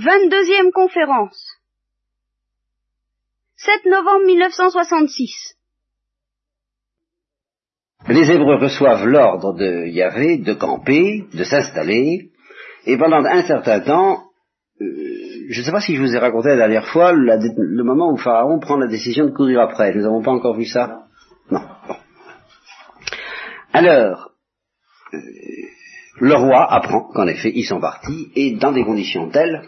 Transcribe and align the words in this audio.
22e 0.00 0.72
conférence. 0.72 1.38
7 3.56 3.84
novembre 3.84 4.24
1966. 4.24 5.56
Les 8.08 8.30
Hébreux 8.30 8.56
reçoivent 8.56 9.06
l'ordre 9.06 9.52
de 9.52 9.86
Yahvé 9.88 10.38
de 10.38 10.54
camper, 10.54 11.26
de 11.34 11.44
s'installer, 11.44 12.30
et 12.86 12.96
pendant 12.96 13.22
un 13.22 13.42
certain 13.42 13.80
temps, 13.80 14.30
euh, 14.80 14.86
je 15.50 15.60
ne 15.60 15.64
sais 15.64 15.70
pas 15.70 15.82
si 15.82 15.94
je 15.94 16.00
vous 16.00 16.16
ai 16.16 16.18
raconté 16.18 16.48
la 16.48 16.56
dernière 16.56 16.88
fois 16.88 17.12
le 17.12 17.84
moment 17.84 18.10
où 18.10 18.16
Pharaon 18.16 18.58
prend 18.58 18.78
la 18.78 18.88
décision 18.88 19.26
de 19.26 19.32
courir 19.32 19.60
après. 19.60 19.92
Nous 19.94 20.00
n'avons 20.02 20.22
pas 20.22 20.32
encore 20.32 20.56
vu 20.56 20.64
ça 20.64 21.02
Non. 21.50 21.60
Alors, 23.74 24.30
euh, 25.12 25.18
le 26.18 26.34
roi 26.34 26.72
apprend 26.72 27.08
qu'en 27.12 27.26
effet 27.26 27.52
ils 27.54 27.64
sont 27.64 27.80
partis, 27.80 28.28
et 28.34 28.52
dans 28.52 28.72
des 28.72 28.84
conditions 28.84 29.28
telles 29.28 29.62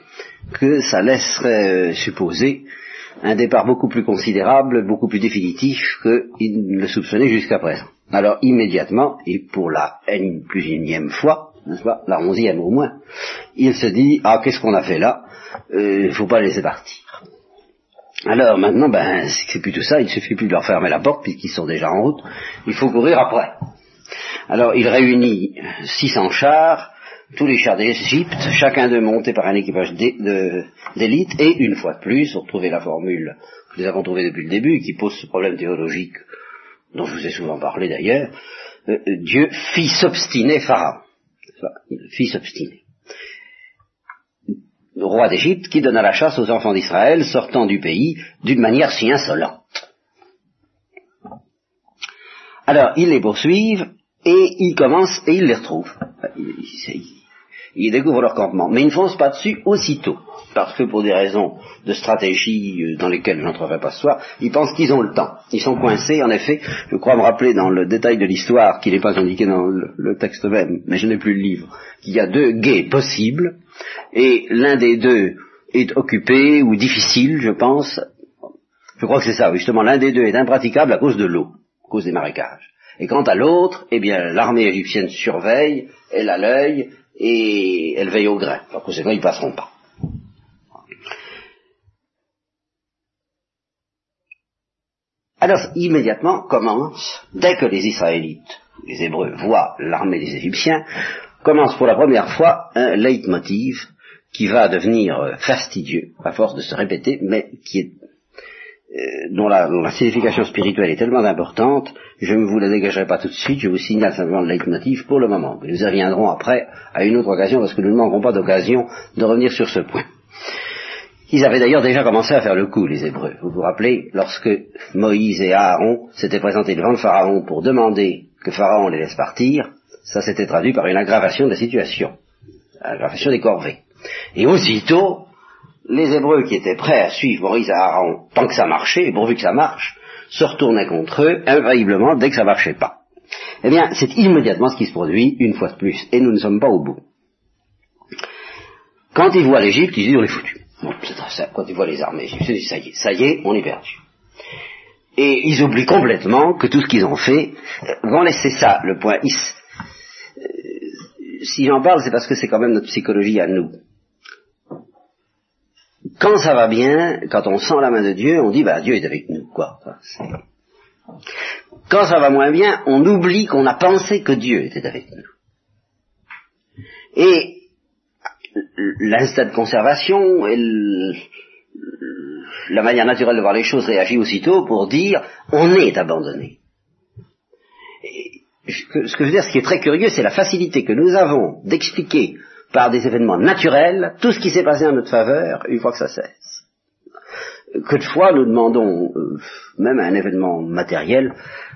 que 0.53 0.81
ça 0.81 1.03
laisserait 1.03 1.91
euh, 1.91 1.93
supposer 1.93 2.65
un 3.23 3.37
départ 3.37 3.67
beaucoup 3.67 3.89
plus 3.89 4.05
considérable, 4.05 4.87
beaucoup 4.87 5.09
plus 5.09 5.21
définitif 5.21 5.79
qu'il 6.03 6.67
ne 6.67 6.81
le 6.81 6.89
soupçonnait 6.89 7.29
jusqu'à 7.29 7.59
présent. 7.59 7.87
Alors 8.11 8.39
immédiatement, 8.43 9.19
et 9.27 9.39
pour 9.39 9.71
la 9.71 10.01
N 10.07 10.43
plus 10.49 10.67
énième 10.67 11.11
fois, 11.11 11.53
n'est-ce 11.67 11.83
pas, 11.83 12.03
la 12.09 12.21
onzième 12.21 12.61
au 12.61 12.71
moins, 12.71 12.95
il 13.57 13.75
se 13.75 13.87
dit, 13.87 14.21
ah 14.25 14.41
qu'est-ce 14.43 14.61
qu'on 14.61 14.75
a 14.75 14.83
fait 14.83 14.99
là? 14.99 15.23
Il 15.73 15.79
euh, 15.79 16.07
ne 16.09 16.13
faut 16.13 16.27
pas 16.27 16.41
laisser 16.41 16.63
partir. 16.63 16.97
Alors 18.27 18.59
maintenant, 18.59 18.89
ben, 18.89 19.27
c'est 19.29 19.61
plus 19.61 19.73
tout 19.73 19.83
ça, 19.83 20.01
il 20.01 20.05
ne 20.05 20.11
suffit 20.11 20.35
plus 20.35 20.47
de 20.47 20.53
leur 20.53 20.65
fermer 20.65 20.89
la 20.89 21.01
porte 21.01 21.23
puisqu'ils 21.23 21.51
sont 21.51 21.67
déjà 21.67 21.91
en 21.91 22.03
route, 22.03 22.21
il 22.67 22.75
faut 22.75 22.91
courir 22.91 23.19
après. 23.19 23.53
Alors 24.49 24.75
il 24.75 24.89
réunit 24.89 25.55
600 25.85 26.31
chars, 26.31 26.91
tous 27.37 27.47
les 27.47 27.59
chars 27.59 27.77
d'Égypte, 27.77 28.37
chacun 28.53 28.89
d'eux 28.89 29.01
monté 29.01 29.33
par 29.33 29.47
un 29.47 29.55
équipage 29.55 29.93
d'élite, 29.95 31.41
et 31.41 31.57
une 31.59 31.77
fois 31.77 31.95
de 31.95 32.01
plus, 32.01 32.35
on 32.37 32.41
retrouvait 32.41 32.71
la 32.71 32.81
formule 32.81 33.37
que 33.75 33.81
nous 33.81 33.87
avons 33.87 34.03
trouvée 34.03 34.25
depuis 34.25 34.45
le 34.45 34.51
début, 34.51 34.81
qui 34.81 34.95
pose 34.95 35.17
ce 35.19 35.27
problème 35.27 35.57
théologique 35.57 36.17
dont 36.95 37.07
je 37.07 37.15
vous 37.15 37.27
ai 37.27 37.31
souvent 37.31 37.59
parlé 37.59 37.89
d'ailleurs, 37.89 38.31
euh, 38.89 38.99
euh, 39.07 39.17
Dieu 39.23 39.49
fit 39.75 39.89
s'obstiner 39.89 40.61
Pharaon. 40.61 41.01
Fit 42.11 42.27
s'obstiner. 42.27 42.83
Le 44.95 45.07
roi 45.07 45.29
d'Égypte 45.29 45.69
qui 45.69 45.81
donna 45.81 46.03
la 46.03 46.13
chasse 46.13 46.39
aux 46.39 46.51
enfants 46.51 46.75
d'Israël 46.75 47.25
sortant 47.25 47.67
du 47.67 47.81
pays 47.81 48.17
d'une 48.45 48.61
manière 48.61 48.91
si 48.93 49.11
insolente. 49.11 49.63
Alors, 52.67 52.93
ils 52.97 53.09
les 53.09 53.21
poursuivent 53.21 53.89
et 54.25 54.57
ils 54.59 54.75
commencent 54.75 55.23
et 55.27 55.35
ils 55.35 55.47
les 55.47 55.55
retrouvent 55.55 55.93
ils 57.75 57.91
découvrent 57.91 58.21
leur 58.21 58.35
campement. 58.35 58.69
Mais 58.69 58.83
ils 58.83 58.87
ne 58.87 58.91
foncent 58.91 59.17
pas 59.17 59.31
dessus 59.31 59.63
aussitôt, 59.65 60.19
parce 60.55 60.77
que 60.77 60.85
pour 60.85 61.03
des 61.03 61.13
raisons 61.13 61.57
de 61.87 61.93
stratégie 61.93 62.83
euh, 62.83 62.97
dans 62.97 63.09
lesquelles 63.09 63.39
je 63.39 63.45
n'entrerai 63.45 63.81
pas 63.81 63.91
ce 63.91 64.01
soir, 64.01 64.21
ils 64.41 64.53
pensent 64.53 64.75
qu'ils 64.75 64.93
ont 64.93 65.01
le 65.01 65.15
temps. 65.15 65.35
Ils 65.53 65.61
sont 65.61 65.77
coincés, 65.77 66.23
en 66.23 66.31
effet, 66.31 66.61
je 66.91 66.97
crois 66.97 67.17
me 67.17 67.23
rappeler 67.23 67.55
dans 67.55 67.71
le 67.71 67.87
détail 67.87 68.19
de 68.19 68.27
l'histoire, 68.27 68.81
qui 68.81 68.91
n'est 68.91 69.01
pas 69.01 69.19
indiqué 69.19 69.47
dans 69.47 69.67
le, 69.67 70.17
texte 70.19 70.45
même, 70.45 70.83
mais 70.87 70.99
je 70.99 71.07
n'ai 71.07 71.17
plus 71.17 71.35
le 71.35 71.41
livre, 71.41 71.69
qu'il 72.03 72.15
y 72.15 72.21
a 72.21 72.27
deux 72.27 72.53
guets 72.53 72.85
possibles, 72.85 73.57
et 74.13 74.47
l'un 74.51 74.77
des 74.77 74.99
deux 74.99 75.37
est 75.73 75.97
occupé 75.97 76.63
ou 76.63 76.77
difficile, 76.77 77.41
je 77.41 77.51
pense. 77.51 77.99
Je 78.99 79.07
crois 79.07 79.19
que 79.19 79.25
c'est 79.25 79.33
ça, 79.33 79.53
justement, 79.55 79.83
l'un 79.83 79.99
des 79.99 80.13
deux 80.13 80.25
est 80.25 80.37
impraticable 80.37 80.93
à 80.93 80.99
cause 80.99 81.17
de 81.17 81.25
l'eau, 81.25 81.49
à 81.85 81.89
cause 81.89 82.05
des 82.05 82.13
marécages. 82.13 82.72
Et 82.99 83.07
quant 83.07 83.23
à 83.23 83.35
l'autre, 83.35 83.87
eh 83.91 84.01
bien, 84.01 84.33
l'armée 84.33 84.67
égyptienne 84.67 85.09
surveille, 85.09 85.89
elle 86.13 86.29
a 86.31 86.39
l'œil, 86.39 86.91
et 87.17 87.95
elle 87.97 88.11
veille 88.11 88.29
au 88.29 88.39
grain. 88.39 88.61
Par 88.71 88.83
conséquent, 88.83 89.11
ils 89.11 89.21
passeront 89.21 89.53
pas. 89.53 89.71
Alors, 95.41 95.73
immédiatement 95.75 96.43
commence, 96.43 97.27
dès 97.35 97.57
que 97.57 97.67
les 97.67 97.85
Israélites, 97.85 98.61
les 98.87 99.03
Hébreux, 99.03 99.33
voient 99.35 99.75
l'armée 99.81 100.21
des 100.21 100.37
Égyptiens, 100.37 100.85
commence 101.43 101.75
pour 101.77 101.89
la 101.89 101.97
première 101.97 102.37
fois 102.37 102.71
un 102.77 102.95
leitmotiv 102.95 103.89
qui 104.33 104.47
va 104.47 104.69
devenir 104.69 105.37
fastidieux, 105.39 106.13
à 106.25 106.33
force 106.33 106.55
de 106.55 106.63
se 106.63 106.75
répéter, 106.75 107.19
mais 107.23 107.51
qui 107.65 107.81
est 107.81 107.93
euh, 108.95 109.29
dont, 109.31 109.49
la, 109.49 109.91
signification 109.93 110.45
spirituelle 110.45 110.91
est 110.91 110.97
tellement 110.97 111.25
importante, 111.25 111.95
je 112.21 112.35
ne 112.35 112.45
vous 112.45 112.59
la 112.59 112.69
dégagerai 112.69 113.07
pas 113.07 113.17
tout 113.17 113.29
de 113.29 113.33
suite, 113.33 113.61
je 113.61 113.71
vous 113.71 113.79
signale 113.79 114.13
simplement 114.13 114.43
le 114.43 114.49
leitmotiv 114.49 115.07
pour 115.07 115.19
le 115.19 115.29
moment. 115.29 115.59
Nous 115.63 115.83
y 115.83 115.85
reviendrons 115.85 116.29
après 116.29 116.67
à 116.93 117.05
une 117.05 117.17
autre 117.17 117.31
occasion 117.31 117.61
parce 117.61 117.73
que 117.73 117.81
nous 117.81 117.91
ne 117.91 117.97
manquerons 117.97 118.21
pas 118.21 118.33
d'occasion 118.33 118.87
de 119.17 119.25
revenir 119.25 119.51
sur 119.51 119.67
ce 119.67 119.81
point. 119.81 120.05
Ils 121.31 121.43
avaient 121.47 121.61
d'ailleurs 121.61 121.81
déjà 121.81 122.05
commencé 122.05 122.35
à 122.35 122.43
faire 122.43 122.55
le 122.55 122.67
coup, 122.67 122.87
les 122.87 123.07
Hébreux. 123.07 123.37
Vous 123.41 123.49
vous 123.49 123.63
rappelez, 123.63 124.11
lorsque 124.13 124.51
Moïse 124.95 125.41
et 125.41 125.55
Aaron 125.55 126.11
s'étaient 126.13 126.41
présentés 126.41 126.75
devant 126.75 126.91
le 126.91 126.99
Pharaon 126.99 127.47
pour 127.47 127.63
demander 127.63 128.27
que 128.45 128.51
Pharaon 128.51 128.89
les 128.89 128.99
laisse 128.99 129.15
partir, 129.15 129.71
ça 130.05 130.21
s'était 130.21 130.47
traduit 130.47 130.75
par 130.75 130.87
une 130.87 130.99
aggravation 130.99 131.47
de 131.47 131.51
la 131.51 131.57
situation, 131.57 132.19
aggravation 132.83 133.31
des 133.31 133.41
corvées. 133.41 133.79
Et 134.37 134.45
aussitôt, 134.45 135.25
les 135.89 136.13
Hébreux 136.13 136.43
qui 136.45 136.57
étaient 136.57 136.77
prêts 136.77 137.01
à 137.01 137.11
suivre 137.11 137.49
Moïse 137.49 137.69
et 137.69 137.73
Aaron 137.73 138.29
tant 138.35 138.47
que 138.47 138.55
ça 138.55 138.67
marchait, 138.67 139.09
et 139.09 139.13
pourvu 139.13 139.35
que 139.35 139.41
ça 139.41 139.53
marche, 139.53 139.97
se 140.31 140.45
retournaient 140.45 140.87
contre 140.87 141.23
eux 141.23 141.43
infailliblement 141.47 142.17
dès 142.17 142.31
que 142.31 142.37
ça 142.37 142.45
marchait 142.45 142.75
pas. 142.75 142.99
Eh 143.65 143.71
bien, 143.71 143.91
c'est 143.93 144.15
immédiatement 144.17 144.69
ce 144.69 144.77
qui 144.77 144.87
se 144.87 144.93
produit 144.93 145.37
une 145.39 145.55
fois 145.55 145.69
de 145.69 145.77
plus, 145.77 146.07
et 146.13 146.21
nous 146.21 146.33
ne 146.33 146.39
sommes 146.39 146.61
pas 146.61 146.69
au 146.69 146.83
bout. 146.83 147.01
Quand 149.15 149.31
ils 149.35 149.45
voient 149.45 149.61
l'Égypte, 149.61 149.97
ils 149.97 150.07
disent 150.07 150.17
on 150.17 150.25
est 150.25 150.29
foutu. 150.29 150.61
Bon. 150.83 150.93
Quand 151.55 151.65
ils 151.69 151.75
voient 151.75 151.87
les 151.87 152.03
armées 152.03 152.25
égyptiennes, 152.25 152.61
ça 152.61 152.79
y 152.79 152.89
est, 152.89 152.95
ça 152.95 153.13
y 153.13 153.25
est, 153.25 153.41
on 153.45 153.55
est 153.55 153.63
perdu. 153.63 153.91
Et 155.17 155.47
ils 155.47 155.63
oublient 155.63 155.87
complètement 155.87 156.55
que 156.55 156.67
tout 156.67 156.81
ce 156.81 156.87
qu'ils 156.87 157.05
ont 157.05 157.17
fait, 157.17 157.53
vont 158.03 158.23
laisser 158.23 158.51
ça, 158.51 158.81
le 158.85 158.99
point. 158.99 159.19
Euh, 159.19 160.41
si 161.43 161.67
j'en 161.67 161.83
parle, 161.83 162.01
c'est 162.03 162.11
parce 162.11 162.27
que 162.27 162.35
c'est 162.35 162.49
quand 162.49 162.59
même 162.59 162.73
notre 162.73 162.87
psychologie 162.87 163.39
à 163.39 163.47
nous 163.47 163.71
quand 166.19 166.37
ça 166.39 166.55
va 166.55 166.69
bien, 166.69 167.21
quand 167.31 167.47
on 167.47 167.59
sent 167.59 167.81
la 167.81 167.91
main 167.91 168.03
de 168.03 168.13
Dieu, 168.13 168.41
on 168.41 168.51
dit 168.51 168.65
bah 168.65 168.81
Dieu 168.81 168.95
est 168.95 169.05
avec 169.05 169.29
nous, 169.29 169.47
quoi. 169.47 169.79
Quand 171.89 172.07
ça 172.07 172.19
va 172.19 172.31
moins 172.31 172.51
bien, 172.51 172.83
on 172.87 173.05
oublie 173.05 173.47
qu'on 173.47 173.67
a 173.67 173.75
pensé 173.75 174.23
que 174.23 174.33
Dieu 174.33 174.65
était 174.65 174.87
avec 174.87 175.07
nous. 175.11 175.23
Et 177.15 177.69
l'instinct 179.01 179.47
de 179.47 179.55
conservation 179.55 180.47
et 180.47 180.57
la 182.71 182.83
manière 182.83 183.07
naturelle 183.07 183.37
de 183.37 183.41
voir 183.41 183.55
les 183.55 183.63
choses 183.63 183.87
réagit 183.87 184.19
aussitôt 184.19 184.65
pour 184.65 184.89
dire 184.89 185.23
on 185.53 185.75
est 185.75 185.97
abandonné. 185.97 186.59
ce 188.67 188.87
que 188.93 189.07
je 189.07 189.25
veux 189.25 189.31
dire, 189.31 189.45
ce 189.45 189.51
qui 189.51 189.59
est 189.59 189.63
très 189.63 189.81
curieux, 189.81 190.09
c'est 190.09 190.23
la 190.23 190.31
facilité 190.31 190.85
que 190.85 190.93
nous 190.93 191.15
avons 191.15 191.63
d'expliquer 191.65 192.37
par 192.73 192.91
des 192.91 193.07
événements 193.07 193.39
naturels 193.39 194.15
tout 194.21 194.33
ce 194.33 194.41
qui 194.41 194.51
s'est 194.51 194.65
passé 194.65 194.87
en 194.87 194.93
notre 194.93 195.11
faveur 195.11 195.63
une 195.69 195.81
fois 195.81 195.93
que 195.93 195.99
ça 195.99 196.09
cesse. 196.09 196.67
Que 197.89 197.97
de 197.97 198.03
fois 198.03 198.33
nous 198.33 198.45
demandons, 198.45 199.11
euh, 199.15 199.39
même 199.79 199.99
à 199.99 200.05
un 200.05 200.15
événement 200.15 200.61
matériel, 200.61 201.35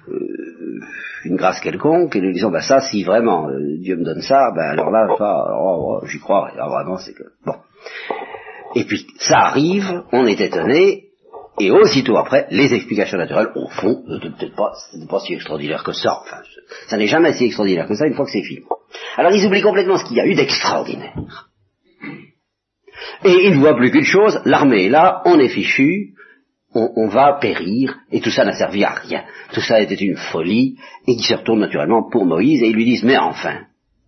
euh, 0.08 0.80
une 1.24 1.36
grâce 1.36 1.60
quelconque, 1.60 2.14
et 2.16 2.20
nous 2.20 2.32
disons, 2.32 2.50
bah 2.50 2.60
ça, 2.60 2.80
si 2.80 3.02
vraiment 3.02 3.48
euh, 3.48 3.78
Dieu 3.80 3.96
me 3.96 4.04
donne 4.04 4.20
ça, 4.20 4.52
ben 4.54 4.62
alors 4.62 4.90
là, 4.90 5.06
oh, 5.08 6.00
oh, 6.02 6.06
j'y 6.06 6.18
crois, 6.18 6.50
alors 6.50 6.70
vraiment 6.70 6.98
c'est 6.98 7.14
que... 7.14 7.24
Bon. 7.44 7.54
Et 8.74 8.84
puis 8.84 9.06
ça 9.18 9.38
arrive, 9.38 10.02
on 10.12 10.26
est 10.26 10.40
étonné, 10.40 11.05
et 11.58 11.70
aussitôt 11.70 12.16
après, 12.16 12.46
les 12.50 12.74
explications 12.74 13.18
naturelles, 13.18 13.50
au 13.54 13.68
fond, 13.68 14.02
ne 14.06 14.18
peut-être 14.18 14.54
pas, 14.54 14.72
pas 15.08 15.20
si 15.20 15.34
extraordinaire 15.34 15.82
que 15.82 15.92
ça. 15.92 16.20
Enfin, 16.22 16.42
ça 16.86 16.96
n'est 16.96 17.06
jamais 17.06 17.32
si 17.32 17.44
extraordinaire 17.44 17.86
que 17.86 17.94
ça 17.94 18.06
une 18.06 18.14
fois 18.14 18.26
que 18.26 18.32
c'est 18.32 18.42
fini. 18.42 18.60
Alors 19.16 19.32
ils 19.32 19.44
oublient 19.46 19.62
complètement 19.62 19.96
ce 19.96 20.04
qu'il 20.04 20.16
y 20.16 20.20
a 20.20 20.26
eu 20.26 20.34
d'extraordinaire. 20.34 21.14
Et 23.24 23.46
ils 23.46 23.54
ne 23.54 23.60
voient 23.60 23.76
plus 23.76 23.90
qu'une 23.90 24.04
chose, 24.04 24.40
l'armée 24.44 24.86
est 24.86 24.90
là, 24.90 25.22
on 25.24 25.38
est 25.38 25.48
fichu, 25.48 26.14
on, 26.74 27.08
va 27.08 27.38
périr, 27.40 27.96
et 28.12 28.20
tout 28.20 28.30
ça 28.30 28.44
n'a 28.44 28.52
servi 28.52 28.84
à 28.84 28.90
rien. 28.90 29.24
Tout 29.52 29.62
ça 29.62 29.80
était 29.80 29.94
une 29.94 30.16
folie, 30.16 30.76
et 31.06 31.12
ils 31.12 31.24
se 31.24 31.34
retournent 31.34 31.60
naturellement 31.60 32.08
pour 32.10 32.26
Moïse, 32.26 32.62
et 32.62 32.66
ils 32.66 32.74
lui 32.74 32.84
disent, 32.84 33.02
mais 33.02 33.16
enfin, 33.16 33.60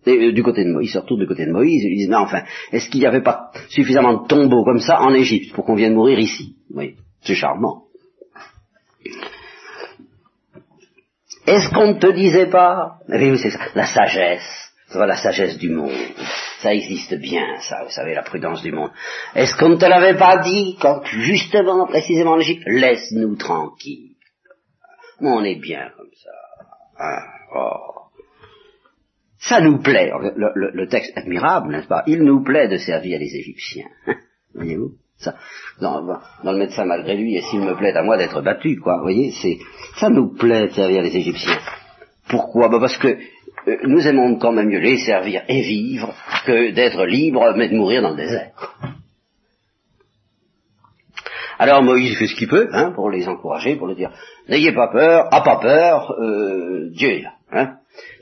euh, 0.07 0.31
du 0.31 0.43
côté 0.43 0.63
de 0.63 0.71
Moïse, 0.71 0.89
ils 0.89 0.93
se 0.93 0.99
retournent 0.99 1.21
du 1.21 1.27
côté 1.27 1.47
de 1.47 1.51
Moïse, 1.51 1.83
et 1.83 1.87
ils 1.87 1.89
lui 1.89 1.97
disent, 1.97 2.09
mais 2.09 2.17
enfin, 2.17 2.43
est-ce 2.71 2.89
qu'il 2.89 2.99
n'y 2.99 3.07
avait 3.07 3.23
pas 3.23 3.49
suffisamment 3.69 4.21
de 4.21 4.27
tombeaux 4.27 4.63
comme 4.63 4.79
ça 4.79 5.01
en 5.01 5.15
Égypte 5.15 5.53
pour 5.53 5.65
qu'on 5.65 5.75
vienne 5.75 5.95
mourir 5.95 6.19
ici? 6.19 6.55
C'est 7.21 7.35
charmant. 7.35 7.83
Est-ce 11.45 11.69
qu'on 11.73 11.93
ne 11.93 11.99
te 11.99 12.11
disait 12.11 12.49
pas 12.49 12.99
Oui, 13.09 13.37
c'est 13.39 13.49
ça. 13.49 13.59
La 13.73 13.85
sagesse. 13.85 14.71
la 14.93 15.15
sagesse 15.15 15.57
du 15.57 15.69
monde. 15.69 15.95
Ça 16.59 16.73
existe 16.73 17.15
bien, 17.15 17.59
ça, 17.61 17.83
vous 17.83 17.89
savez, 17.89 18.13
la 18.13 18.23
prudence 18.23 18.61
du 18.61 18.71
monde. 18.71 18.91
Est-ce 19.33 19.55
qu'on 19.55 19.69
ne 19.69 19.77
te 19.77 19.85
l'avait 19.85 20.17
pas 20.17 20.37
dit 20.39 20.77
quand, 20.79 21.03
justement, 21.05 21.87
précisément 21.87 22.31
en 22.33 22.37
laisse-nous 22.37 23.35
tranquilles. 23.37 24.15
On 25.21 25.43
est 25.43 25.59
bien 25.59 25.89
comme 25.97 26.11
ça. 26.21 26.29
Ah, 26.97 27.23
oh. 27.55 27.99
Ça 29.39 29.61
nous 29.61 29.79
plaît. 29.79 30.11
Le, 30.35 30.71
le 30.73 30.87
texte 30.87 31.17
admirable, 31.17 31.71
n'est-ce 31.71 31.87
pas? 31.87 32.03
Il 32.07 32.23
nous 32.23 32.43
plaît 32.43 32.67
de 32.67 32.77
servir 32.77 33.19
les 33.19 33.35
Égyptiens. 33.35 33.87
Voyez-vous? 34.53 34.91
Ça, 35.19 35.35
dans, 35.81 36.01
dans, 36.01 36.51
le 36.51 36.57
médecin 36.57 36.85
malgré 36.85 37.17
lui, 37.17 37.35
et 37.35 37.41
s'il 37.41 37.59
me 37.59 37.75
plaît 37.75 37.93
à 37.93 38.03
moi 38.03 38.17
d'être 38.17 38.41
battu, 38.41 38.79
quoi. 38.79 38.97
Vous 38.97 39.03
voyez, 39.03 39.31
c'est 39.31 39.57
ça 39.97 40.09
nous 40.09 40.33
plaît 40.33 40.67
de 40.67 40.73
servir 40.73 41.01
les 41.01 41.15
Égyptiens. 41.15 41.57
Pourquoi? 42.29 42.69
Bah 42.69 42.77
Parce 42.79 42.97
que 42.97 43.07
euh, 43.07 43.77
nous 43.83 44.07
aimons 44.07 44.37
quand 44.37 44.53
même 44.53 44.69
mieux 44.69 44.79
les 44.79 44.97
servir 44.97 45.43
et 45.49 45.61
vivre 45.61 46.13
que 46.45 46.71
d'être 46.71 47.05
libres 47.05 47.53
mais 47.57 47.67
de 47.67 47.75
mourir 47.75 48.01
dans 48.01 48.11
le 48.11 48.15
désert. 48.15 48.51
Alors 51.57 51.83
Moïse 51.83 52.17
fait 52.17 52.27
ce 52.27 52.35
qu'il 52.35 52.47
peut, 52.47 52.69
hein, 52.71 52.93
pour 52.95 53.09
les 53.09 53.27
encourager, 53.27 53.75
pour 53.75 53.87
leur 53.87 53.97
dire, 53.97 54.11
n'ayez 54.47 54.71
pas 54.71 54.87
peur, 54.87 55.27
a 55.33 55.41
pas 55.41 55.57
peur, 55.57 56.15
euh, 56.17 56.89
Dieu 56.91 57.09
est 57.09 57.21
là. 57.23 57.33
Hein. 57.51 57.73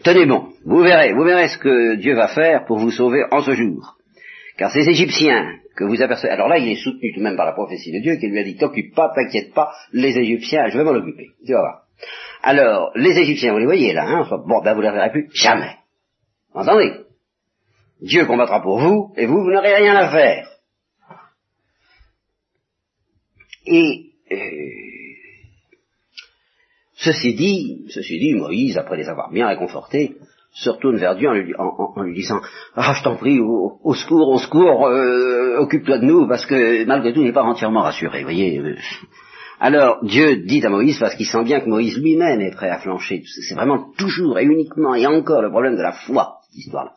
Tenez 0.03 0.25
bon, 0.25 0.47
vous 0.65 0.81
verrez, 0.81 1.13
vous 1.13 1.23
verrez 1.23 1.47
ce 1.49 1.59
que 1.59 1.95
Dieu 1.97 2.15
va 2.15 2.29
faire 2.29 2.65
pour 2.65 2.79
vous 2.79 2.89
sauver 2.89 3.23
en 3.29 3.41
ce 3.41 3.51
jour. 3.51 3.96
Car 4.57 4.71
ces 4.71 4.89
Égyptiens 4.89 5.59
que 5.75 5.83
vous 5.83 6.01
apercevez, 6.01 6.31
alors 6.31 6.47
là 6.47 6.57
il 6.57 6.67
est 6.67 6.83
soutenu 6.83 7.13
tout 7.13 7.19
de 7.19 7.23
même 7.23 7.37
par 7.37 7.45
la 7.45 7.53
prophétie 7.53 7.91
de 7.91 7.99
Dieu 7.99 8.15
qui 8.15 8.27
lui 8.27 8.39
a 8.39 8.43
dit, 8.43 8.57
t'occupe 8.57 8.95
pas, 8.95 9.13
t'inquiète 9.13 9.53
pas, 9.53 9.71
les 9.93 10.17
Égyptiens, 10.17 10.67
je 10.69 10.77
vais 10.77 10.83
m'en 10.83 10.91
occuper. 10.91 11.29
Tu 11.45 11.53
vas 11.53 11.59
voir. 11.59 11.81
Alors, 12.41 12.91
les 12.95 13.17
Égyptiens, 13.17 13.53
vous 13.53 13.59
les 13.59 13.65
voyez 13.65 13.93
là, 13.93 14.05
hein, 14.05 14.27
bon, 14.47 14.61
ben 14.61 14.73
vous 14.73 14.81
ne 14.81 14.87
les 14.87 14.93
verrez 14.93 15.11
plus 15.11 15.29
jamais. 15.33 15.75
Entendez? 16.53 16.93
Dieu 18.01 18.25
combattra 18.25 18.61
pour 18.61 18.79
vous, 18.79 19.13
et 19.17 19.25
vous, 19.25 19.43
vous 19.43 19.51
n'aurez 19.51 19.75
rien 19.75 19.95
à 19.95 20.09
faire. 20.09 20.49
Et 23.65 24.11
euh, 24.31 24.37
ceci 26.95 27.33
dit, 27.33 27.85
ceci 27.89 28.19
dit, 28.19 28.33
Moïse, 28.33 28.77
après 28.77 28.97
les 28.97 29.09
avoir 29.09 29.31
bien 29.31 29.47
réconfortés, 29.47 30.15
se 30.57 30.69
retourne 30.69 30.97
vers 30.97 31.15
Dieu 31.15 31.29
en 31.29 31.33
lui, 32.03 32.13
disant 32.15 32.41
Ah, 32.75 32.93
je 32.93 33.03
t'en 33.03 33.15
prie, 33.15 33.39
au, 33.39 33.93
secours, 33.93 34.29
au 34.29 34.39
secours, 34.39 34.87
euh, 34.87 35.57
occupe-toi 35.59 35.99
de 35.99 36.05
nous, 36.05 36.27
parce 36.27 36.45
que 36.45 36.83
malgré 36.85 37.13
tout, 37.13 37.21
il 37.21 37.27
n'est 37.27 37.33
pas 37.33 37.43
entièrement 37.43 37.81
rassuré, 37.81 38.23
voyez. 38.23 38.59
Euh. 38.59 38.75
Alors 39.59 40.03
Dieu 40.03 40.37
dit 40.45 40.65
à 40.65 40.69
Moïse, 40.69 40.99
parce 40.99 41.15
qu'il 41.15 41.27
sent 41.27 41.43
bien 41.43 41.59
que 41.59 41.69
Moïse 41.69 41.97
lui-même 41.97 42.41
est 42.41 42.55
prêt 42.55 42.69
à 42.69 42.79
flancher, 42.79 43.23
c'est 43.25 43.55
vraiment 43.55 43.91
toujours 43.97 44.39
et 44.39 44.43
uniquement 44.43 44.95
et 44.95 45.05
encore 45.05 45.41
le 45.41 45.49
problème 45.49 45.75
de 45.75 45.81
la 45.81 45.93
foi, 45.93 46.39
cette 46.47 46.57
histoire-là. 46.57 46.93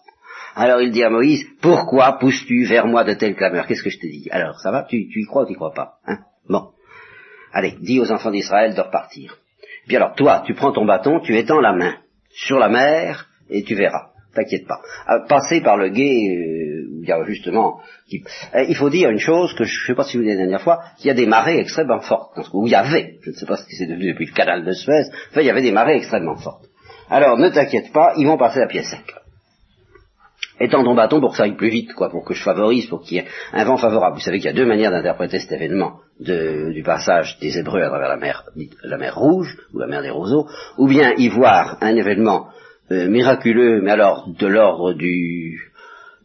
Alors 0.55 0.81
il 0.81 0.91
dit 0.91 1.05
à 1.05 1.11
Moïse, 1.11 1.47
pourquoi 1.61 2.19
pousses-tu 2.19 2.65
vers 2.65 2.87
moi 2.87 3.05
de 3.05 3.15
telles 3.15 3.37
clameurs? 3.37 3.67
Qu'est-ce 3.67 3.83
que 3.83 3.91
je 3.91 3.99
te 3.99 4.07
dis? 4.07 4.29
Alors, 4.31 4.59
ça 4.61 4.71
va? 4.71 4.83
Tu, 4.83 5.09
tu 5.09 5.21
y 5.21 5.27
crois 5.27 5.43
ou 5.43 5.47
tu 5.47 5.53
y 5.53 5.57
crois 5.57 5.73
pas 5.73 5.95
hein? 6.07 6.19
Bon. 6.49 6.71
Allez, 7.53 7.77
dis 7.81 8.01
aux 8.01 8.11
enfants 8.11 8.31
d'Israël 8.31 8.75
de 8.75 8.81
repartir. 8.81 9.37
Puis 9.87 9.97
alors, 9.97 10.15
toi, 10.15 10.43
tu 10.45 10.55
prends 10.55 10.73
ton 10.73 10.85
bâton, 10.85 11.21
tu 11.21 11.37
étends 11.37 11.61
la 11.61 11.73
main 11.73 11.95
sur 12.33 12.59
la 12.59 12.69
mer, 12.69 13.27
et 13.51 13.63
tu 13.63 13.75
verras. 13.75 14.11
T'inquiète 14.35 14.67
pas. 14.67 14.81
Euh, 15.09 15.27
passer 15.29 15.61
par 15.61 15.77
le 15.77 15.89
guet, 15.89 16.03
euh, 16.05 17.01
il 17.03 17.09
y 17.09 17.11
a 17.11 17.25
justement... 17.25 17.81
Euh, 18.55 18.65
il 18.69 18.77
faut 18.77 18.89
dire 18.89 19.11
une 19.11 19.19
chose 19.19 19.53
que 19.55 19.65
je 19.65 19.83
ne 19.83 19.87
sais 19.89 19.95
pas 19.95 20.05
si 20.05 20.17
vous 20.17 20.23
l'avez 20.23 20.35
la 20.35 20.43
dernière 20.43 20.63
fois, 20.63 20.81
qu'il 20.99 21.09
y 21.09 21.11
a 21.11 21.15
des 21.15 21.27
marées 21.27 21.59
extrêmement 21.59 22.01
fortes. 22.01 22.39
Où 22.53 22.67
il 22.67 22.71
y 22.71 22.77
avait, 22.77 23.17
je 23.23 23.31
ne 23.31 23.35
sais 23.35 23.47
pas 23.47 23.57
ce 23.57 23.67
qui 23.67 23.75
s'est 23.75 23.87
devenu 23.87 24.13
depuis 24.13 24.27
le 24.27 24.33
canal 24.33 24.65
de 24.65 24.73
Suez, 24.73 25.03
il 25.35 25.43
y 25.43 25.51
avait 25.51 25.63
des 25.63 25.73
marées 25.73 25.97
extrêmement 25.97 26.37
fortes. 26.37 26.67
Alors 27.09 27.39
ne 27.39 27.49
t'inquiète 27.49 27.93
pas, 27.93 28.15
ils 28.17 28.27
vont 28.27 28.39
passer 28.39 28.61
à 28.61 28.69
pied 28.69 28.83
sec. 28.83 29.15
Étends 30.61 30.85
ton 30.85 30.95
bâton 30.95 31.21
pour 31.21 31.31
que 31.31 31.39
ça 31.39 31.45
aille 31.45 31.57
plus 31.57 31.71
vite, 31.71 31.95
quoi, 31.95 32.11
pour 32.11 32.23
que 32.25 32.35
je 32.35 32.43
favorise, 32.43 32.87
pour 32.87 33.01
qu'il 33.01 33.17
y 33.17 33.21
ait 33.21 33.27
un 33.53 33.65
vent 33.65 33.79
favorable. 33.79 34.17
Vous 34.17 34.23
savez 34.23 34.39
qu'il 34.39 34.47
y 34.47 34.53
a 34.53 34.57
deux 34.57 34.67
manières 34.67 34.91
d'interpréter 34.91 35.39
cet 35.41 35.53
événement 35.53 36.01
du 36.21 36.83
passage 36.85 37.39
des 37.41 37.59
Hébreux 37.59 37.81
à 37.81 37.89
travers 37.89 38.11
la 38.11 38.19
mer, 38.19 38.45
la 38.85 38.99
mer 38.99 39.17
Rouge, 39.17 39.57
ou 39.73 39.79
la 39.79 39.87
mer 39.87 40.03
des 40.03 40.11
Roseaux, 40.11 40.47
ou 40.77 40.87
bien 40.87 41.15
y 41.17 41.29
voir 41.29 41.79
un 41.81 41.97
événement 41.97 42.49
euh, 42.93 43.09
miraculeux, 43.09 43.81
mais 43.83 43.93
alors 43.93 44.29
de 44.29 44.47
l'ordre 44.47 44.93
du, 44.93 45.73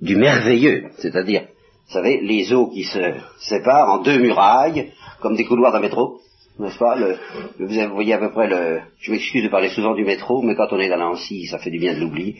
du 0.01 0.15
merveilleux, 0.15 0.85
c'est-à-dire, 0.97 1.41
vous 1.87 1.93
savez, 1.93 2.21
les 2.21 2.53
eaux 2.53 2.67
qui 2.67 2.83
se 2.83 2.99
séparent 3.39 3.89
en 3.89 4.01
deux 4.01 4.17
murailles, 4.17 4.91
comme 5.21 5.35
des 5.35 5.45
couloirs 5.45 5.71
d'un 5.71 5.79
métro, 5.79 6.19
n'est-ce 6.57 6.77
pas? 6.77 6.95
Le, 6.95 7.17
Vous 7.59 7.93
voyez 7.93 8.13
à 8.13 8.17
peu 8.17 8.31
près 8.31 8.47
le... 8.47 8.79
Je 8.99 9.11
m'excuse 9.11 9.43
de 9.43 9.49
parler 9.49 9.69
souvent 9.69 9.93
du 9.93 10.05
métro, 10.05 10.41
mais 10.41 10.55
quand 10.55 10.67
on 10.71 10.79
est 10.79 10.87
dans 10.87 10.97
Nancy, 10.97 11.45
ça 11.47 11.57
fait 11.57 11.69
du 11.69 11.79
bien 11.79 11.93
de 11.93 11.99
l'oublier. 11.99 12.37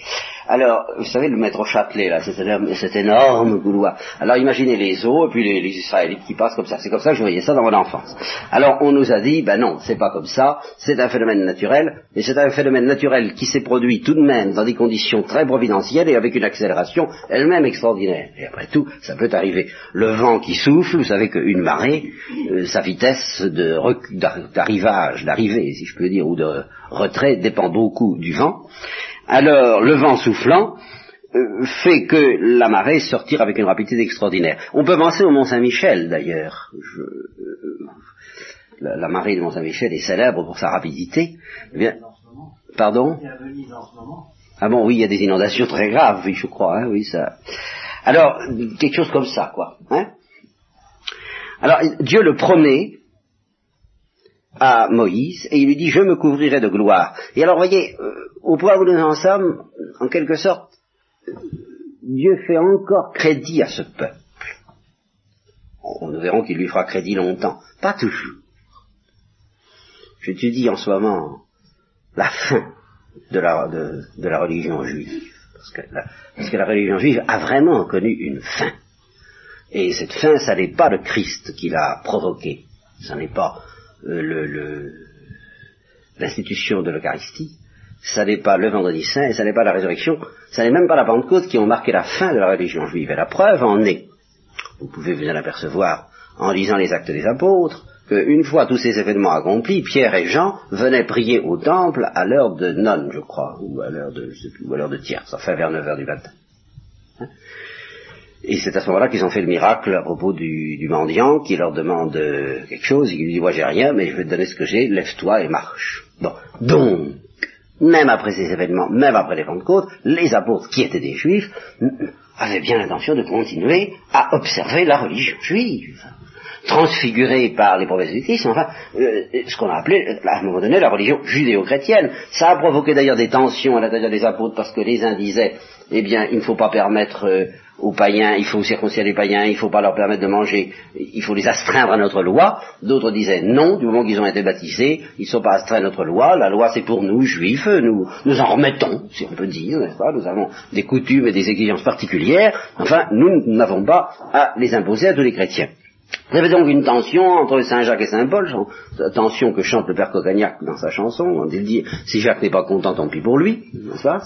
Alors, 0.48 0.86
vous 0.98 1.04
savez, 1.04 1.28
le 1.28 1.36
métro 1.36 1.66
Châtelet, 1.66 2.08
là, 2.08 2.22
cet 2.22 2.96
énorme 2.96 3.62
couloir. 3.62 3.98
Alors, 4.20 4.38
imaginez 4.38 4.78
les 4.78 5.06
eaux, 5.06 5.28
et 5.28 5.32
puis 5.32 5.44
les, 5.44 5.68
Israélites 5.68 6.24
qui 6.26 6.34
passent 6.34 6.56
comme 6.56 6.66
ça. 6.66 6.78
C'est 6.78 6.90
comme 6.90 7.00
ça 7.00 7.12
que 7.12 7.18
je 7.18 7.22
voyais 7.22 7.42
ça 7.42 7.54
dans 7.54 7.64
mon 7.64 7.74
enfance. 7.74 8.16
Alors, 8.52 8.78
on 8.82 8.94
nous 8.94 9.12
a 9.12 9.20
dit, 9.20 9.42
ben 9.42 9.58
non, 9.58 9.80
c'est 9.80 9.98
pas 9.98 10.12
comme 10.12 10.26
ça, 10.26 10.60
c'est 10.78 11.00
un 11.00 11.10
phénomène 11.10 11.44
naturel, 11.44 12.04
et 12.16 12.22
c'est 12.22 12.38
un 12.38 12.50
phénomène 12.50 12.86
naturel 12.86 13.34
qui 13.34 13.46
s'est 13.46 13.62
produit 13.62 14.02
tout 14.02 14.14
de 14.14 14.22
même 14.22 14.54
dans 14.54 14.64
des 14.64 14.76
conditions 14.76 15.24
très 15.24 15.46
providentielles 15.46 16.08
et 16.08 16.16
avec 16.16 16.34
une 16.36 16.44
accélération 16.46 17.08
elle-même 17.30 17.66
extraordinaire. 17.66 18.30
Et 18.38 18.46
après 18.46 18.68
tout, 18.68 18.88
ça 19.02 19.16
peut 19.16 19.30
arriver. 19.34 19.68
Le 19.94 20.12
vent 20.12 20.40
qui 20.40 20.56
souffle, 20.56 20.98
vous 20.98 21.04
savez 21.04 21.30
qu'une 21.30 21.62
marée, 21.62 22.12
euh, 22.52 22.66
sa 22.66 22.82
vitesse 22.82 23.42
de 23.42 23.76
recul 23.76 24.05
d'arrivage, 24.12 25.26
d'arrivée, 25.26 25.74
si 25.74 25.86
je 25.86 25.96
peux 25.96 26.10
dire, 26.10 26.28
ou 26.28 26.36
de 26.36 26.64
retrait 26.90 27.38
dépend 27.38 27.70
beaucoup 27.70 28.18
du 28.18 28.34
vent. 28.34 28.68
Alors, 29.28 29.82
le 29.82 29.96
vent 29.96 30.18
soufflant 30.18 30.76
euh, 31.36 31.66
fait 31.84 32.06
que 32.06 32.38
la 32.58 32.70
marée 32.70 33.00
sortir 33.00 33.42
avec 33.42 33.58
une 33.58 33.66
rapidité 33.66 34.00
extraordinaire. 34.00 34.58
On 34.74 34.86
peut 34.86 34.98
penser 34.98 35.24
au 35.24 35.32
Mont 35.32 35.44
Saint-Michel, 35.44 36.10
d'ailleurs. 36.10 36.72
Euh, 36.76 37.88
la, 38.80 39.08
marée 39.08 39.36
du 39.36 39.42
Mont 39.42 39.52
Saint-Michel 39.52 39.92
est 39.94 40.06
célèbre 40.06 40.46
pour 40.46 40.58
sa 40.58 40.70
rapidité. 40.70 41.36
Eh 41.74 41.78
bien, 41.78 41.96
pardon? 42.78 43.20
Ah 44.62 44.70
bon, 44.70 44.86
oui, 44.86 44.96
il 44.96 45.02
y 45.02 45.04
a 45.04 45.10
des 45.10 45.24
inondations 45.24 45.66
très 45.66 45.90
graves, 45.90 46.22
oui, 46.26 46.34
je 46.34 46.48
crois, 46.48 46.78
hein, 46.78 46.88
oui, 46.88 47.04
ça. 47.04 47.38
Alors, 48.06 48.40
quelque 48.80 48.96
chose 48.96 49.12
comme 49.12 49.26
ça, 49.26 49.52
quoi. 49.54 49.78
Hein? 49.90 50.12
Alors, 51.62 51.80
Dieu 52.00 52.22
le 52.22 52.36
promet, 52.36 53.00
à 54.60 54.88
Moïse 54.90 55.48
et 55.52 55.60
il 55.60 55.68
lui 55.68 55.76
dit 55.76 55.90
je 55.90 56.02
me 56.02 56.16
couvrirai 56.16 56.60
de 56.60 56.70
gloire. 56.70 57.16
Et 57.36 57.44
alors 57.44 57.58
voyez, 57.58 57.96
euh, 58.00 58.14
au 58.42 58.58
point 58.58 58.78
où 58.78 58.86
nous 58.86 59.00
en 59.00 59.16
sommes, 59.16 59.64
en 60.00 60.08
quelque 60.08 60.36
sorte, 60.36 60.72
Dieu 62.02 62.38
fait 62.48 62.58
encore 62.58 63.12
crédit 63.14 63.62
à 63.62 63.68
ce 63.68 63.82
peuple. 63.82 64.16
Nous 66.02 66.20
verrons 66.20 66.44
qu'il 66.44 66.58
lui 66.58 66.68
fera 66.68 66.84
crédit 66.84 67.16
longtemps. 67.16 67.60
Pas 67.82 67.94
toujours. 67.94 68.42
J'étudie 70.22 70.70
en 70.70 70.76
ce 70.76 70.90
moment 70.90 71.42
la 72.16 72.30
fin 72.30 72.74
de 73.32 73.40
la, 73.40 73.68
de, 73.68 74.28
la 74.28 74.40
religion 74.40 74.84
juive. 74.84 75.24
Parce 75.54 75.72
que, 75.72 75.94
la, 75.94 76.06
parce 76.36 76.50
que 76.50 76.58
la 76.58 76.66
religion 76.66 76.98
juive 76.98 77.24
a 77.28 77.40
vraiment 77.40 77.86
connu 77.86 78.10
une 78.10 78.42
fin. 78.42 78.72
Et 79.72 79.94
cette 79.94 80.14
fin, 80.14 80.38
ça 80.38 80.56
n'est 80.56 80.74
pas 80.76 80.90
le 80.90 81.00
Christ 81.00 81.56
qui 81.56 81.70
l'a 81.70 82.02
provoquée. 82.04 82.66
Ça 83.02 83.16
n'est 83.16 83.34
pas 83.34 83.64
euh, 84.06 84.92
l'institution 86.20 86.82
de 86.82 86.92
l'Eucharistie, 86.92 87.52
ça 88.02 88.26
n'est 88.26 88.42
pas 88.42 88.58
le 88.58 88.70
vendredi 88.70 89.04
saint, 89.04 89.32
ça 89.34 89.44
n'est 89.44 89.54
pas 89.54 89.64
la 89.64 89.74
résurrection, 89.74 90.20
ça 90.52 90.64
n'est 90.64 90.72
même 90.72 90.88
pas 90.88 90.96
la 90.96 91.06
Pentecôte 91.06 91.48
qui 91.48 91.58
ont 91.58 91.66
marqué 91.66 91.92
la 91.92 92.04
fin 92.04 92.34
de 92.34 92.40
la 92.40 92.52
religion 92.52 92.86
juive. 92.86 93.10
Et 93.12 93.16
la 93.16 93.26
preuve 93.26 93.64
en 93.64 93.82
est, 93.82 94.06
vous 94.80 94.88
pouvez 94.88 95.14
vous 95.14 95.28
en 95.28 95.36
apercevoir 95.36 96.10
en 96.38 96.52
lisant 96.52 96.78
les 96.78 96.94
actes 96.94 97.12
des 97.12 97.26
apôtres, 97.26 97.86
qu'une 98.08 98.44
fois 98.44 98.68
tous 98.68 98.78
ces 98.78 99.00
événements 99.00 99.32
accomplis, 99.32 99.82
Pierre 99.82 100.14
et 100.14 100.28
Jean 100.28 100.60
venaient 100.72 101.06
prier 101.06 101.40
au 101.40 101.58
temple 101.58 102.06
à 102.14 102.26
l'heure 102.26 102.56
de 102.56 102.72
nonne, 102.72 103.10
je 103.12 103.20
crois, 103.20 103.58
ou 103.62 103.82
à 103.82 103.90
l'heure 103.90 104.12
de, 104.12 104.32
je 104.32 104.98
tierce, 104.98 105.34
enfin 105.34 105.56
vers 105.56 105.72
9 105.72 105.88
heures 105.88 105.98
du 105.98 106.06
matin. 106.06 106.30
Hein? 107.20 107.28
Et 108.48 108.58
c'est 108.58 108.76
à 108.76 108.82
ce 108.82 108.88
moment-là 108.88 109.08
qu'ils 109.08 109.26
ont 109.26 109.30
fait 109.30 109.42
le 109.42 109.48
miracle 109.48 109.94
à 109.94 110.02
propos 110.02 110.34
du, 110.34 110.86
mendiant 110.90 111.40
qui 111.40 111.58
leur 111.58 111.72
demande 111.72 112.16
euh, 112.16 112.66
quelque 112.70 112.86
chose. 112.86 113.12
Il 113.12 113.20
lui 113.26 113.34
dit, 113.34 113.40
moi 113.40 113.52
j'ai 113.52 113.64
rien, 113.64 113.94
mais 113.94 114.08
je 114.08 114.16
vais 114.16 114.26
te 114.26 114.30
donner 114.30 114.46
ce 114.46 114.56
que 114.56 114.66
j'ai, 114.66 114.88
lève-toi 114.88 115.42
et 115.42 115.48
marche. 115.48 116.06
Bon. 116.22 116.34
Donc, 116.62 117.16
même 117.82 118.10
après 118.10 118.32
ces 118.32 118.52
événements, 118.52 118.90
même 118.90 119.16
après 119.16 119.36
les 119.36 119.46
Pentecôtes, 119.46 119.90
les 120.04 120.34
apôtres 120.34 120.70
qui 120.70 120.84
étaient 120.84 121.00
des 121.00 121.16
juifs 121.16 121.50
avaient 122.38 122.62
bien 122.62 122.78
l'intention 122.78 123.16
de 123.16 123.24
continuer 123.24 123.94
à 124.14 124.36
observer 124.36 124.86
la 124.86 124.98
religion 124.98 125.38
juive 125.42 126.02
transfigurée 126.68 127.50
par 127.50 127.78
les 127.78 127.86
promesses 127.86 128.12
du 128.12 128.24
Christ, 128.24 128.46
enfin, 128.48 128.68
euh, 129.00 129.24
ce 129.48 129.56
qu'on 129.56 129.70
a 129.70 129.80
appelé, 129.80 130.20
à 130.26 130.40
un 130.40 130.44
moment 130.44 130.62
donné, 130.62 130.80
la 130.80 130.90
religion 130.90 131.20
judéo-chrétienne. 131.24 132.12
Ça 132.32 132.50
a 132.50 132.56
provoqué 132.58 132.94
d'ailleurs 132.94 133.16
des 133.16 133.30
tensions 133.30 133.78
à 133.78 133.82
l'intérieur 133.82 134.10
des 134.10 134.26
apôtres 134.26 134.56
parce 134.56 134.72
que 134.72 134.82
les 134.82 135.04
uns 135.04 135.16
disaient, 135.16 135.56
eh 135.92 136.02
bien, 136.02 136.28
il 136.32 136.38
ne 136.38 136.44
faut 136.44 136.56
pas 136.56 136.70
permettre 136.70 137.26
euh, 137.26 137.46
aux 137.80 137.92
païens, 137.92 138.36
il 138.36 138.46
faut 138.46 138.64
circoncire 138.64 139.04
les 139.04 139.14
païens, 139.14 139.46
il 139.46 139.54
ne 139.54 139.58
faut 139.58 139.70
pas 139.70 139.82
leur 139.82 139.96
permettre 139.96 140.22
de 140.22 140.28
manger, 140.28 140.72
il 140.96 141.22
faut 141.22 141.34
les 141.34 141.48
astreindre 141.48 141.92
à 141.92 141.98
notre 141.98 142.22
loi. 142.24 142.62
D'autres 142.82 143.12
disaient 143.12 143.42
non, 143.42 143.78
du 143.78 143.86
moment 143.86 144.06
qu'ils 144.06 144.20
ont 144.20 144.26
été 144.26 144.44
baptisés, 144.44 145.02
ils 145.18 145.24
ne 145.24 145.28
sont 145.28 145.42
pas 145.42 145.56
astreints 145.56 145.78
à 145.78 145.82
notre 145.82 146.04
loi, 146.04 146.38
la 146.38 146.50
loi 146.50 146.70
c'est 146.74 146.86
pour 146.86 147.04
nous, 147.04 147.22
juifs, 147.22 147.68
nous, 147.68 148.08
nous 148.26 148.40
en 148.40 148.46
remettons, 148.46 149.04
si 149.12 149.28
on 149.30 149.36
peut 149.36 149.48
dire, 149.48 149.80
n'est-ce 149.80 149.98
pas? 149.98 150.12
Nous 150.14 150.28
avons 150.28 150.50
des 150.72 150.84
coutumes 150.84 151.28
et 151.28 151.32
des 151.32 151.50
exigences 151.50 151.84
particulières, 151.84 152.58
enfin, 152.78 153.08
nous 153.12 153.44
n'avons 153.48 153.84
pas 153.84 154.10
à 154.32 154.54
les 154.58 154.74
imposer 154.74 155.10
à 155.10 155.14
tous 155.14 155.22
les 155.22 155.34
chrétiens. 155.34 155.70
Vous 156.32 156.38
avez 156.38 156.50
donc 156.50 156.68
une 156.68 156.84
tension 156.84 157.24
entre 157.24 157.62
Saint 157.62 157.82
Jacques 157.82 158.02
et 158.02 158.08
Saint 158.08 158.28
Paul, 158.28 158.48
tension 159.14 159.54
que 159.54 159.64
chante 159.64 159.88
le 159.88 159.96
père 159.96 160.12
Cogagnac 160.12 160.58
dans 160.64 160.78
sa 160.78 160.90
chanson, 160.90 161.48
il 161.52 161.64
dit 161.64 161.84
si 162.06 162.20
Jacques 162.20 162.42
n'est 162.42 162.50
pas 162.50 162.64
content, 162.64 162.94
tant 162.94 163.08
pis 163.10 163.22
pour 163.22 163.38
lui, 163.38 163.66
n'est-ce 163.74 164.04
pas? 164.04 164.22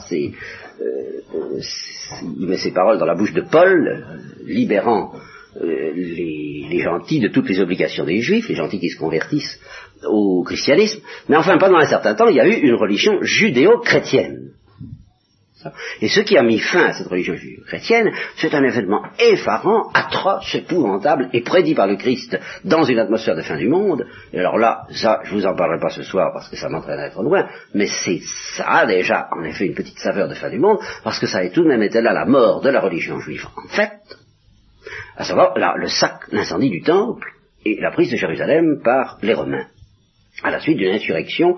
Il 2.37 2.47
met 2.47 2.57
ses 2.57 2.71
paroles 2.71 2.97
dans 2.97 3.05
la 3.05 3.15
bouche 3.15 3.33
de 3.33 3.41
Paul, 3.41 4.05
libérant 4.45 5.13
euh, 5.57 5.91
les, 5.93 6.65
les, 6.69 6.79
gentils 6.79 7.19
de 7.19 7.27
toutes 7.27 7.49
les 7.49 7.59
obligations 7.59 8.05
des 8.05 8.21
juifs, 8.21 8.49
les 8.49 8.55
gentils 8.55 8.79
qui 8.79 8.89
se 8.89 8.99
convertissent 8.99 9.59
au 10.07 10.43
christianisme, 10.43 11.01
mais 11.27 11.35
enfin 11.35 11.57
pendant 11.57 11.77
un 11.77 11.85
certain 11.85 12.15
temps, 12.15 12.27
il 12.27 12.35
y 12.35 12.39
a 12.39 12.47
eu 12.47 12.53
une 12.53 12.75
religion 12.75 13.21
judéo-chrétienne. 13.21 14.51
Et 16.01 16.07
ce 16.07 16.21
qui 16.21 16.37
a 16.37 16.43
mis 16.43 16.59
fin 16.59 16.85
à 16.85 16.93
cette 16.93 17.07
religion 17.07 17.35
chrétienne, 17.65 18.11
c'est 18.37 18.53
un 18.53 18.63
événement 18.63 19.03
effarant, 19.19 19.89
atroce, 19.93 20.55
épouvantable 20.55 21.29
et 21.33 21.41
prédit 21.41 21.75
par 21.75 21.87
le 21.87 21.97
Christ 21.97 22.39
dans 22.63 22.83
une 22.83 22.99
atmosphère 22.99 23.35
de 23.35 23.41
fin 23.41 23.57
du 23.57 23.67
monde. 23.67 24.05
Et 24.31 24.39
alors 24.39 24.57
là, 24.57 24.83
ça, 24.91 25.19
je 25.23 25.33
vous 25.33 25.45
en 25.45 25.55
parlerai 25.55 25.79
pas 25.79 25.89
ce 25.89 26.03
soir 26.03 26.31
parce 26.33 26.47
que 26.47 26.55
ça 26.55 26.69
m'entraîne 26.69 26.99
à 26.99 27.07
être 27.07 27.21
loin, 27.21 27.47
mais 27.73 27.87
c'est 27.87 28.21
ça 28.55 28.65
a 28.67 28.85
déjà 28.85 29.27
en 29.31 29.43
effet 29.43 29.65
une 29.65 29.75
petite 29.75 29.99
saveur 29.99 30.29
de 30.29 30.33
fin 30.33 30.49
du 30.49 30.59
monde 30.59 30.79
parce 31.03 31.19
que 31.19 31.27
ça 31.27 31.39
a 31.39 31.49
tout 31.49 31.63
de 31.63 31.67
même 31.67 31.83
été 31.83 32.01
là 32.01 32.13
la 32.13 32.25
mort 32.25 32.61
de 32.61 32.69
la 32.69 32.79
religion 32.79 33.19
juive 33.19 33.45
en 33.57 33.67
fait, 33.67 33.91
à 35.17 35.25
savoir 35.25 35.57
là, 35.57 35.75
le 35.77 35.87
sac, 35.87 36.21
l'incendie 36.31 36.69
du 36.69 36.81
temple 36.81 37.33
et 37.65 37.77
la 37.81 37.91
prise 37.91 38.11
de 38.11 38.15
Jérusalem 38.15 38.81
par 38.81 39.17
les 39.21 39.33
Romains 39.33 39.67
à 40.43 40.51
la 40.51 40.59
suite 40.59 40.77
d'une 40.77 40.93
insurrection 40.93 41.57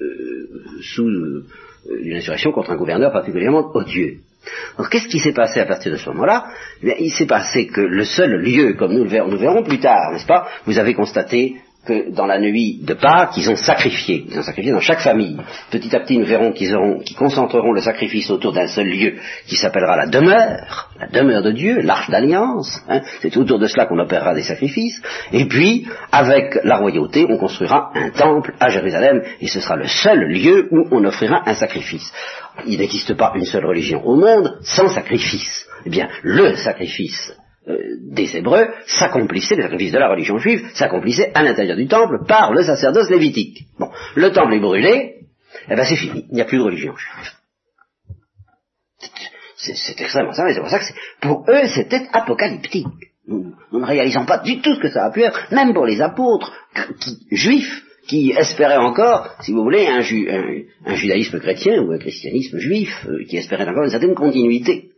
euh, 0.00 0.48
sous 0.82 1.08
une 2.02 2.16
insurrection 2.16 2.52
contre 2.52 2.70
un 2.70 2.76
gouverneur 2.76 3.12
particulièrement 3.12 3.70
odieux. 3.74 4.18
Alors 4.76 4.88
qu'est-ce 4.88 5.08
qui 5.08 5.18
s'est 5.18 5.32
passé 5.32 5.60
à 5.60 5.66
partir 5.66 5.92
de 5.92 5.96
ce 5.96 6.08
moment-là? 6.10 6.46
Eh 6.82 6.94
Il 7.02 7.10
s'est 7.10 7.26
passé 7.26 7.66
que 7.66 7.80
le 7.80 8.04
seul 8.04 8.36
lieu, 8.40 8.74
comme 8.74 8.92
nous 8.92 9.04
le 9.04 9.10
verrons, 9.10 9.28
nous 9.28 9.38
verrons 9.38 9.62
plus 9.62 9.80
tard, 9.80 10.12
n'est-ce 10.12 10.26
pas? 10.26 10.48
Vous 10.64 10.78
avez 10.78 10.94
constaté 10.94 11.56
que 11.86 12.10
dans 12.14 12.26
la 12.26 12.38
nuit 12.38 12.80
de 12.82 12.94
Pâques, 12.94 13.36
ils 13.36 13.48
ont 13.50 13.56
sacrifié, 13.56 14.26
ils 14.28 14.38
ont 14.38 14.42
sacrifié 14.42 14.72
dans 14.72 14.80
chaque 14.80 15.00
famille. 15.00 15.36
Petit 15.70 15.94
à 15.94 16.00
petit, 16.00 16.18
nous 16.18 16.26
verrons 16.26 16.52
qu'ils 16.52 17.16
concentreront 17.16 17.72
le 17.72 17.80
sacrifice 17.80 18.30
autour 18.30 18.52
d'un 18.52 18.66
seul 18.66 18.86
lieu 18.86 19.14
qui 19.46 19.56
s'appellera 19.56 19.96
la 19.96 20.06
demeure, 20.06 20.90
la 21.00 21.06
demeure 21.06 21.42
de 21.42 21.52
Dieu, 21.52 21.80
l'arche 21.80 22.10
d'alliance. 22.10 22.80
Hein. 22.88 23.00
C'est 23.20 23.36
autour 23.36 23.58
de 23.58 23.66
cela 23.66 23.86
qu'on 23.86 23.98
opérera 23.98 24.34
des 24.34 24.42
sacrifices. 24.42 25.00
Et 25.32 25.46
puis, 25.46 25.86
avec 26.12 26.58
la 26.64 26.76
royauté, 26.76 27.26
on 27.28 27.38
construira 27.38 27.90
un 27.94 28.10
temple 28.10 28.54
à 28.60 28.68
Jérusalem, 28.68 29.22
et 29.40 29.48
ce 29.48 29.60
sera 29.60 29.76
le 29.76 29.86
seul 29.86 30.20
lieu 30.20 30.68
où 30.70 30.88
on 30.90 31.04
offrira 31.04 31.42
un 31.46 31.54
sacrifice. 31.54 32.12
Il 32.66 32.80
n'existe 32.80 33.14
pas 33.14 33.32
une 33.34 33.44
seule 33.44 33.66
religion 33.66 34.04
au 34.04 34.16
monde 34.16 34.58
sans 34.62 34.88
sacrifice. 34.88 35.66
Eh 35.86 35.90
bien, 35.90 36.08
le 36.22 36.56
sacrifice 36.56 37.37
euh, 37.68 37.76
des 38.10 38.36
Hébreux 38.36 38.68
s'accomplissait, 38.86 39.56
le 39.56 39.62
sacrifice 39.62 39.92
de 39.92 39.98
la 39.98 40.10
religion 40.10 40.38
juive 40.38 40.66
s'accomplissait 40.74 41.32
à 41.34 41.42
l'intérieur 41.42 41.76
du 41.76 41.86
temple 41.86 42.24
par 42.26 42.52
le 42.52 42.62
sacerdoce 42.62 43.10
lévitique. 43.10 43.66
Bon, 43.78 43.90
le 44.14 44.30
temple 44.32 44.54
est 44.54 44.60
brûlé, 44.60 45.16
eh 45.68 45.74
ben 45.74 45.84
c'est 45.84 45.96
fini, 45.96 46.26
il 46.30 46.34
n'y 46.34 46.40
a 46.40 46.44
plus 46.44 46.58
de 46.58 46.62
religion 46.62 46.94
juive. 46.96 47.32
C'est 49.56 50.00
extrêmement 50.00 50.32
simple, 50.32 50.52
c'est 50.54 50.60
pour 50.60 50.70
ça 50.70 50.78
que 50.78 50.84
pour 51.20 51.44
eux 51.48 51.66
c'était 51.74 52.06
apocalyptique. 52.12 52.86
Nous, 53.26 53.52
ne 53.72 53.84
réalisons 53.84 54.24
pas 54.24 54.38
du 54.38 54.60
tout 54.62 54.74
ce 54.74 54.80
que 54.80 54.88
ça 54.88 55.04
a 55.04 55.10
pu 55.10 55.22
être, 55.22 55.52
même 55.52 55.74
pour 55.74 55.84
les 55.84 56.00
apôtres 56.00 56.52
juifs 57.30 57.84
qui 58.06 58.32
espéraient 58.32 58.78
encore, 58.78 59.36
si 59.42 59.52
vous 59.52 59.62
voulez, 59.62 59.86
un, 59.86 60.00
un, 60.00 60.94
judaïsme 60.94 61.38
chrétien 61.38 61.82
ou 61.82 61.92
un 61.92 61.98
christianisme 61.98 62.58
juif, 62.58 63.06
euh, 63.06 63.24
qui 63.28 63.36
espéraient 63.36 63.68
encore 63.68 63.84
une 63.84 63.90
certaine 63.90 64.14
continuité. 64.14 64.92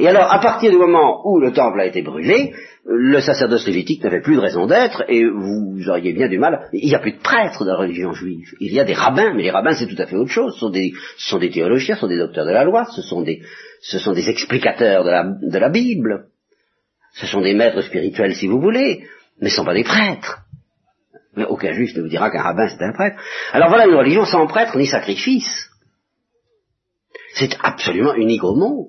Et 0.00 0.08
alors, 0.08 0.32
à 0.32 0.40
partir 0.40 0.70
du 0.70 0.76
moment 0.76 1.22
où 1.24 1.38
le 1.38 1.52
temple 1.52 1.80
a 1.80 1.86
été 1.86 2.02
brûlé, 2.02 2.52
le 2.84 3.20
sacerdoce 3.20 3.66
lévitique 3.66 4.02
n'avait 4.02 4.20
plus 4.20 4.34
de 4.34 4.40
raison 4.40 4.66
d'être, 4.66 5.04
et 5.08 5.24
vous 5.24 5.88
auriez 5.88 6.12
bien 6.12 6.28
du 6.28 6.38
mal. 6.38 6.68
Il 6.72 6.88
n'y 6.88 6.94
a 6.94 6.98
plus 6.98 7.12
de 7.12 7.20
prêtres 7.20 7.64
de 7.64 7.70
la 7.70 7.76
religion 7.76 8.12
juive. 8.12 8.48
Il 8.58 8.72
y 8.72 8.80
a 8.80 8.84
des 8.84 8.94
rabbins, 8.94 9.34
mais 9.34 9.44
les 9.44 9.50
rabbins 9.50 9.74
c'est 9.74 9.86
tout 9.86 10.00
à 10.00 10.06
fait 10.06 10.16
autre 10.16 10.32
chose. 10.32 10.54
Ce 10.54 10.60
sont 10.60 11.38
des, 11.38 11.50
théologiens, 11.50 11.94
ce 11.94 12.00
sont 12.00 12.08
des 12.08 12.18
docteurs 12.18 12.46
de 12.46 12.50
la 12.50 12.64
loi, 12.64 12.86
ce 12.86 13.02
sont 13.02 13.22
des, 13.22 14.28
explicateurs 14.28 15.04
de 15.04 15.10
la, 15.10 15.24
de 15.24 15.58
la 15.58 15.68
Bible. 15.68 16.26
Ce 17.14 17.26
sont 17.26 17.42
des 17.42 17.54
maîtres 17.54 17.82
spirituels 17.82 18.34
si 18.34 18.46
vous 18.46 18.60
voulez, 18.60 19.06
mais 19.40 19.48
ce 19.48 19.54
ne 19.54 19.56
sont 19.58 19.64
pas 19.64 19.74
des 19.74 19.84
prêtres. 19.84 20.40
Mais 21.36 21.44
aucun 21.44 21.72
juif 21.72 21.94
ne 21.96 22.02
vous 22.02 22.08
dira 22.08 22.30
qu'un 22.30 22.42
rabbin 22.42 22.68
c'est 22.68 22.82
un 22.82 22.92
prêtre. 22.92 23.16
Alors 23.52 23.68
voilà 23.68 23.86
une 23.86 23.94
religion 23.94 24.24
sans 24.24 24.46
prêtre 24.46 24.76
ni 24.76 24.86
sacrifice. 24.86 25.70
C'est 27.34 27.56
absolument 27.62 28.14
unique 28.14 28.44
au 28.44 28.54
monde. 28.54 28.88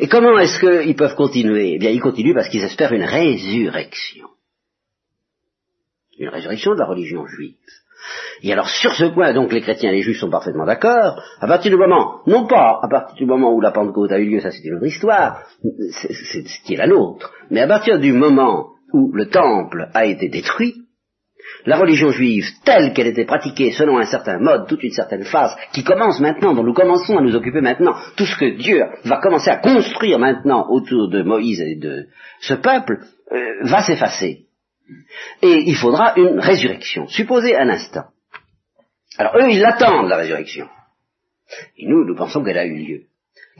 Et 0.00 0.08
comment 0.08 0.38
est-ce 0.38 0.58
qu'ils 0.58 0.96
peuvent 0.96 1.14
continuer? 1.14 1.74
Eh 1.74 1.78
bien, 1.78 1.90
ils 1.90 2.00
continuent 2.00 2.34
parce 2.34 2.48
qu'ils 2.48 2.64
espèrent 2.64 2.94
une 2.94 3.04
résurrection. 3.04 4.28
Une 6.18 6.30
résurrection 6.30 6.72
de 6.72 6.78
la 6.78 6.86
religion 6.86 7.26
juive. 7.26 7.56
Et 8.42 8.50
alors, 8.50 8.70
sur 8.70 8.94
ce 8.94 9.04
point, 9.04 9.34
donc, 9.34 9.52
les 9.52 9.60
chrétiens 9.60 9.90
et 9.90 9.96
les 9.96 10.02
juifs 10.02 10.18
sont 10.18 10.30
parfaitement 10.30 10.64
d'accord, 10.64 11.22
à 11.38 11.46
partir 11.46 11.70
du 11.70 11.76
moment, 11.76 12.22
non 12.26 12.46
pas 12.46 12.80
à 12.82 12.88
partir 12.88 13.14
du 13.14 13.26
moment 13.26 13.52
où 13.52 13.60
la 13.60 13.72
Pentecôte 13.72 14.10
a 14.12 14.18
eu 14.18 14.30
lieu, 14.30 14.40
ça 14.40 14.50
c'est 14.50 14.64
une 14.64 14.76
autre 14.76 14.86
histoire, 14.86 15.42
c'est 15.90 16.14
ce 16.14 16.64
qui 16.64 16.72
est 16.72 16.78
la 16.78 16.86
nôtre, 16.86 17.30
mais 17.50 17.60
à 17.60 17.68
partir 17.68 17.98
du 17.98 18.14
moment 18.14 18.70
où 18.94 19.12
le 19.12 19.28
temple 19.28 19.90
a 19.92 20.06
été 20.06 20.30
détruit, 20.30 20.86
la 21.66 21.78
religion 21.78 22.10
juive 22.10 22.46
telle 22.64 22.92
qu'elle 22.92 23.06
était 23.06 23.24
pratiquée 23.24 23.72
selon 23.72 23.98
un 23.98 24.04
certain 24.04 24.38
mode, 24.38 24.66
toute 24.66 24.82
une 24.82 24.92
certaine 24.92 25.24
phase, 25.24 25.56
qui 25.72 25.84
commence 25.84 26.20
maintenant, 26.20 26.54
dont 26.54 26.62
nous 26.62 26.74
commençons 26.74 27.18
à 27.18 27.22
nous 27.22 27.36
occuper 27.36 27.60
maintenant, 27.60 27.94
tout 28.16 28.26
ce 28.26 28.36
que 28.36 28.56
Dieu 28.56 28.84
va 29.04 29.20
commencer 29.20 29.50
à 29.50 29.56
construire 29.56 30.18
maintenant 30.18 30.66
autour 30.68 31.08
de 31.08 31.22
Moïse 31.22 31.60
et 31.60 31.76
de 31.76 32.06
ce 32.40 32.54
peuple, 32.54 33.00
euh, 33.32 33.38
va 33.62 33.82
s'effacer. 33.82 34.46
Et 35.42 35.62
il 35.66 35.76
faudra 35.76 36.14
une 36.16 36.40
résurrection. 36.40 37.06
Supposez 37.06 37.56
un 37.56 37.68
instant. 37.68 38.06
Alors 39.18 39.36
eux, 39.36 39.50
ils 39.50 39.60
l'attendent, 39.60 40.08
la 40.08 40.16
résurrection. 40.16 40.68
Et 41.76 41.86
nous, 41.86 42.04
nous 42.04 42.14
pensons 42.14 42.42
qu'elle 42.42 42.58
a 42.58 42.66
eu 42.66 42.76
lieu 42.76 43.02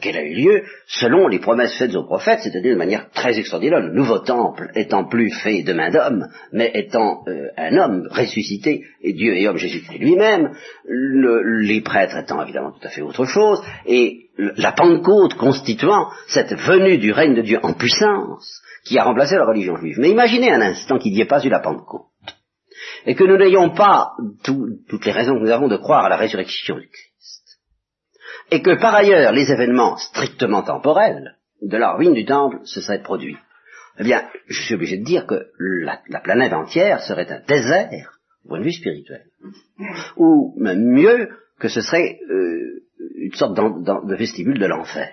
qu'elle 0.00 0.16
a 0.16 0.22
eu 0.22 0.34
lieu 0.34 0.62
selon 0.86 1.28
les 1.28 1.38
promesses 1.38 1.76
faites 1.78 1.94
aux 1.94 2.04
prophètes, 2.04 2.40
c'est-à-dire 2.42 2.72
de 2.72 2.78
manière 2.78 3.10
très 3.10 3.38
extraordinaire, 3.38 3.80
le 3.80 3.92
nouveau 3.92 4.18
temple 4.18 4.70
étant 4.74 5.04
plus 5.04 5.30
fait 5.30 5.62
de 5.62 5.72
main 5.72 5.90
d'homme, 5.90 6.26
mais 6.52 6.70
étant 6.74 7.22
euh, 7.28 7.48
un 7.56 7.76
homme 7.76 8.08
ressuscité, 8.10 8.84
et 9.02 9.12
Dieu 9.12 9.36
et 9.36 9.48
homme 9.48 9.56
Jésus-Christ 9.56 9.98
lui-même, 9.98 10.54
les 10.86 11.80
prêtres 11.82 12.16
étant 12.16 12.42
évidemment 12.42 12.72
tout 12.72 12.86
à 12.86 12.90
fait 12.90 13.02
autre 13.02 13.24
chose, 13.24 13.62
et 13.86 14.30
la 14.56 14.72
Pentecôte 14.72 15.34
constituant 15.34 16.08
cette 16.28 16.54
venue 16.54 16.98
du 16.98 17.12
règne 17.12 17.34
de 17.34 17.42
Dieu 17.42 17.58
en 17.62 17.74
puissance, 17.74 18.62
qui 18.84 18.98
a 18.98 19.04
remplacé 19.04 19.36
la 19.36 19.44
religion 19.44 19.76
juive. 19.76 19.98
Mais 19.98 20.10
imaginez 20.10 20.50
un 20.50 20.62
instant 20.62 20.98
qu'il 20.98 21.12
n'y 21.12 21.20
ait 21.20 21.26
pas 21.26 21.44
eu 21.44 21.50
la 21.50 21.60
Pentecôte, 21.60 22.06
et 23.06 23.14
que 23.14 23.24
nous 23.24 23.36
n'ayons 23.36 23.70
pas 23.70 24.12
toutes 24.44 25.04
les 25.04 25.12
raisons 25.12 25.34
que 25.34 25.44
nous 25.44 25.50
avons 25.50 25.68
de 25.68 25.76
croire 25.76 26.06
à 26.06 26.08
la 26.08 26.16
résurrection 26.16 26.76
du 26.76 26.88
Christ 26.88 27.10
et 28.50 28.62
que 28.62 28.80
par 28.80 28.94
ailleurs 28.94 29.32
les 29.32 29.50
événements 29.50 29.96
strictement 29.96 30.62
temporels 30.62 31.36
de 31.62 31.76
la 31.76 31.92
ruine 31.92 32.14
du 32.14 32.24
temple 32.24 32.58
se 32.64 32.80
seraient 32.80 33.02
produits, 33.02 33.36
eh 33.98 34.04
bien, 34.04 34.24
je 34.46 34.62
suis 34.62 34.74
obligé 34.74 34.96
de 34.96 35.04
dire 35.04 35.26
que 35.26 35.48
la, 35.58 36.20
planète 36.20 36.52
entière 36.52 37.02
serait 37.02 37.30
un 37.30 37.40
désert 37.46 38.18
au 38.44 38.48
point 38.48 38.58
de 38.60 38.64
vue 38.64 38.72
spirituel. 38.72 39.26
Ou 40.16 40.54
même 40.58 40.82
mieux, 40.82 41.28
que 41.58 41.68
ce 41.68 41.82
serait 41.82 42.18
euh, 42.30 42.82
une 43.16 43.34
sorte 43.34 43.54
de 43.54 44.14
vestibule 44.14 44.58
de 44.58 44.66
l'enfer 44.66 45.10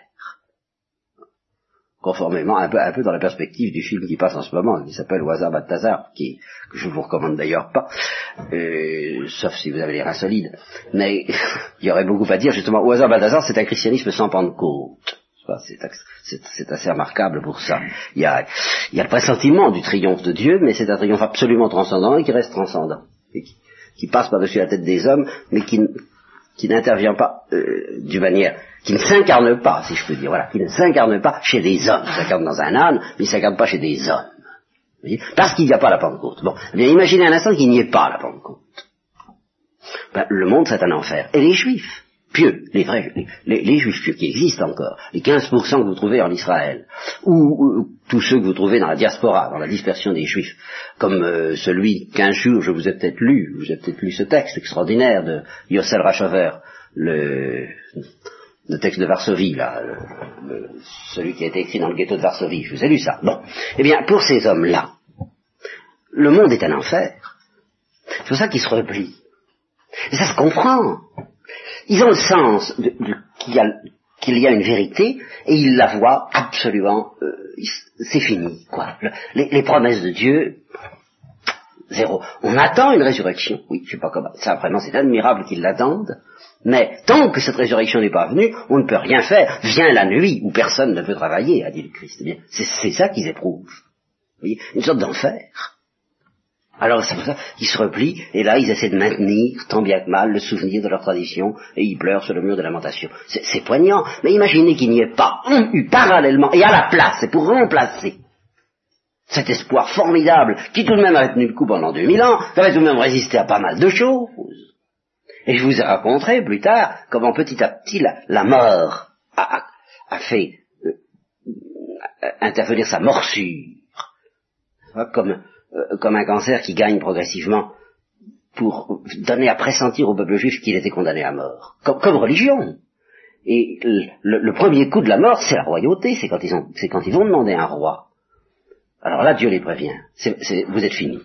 conformément 2.01 2.57
un 2.57 2.69
peu, 2.69 2.79
un 2.79 2.91
peu 2.91 3.01
dans 3.01 3.11
la 3.11 3.19
perspective 3.19 3.73
du 3.73 3.81
film 3.81 4.05
qui 4.07 4.17
passe 4.17 4.35
en 4.35 4.41
ce 4.41 4.53
moment, 4.55 4.83
qui 4.83 4.93
s'appelle 4.93 5.21
Oisa 5.23 5.49
Balthazar, 5.49 6.11
qui, 6.15 6.39
que 6.71 6.77
je 6.77 6.89
vous 6.89 7.01
recommande 7.01 7.35
d'ailleurs 7.35 7.71
pas, 7.71 7.87
euh, 8.53 9.27
sauf 9.27 9.53
si 9.55 9.71
vous 9.71 9.79
avez 9.79 9.93
les 9.93 10.03
reins 10.03 10.13
solides. 10.13 10.51
Mais 10.93 11.25
il 11.81 11.87
y 11.87 11.91
aurait 11.91 12.05
beaucoup 12.05 12.31
à 12.31 12.37
dire, 12.37 12.51
justement, 12.51 12.85
Oisa 12.85 13.07
Balthazar, 13.07 13.43
c'est 13.43 13.57
un 13.57 13.65
christianisme 13.65 14.11
sans 14.11 14.29
Pentecôte. 14.29 15.17
C'est 16.23 16.71
assez 16.71 16.91
remarquable 16.91 17.41
pour 17.41 17.61
ça. 17.61 17.79
Il 18.15 18.21
y, 18.21 18.25
a, 18.25 18.45
il 18.91 18.97
y 18.97 18.99
a 18.99 19.03
le 19.03 19.09
pressentiment 19.09 19.71
du 19.71 19.81
triomphe 19.81 20.21
de 20.21 20.33
Dieu, 20.33 20.59
mais 20.61 20.73
c'est 20.73 20.89
un 20.89 20.97
triomphe 20.97 21.21
absolument 21.21 21.69
transcendant 21.69 22.17
et 22.17 22.25
qui 22.25 22.33
reste 22.33 22.51
transcendant. 22.51 23.03
qui, 23.31 23.55
qui 23.97 24.07
passe 24.07 24.29
par-dessus 24.29 24.57
la 24.57 24.67
tête 24.67 24.83
des 24.83 25.07
hommes, 25.07 25.25
mais 25.51 25.61
qui, 25.61 25.79
qui 26.57 26.67
n'intervient 26.67 27.13
pas 27.13 27.43
euh, 27.53 27.99
d'une 28.01 28.21
manière, 28.21 28.59
qui 28.83 28.93
ne 28.93 28.97
s'incarne 28.97 29.61
pas, 29.61 29.83
si 29.83 29.95
je 29.95 30.05
peux 30.05 30.15
dire, 30.15 30.29
voilà, 30.29 30.47
qui 30.47 30.59
ne 30.59 30.67
s'incarne 30.67 31.21
pas 31.21 31.39
chez 31.43 31.61
des 31.61 31.87
hommes, 31.87 32.03
il 32.05 32.13
s'incarne 32.13 32.43
dans 32.43 32.59
un 32.59 32.75
âne, 32.75 32.99
mais 32.99 33.25
il 33.25 33.27
ne 33.27 33.31
s'incarne 33.31 33.57
pas 33.57 33.65
chez 33.65 33.77
des 33.77 34.09
hommes. 34.09 34.25
Parce 35.35 35.53
qu'il 35.53 35.65
n'y 35.65 35.73
a 35.73 35.77
pas 35.77 35.91
la 35.91 35.99
Pentecôte. 35.99 36.43
Bon, 36.43 36.55
eh 36.73 36.77
bien 36.77 36.87
imaginez 36.87 37.27
un 37.27 37.31
instant 37.31 37.55
qu'il 37.55 37.69
n'y 37.69 37.79
ait 37.79 37.89
pas 37.89 38.09
la 38.09 38.17
Pentecôte. 38.17 38.59
Ben, 40.13 40.25
le 40.29 40.47
monde 40.47 40.67
c'est 40.67 40.83
un 40.83 40.91
enfer. 40.91 41.29
Et 41.33 41.39
les 41.39 41.53
juifs, 41.53 42.03
pieux, 42.37 42.65
les 42.71 42.83
vrais, 42.83 43.11
les, 43.47 43.77
juifs 43.79 44.03
pieux 44.03 44.13
qui 44.13 44.27
existent 44.27 44.69
encore, 44.69 44.97
les 45.11 45.21
15% 45.21 45.49
que 45.49 45.87
vous 45.87 45.95
trouvez 45.95 46.21
en 46.21 46.29
Israël, 46.29 46.85
ou, 47.23 47.87
tous 48.09 48.21
ceux 48.21 48.39
que 48.39 48.45
vous 48.45 48.53
trouvez 48.53 48.79
dans 48.79 48.87
la 48.87 48.95
diaspora, 48.95 49.49
dans 49.49 49.57
la 49.57 49.67
dispersion 49.67 50.13
des 50.13 50.25
juifs, 50.25 50.55
comme 50.99 51.23
euh, 51.23 51.55
celui 51.55 52.09
qu'un 52.09 52.31
jour 52.31 52.61
je 52.61 52.71
vous 52.71 52.87
ai 52.87 52.93
peut-être 52.93 53.19
lu, 53.19 53.55
vous 53.57 53.71
avez 53.71 53.77
peut-être 53.77 54.01
lu 54.01 54.11
ce 54.11 54.23
texte 54.23 54.55
extraordinaire 54.57 55.23
de 55.23 55.41
Yossel 55.71 56.01
Rachover, 56.01 56.51
le, 56.93 57.67
le 58.69 58.79
texte 58.79 58.99
de 58.99 59.05
Varsovie, 59.05 59.55
là, 59.55 59.81
celui 61.13 61.33
qui 61.33 61.43
a 61.43 61.47
été 61.47 61.61
écrit 61.61 61.79
dans 61.79 61.89
le 61.89 61.95
ghetto 61.95 62.17
de 62.17 62.21
Varsovie, 62.21 62.63
je 62.63 62.75
vous 62.75 62.83
ai 62.83 62.89
lu 62.89 62.99
ça. 62.99 63.19
Bon, 63.23 63.41
eh 63.79 63.83
bien, 63.83 64.03
pour 64.07 64.21
ces 64.21 64.45
hommes-là, 64.45 64.91
le 66.11 66.29
monde 66.29 66.51
est 66.51 66.63
un 66.63 66.73
enfer. 66.73 67.37
C'est 68.05 68.27
pour 68.27 68.37
ça 68.37 68.47
qu'ils 68.47 68.61
se 68.61 68.69
replient. 68.69 69.15
Et 70.11 70.15
ça 70.15 70.27
se 70.27 70.35
comprend. 70.35 70.97
Ils 71.87 72.03
ont 72.03 72.09
le 72.09 72.15
sens 72.15 72.73
qu'il 73.39 74.37
y 74.37 74.47
a 74.47 74.51
une 74.51 74.61
vérité 74.61 75.17
et 75.45 75.55
il 75.55 75.75
la 75.75 75.97
voit 75.97 76.29
absolument, 76.33 77.13
euh, 77.21 77.33
c'est 77.99 78.19
fini, 78.19 78.65
quoi. 78.69 78.97
les, 79.35 79.63
promesses 79.63 80.01
de 80.01 80.09
Dieu, 80.09 80.57
zéro. 81.89 82.21
On 82.43 82.57
attend 82.57 82.91
une 82.91 83.03
résurrection, 83.03 83.61
oui, 83.69 83.83
je 83.85 83.91
sais 83.91 83.99
pas 83.99 84.09
comment, 84.09 84.33
ça 84.35 84.55
vraiment 84.55 84.79
c'est 84.79 84.95
admirable 84.95 85.45
qu'ils 85.45 85.61
l'attendent, 85.61 86.17
mais 86.65 86.97
tant 87.05 87.31
que 87.31 87.39
cette 87.39 87.55
résurrection 87.55 88.01
n'est 88.01 88.09
pas 88.09 88.27
venue, 88.27 88.53
on 88.69 88.79
ne 88.79 88.87
peut 88.87 88.97
rien 88.97 89.21
faire. 89.21 89.59
Vient 89.63 89.93
la 89.93 90.05
nuit 90.05 90.41
où 90.43 90.51
personne 90.51 90.93
ne 90.93 91.01
peut 91.01 91.15
travailler, 91.15 91.63
a 91.63 91.71
dit 91.71 91.83
le 91.83 91.89
Christ. 91.89 92.21
Eh 92.25 92.39
c'est 92.49 92.91
ça 92.91 93.09
qu'ils 93.09 93.27
éprouvent. 93.27 93.71
Une 94.43 94.81
sorte 94.81 94.99
d'enfer. 94.99 95.76
Alors 96.79 97.03
c'est 97.03 97.15
pour 97.15 97.23
ça 97.23 97.35
qu'ils 97.57 97.67
se 97.67 97.77
replient, 97.77 98.23
et 98.33 98.43
là 98.43 98.57
ils 98.57 98.69
essaient 98.69 98.89
de 98.89 98.97
maintenir, 98.97 99.65
tant 99.67 99.81
bien 99.81 100.01
que 100.01 100.09
mal, 100.09 100.31
le 100.31 100.39
souvenir 100.39 100.83
de 100.83 100.87
leur 100.87 101.01
tradition, 101.01 101.55
et 101.75 101.83
ils 101.83 101.97
pleurent 101.97 102.23
sur 102.23 102.33
le 102.33 102.41
mur 102.41 102.55
de 102.55 102.61
lamentation. 102.61 103.09
C'est 103.27 103.63
poignant, 103.63 104.03
mais 104.23 104.33
imaginez 104.33 104.75
qu'il 104.75 104.91
n'y 104.91 105.01
ait 105.01 105.15
pas 105.15 105.41
eu 105.73 105.87
parallèlement, 105.89 106.51
et 106.53 106.63
à 106.63 106.71
la 106.71 106.87
place, 106.89 107.23
et 107.23 107.29
pour 107.29 107.47
remplacer 107.47 108.17
cet 109.27 109.49
espoir 109.49 109.89
formidable, 109.89 110.55
qui 110.73 110.85
tout 110.85 110.95
de 110.95 111.01
même 111.01 111.15
avait 111.15 111.33
tenu 111.33 111.47
le 111.47 111.53
coup 111.53 111.65
pendant 111.65 111.91
2000 111.91 112.21
ans, 112.23 112.39
qui 112.53 112.59
avait 112.59 112.73
tout 112.73 112.79
de 112.79 112.85
même 112.85 112.99
résisté 112.99 113.37
à 113.37 113.43
pas 113.43 113.59
mal 113.59 113.79
de 113.79 113.89
choses. 113.89 114.29
Et 115.47 115.57
je 115.57 115.63
vous 115.63 115.79
ai 115.79 115.83
raconté 115.83 116.41
plus 116.43 116.61
tard 116.61 116.99
comment 117.09 117.33
petit 117.33 117.61
à 117.63 117.69
petit 117.69 118.03
la, 118.27 118.43
mort 118.43 119.07
a, 119.35 120.19
fait 120.19 120.59
euh, 120.85 122.29
intervenir 122.41 122.85
sa 122.85 122.99
morsure, 122.99 123.65
comme 125.13 125.41
euh, 125.77 125.97
comme 125.97 126.15
un 126.15 126.25
cancer 126.25 126.61
qui 126.61 126.73
gagne 126.73 126.99
progressivement 126.99 127.71
pour 128.55 129.01
donner 129.19 129.49
à 129.49 129.55
pressentir 129.55 130.09
au 130.09 130.15
peuple 130.15 130.35
juif 130.35 130.61
qu'il 130.61 130.75
était 130.75 130.89
condamné 130.89 131.23
à 131.23 131.31
mort, 131.31 131.75
comme, 131.83 132.17
religion. 132.17 132.77
Et 133.45 133.79
le, 133.83 134.51
premier 134.53 134.89
coup 134.89 135.01
de 135.01 135.09
la 135.09 135.17
mort, 135.17 135.41
c'est 135.41 135.55
la 135.55 135.63
royauté, 135.63 136.15
c'est 136.19 136.27
quand, 136.27 136.43
ils 136.43 136.89
quand 136.89 137.01
ils 137.05 137.13
vont 137.13 137.23
demander 137.23 137.53
un 137.53 137.65
roi. 137.65 138.07
Alors 139.01 139.21
là, 139.21 139.35
Dieu 139.35 139.49
les 139.49 139.59
prévient, 139.59 139.93
vous 140.69 140.83
êtes 140.83 140.93
finis. 140.93 141.21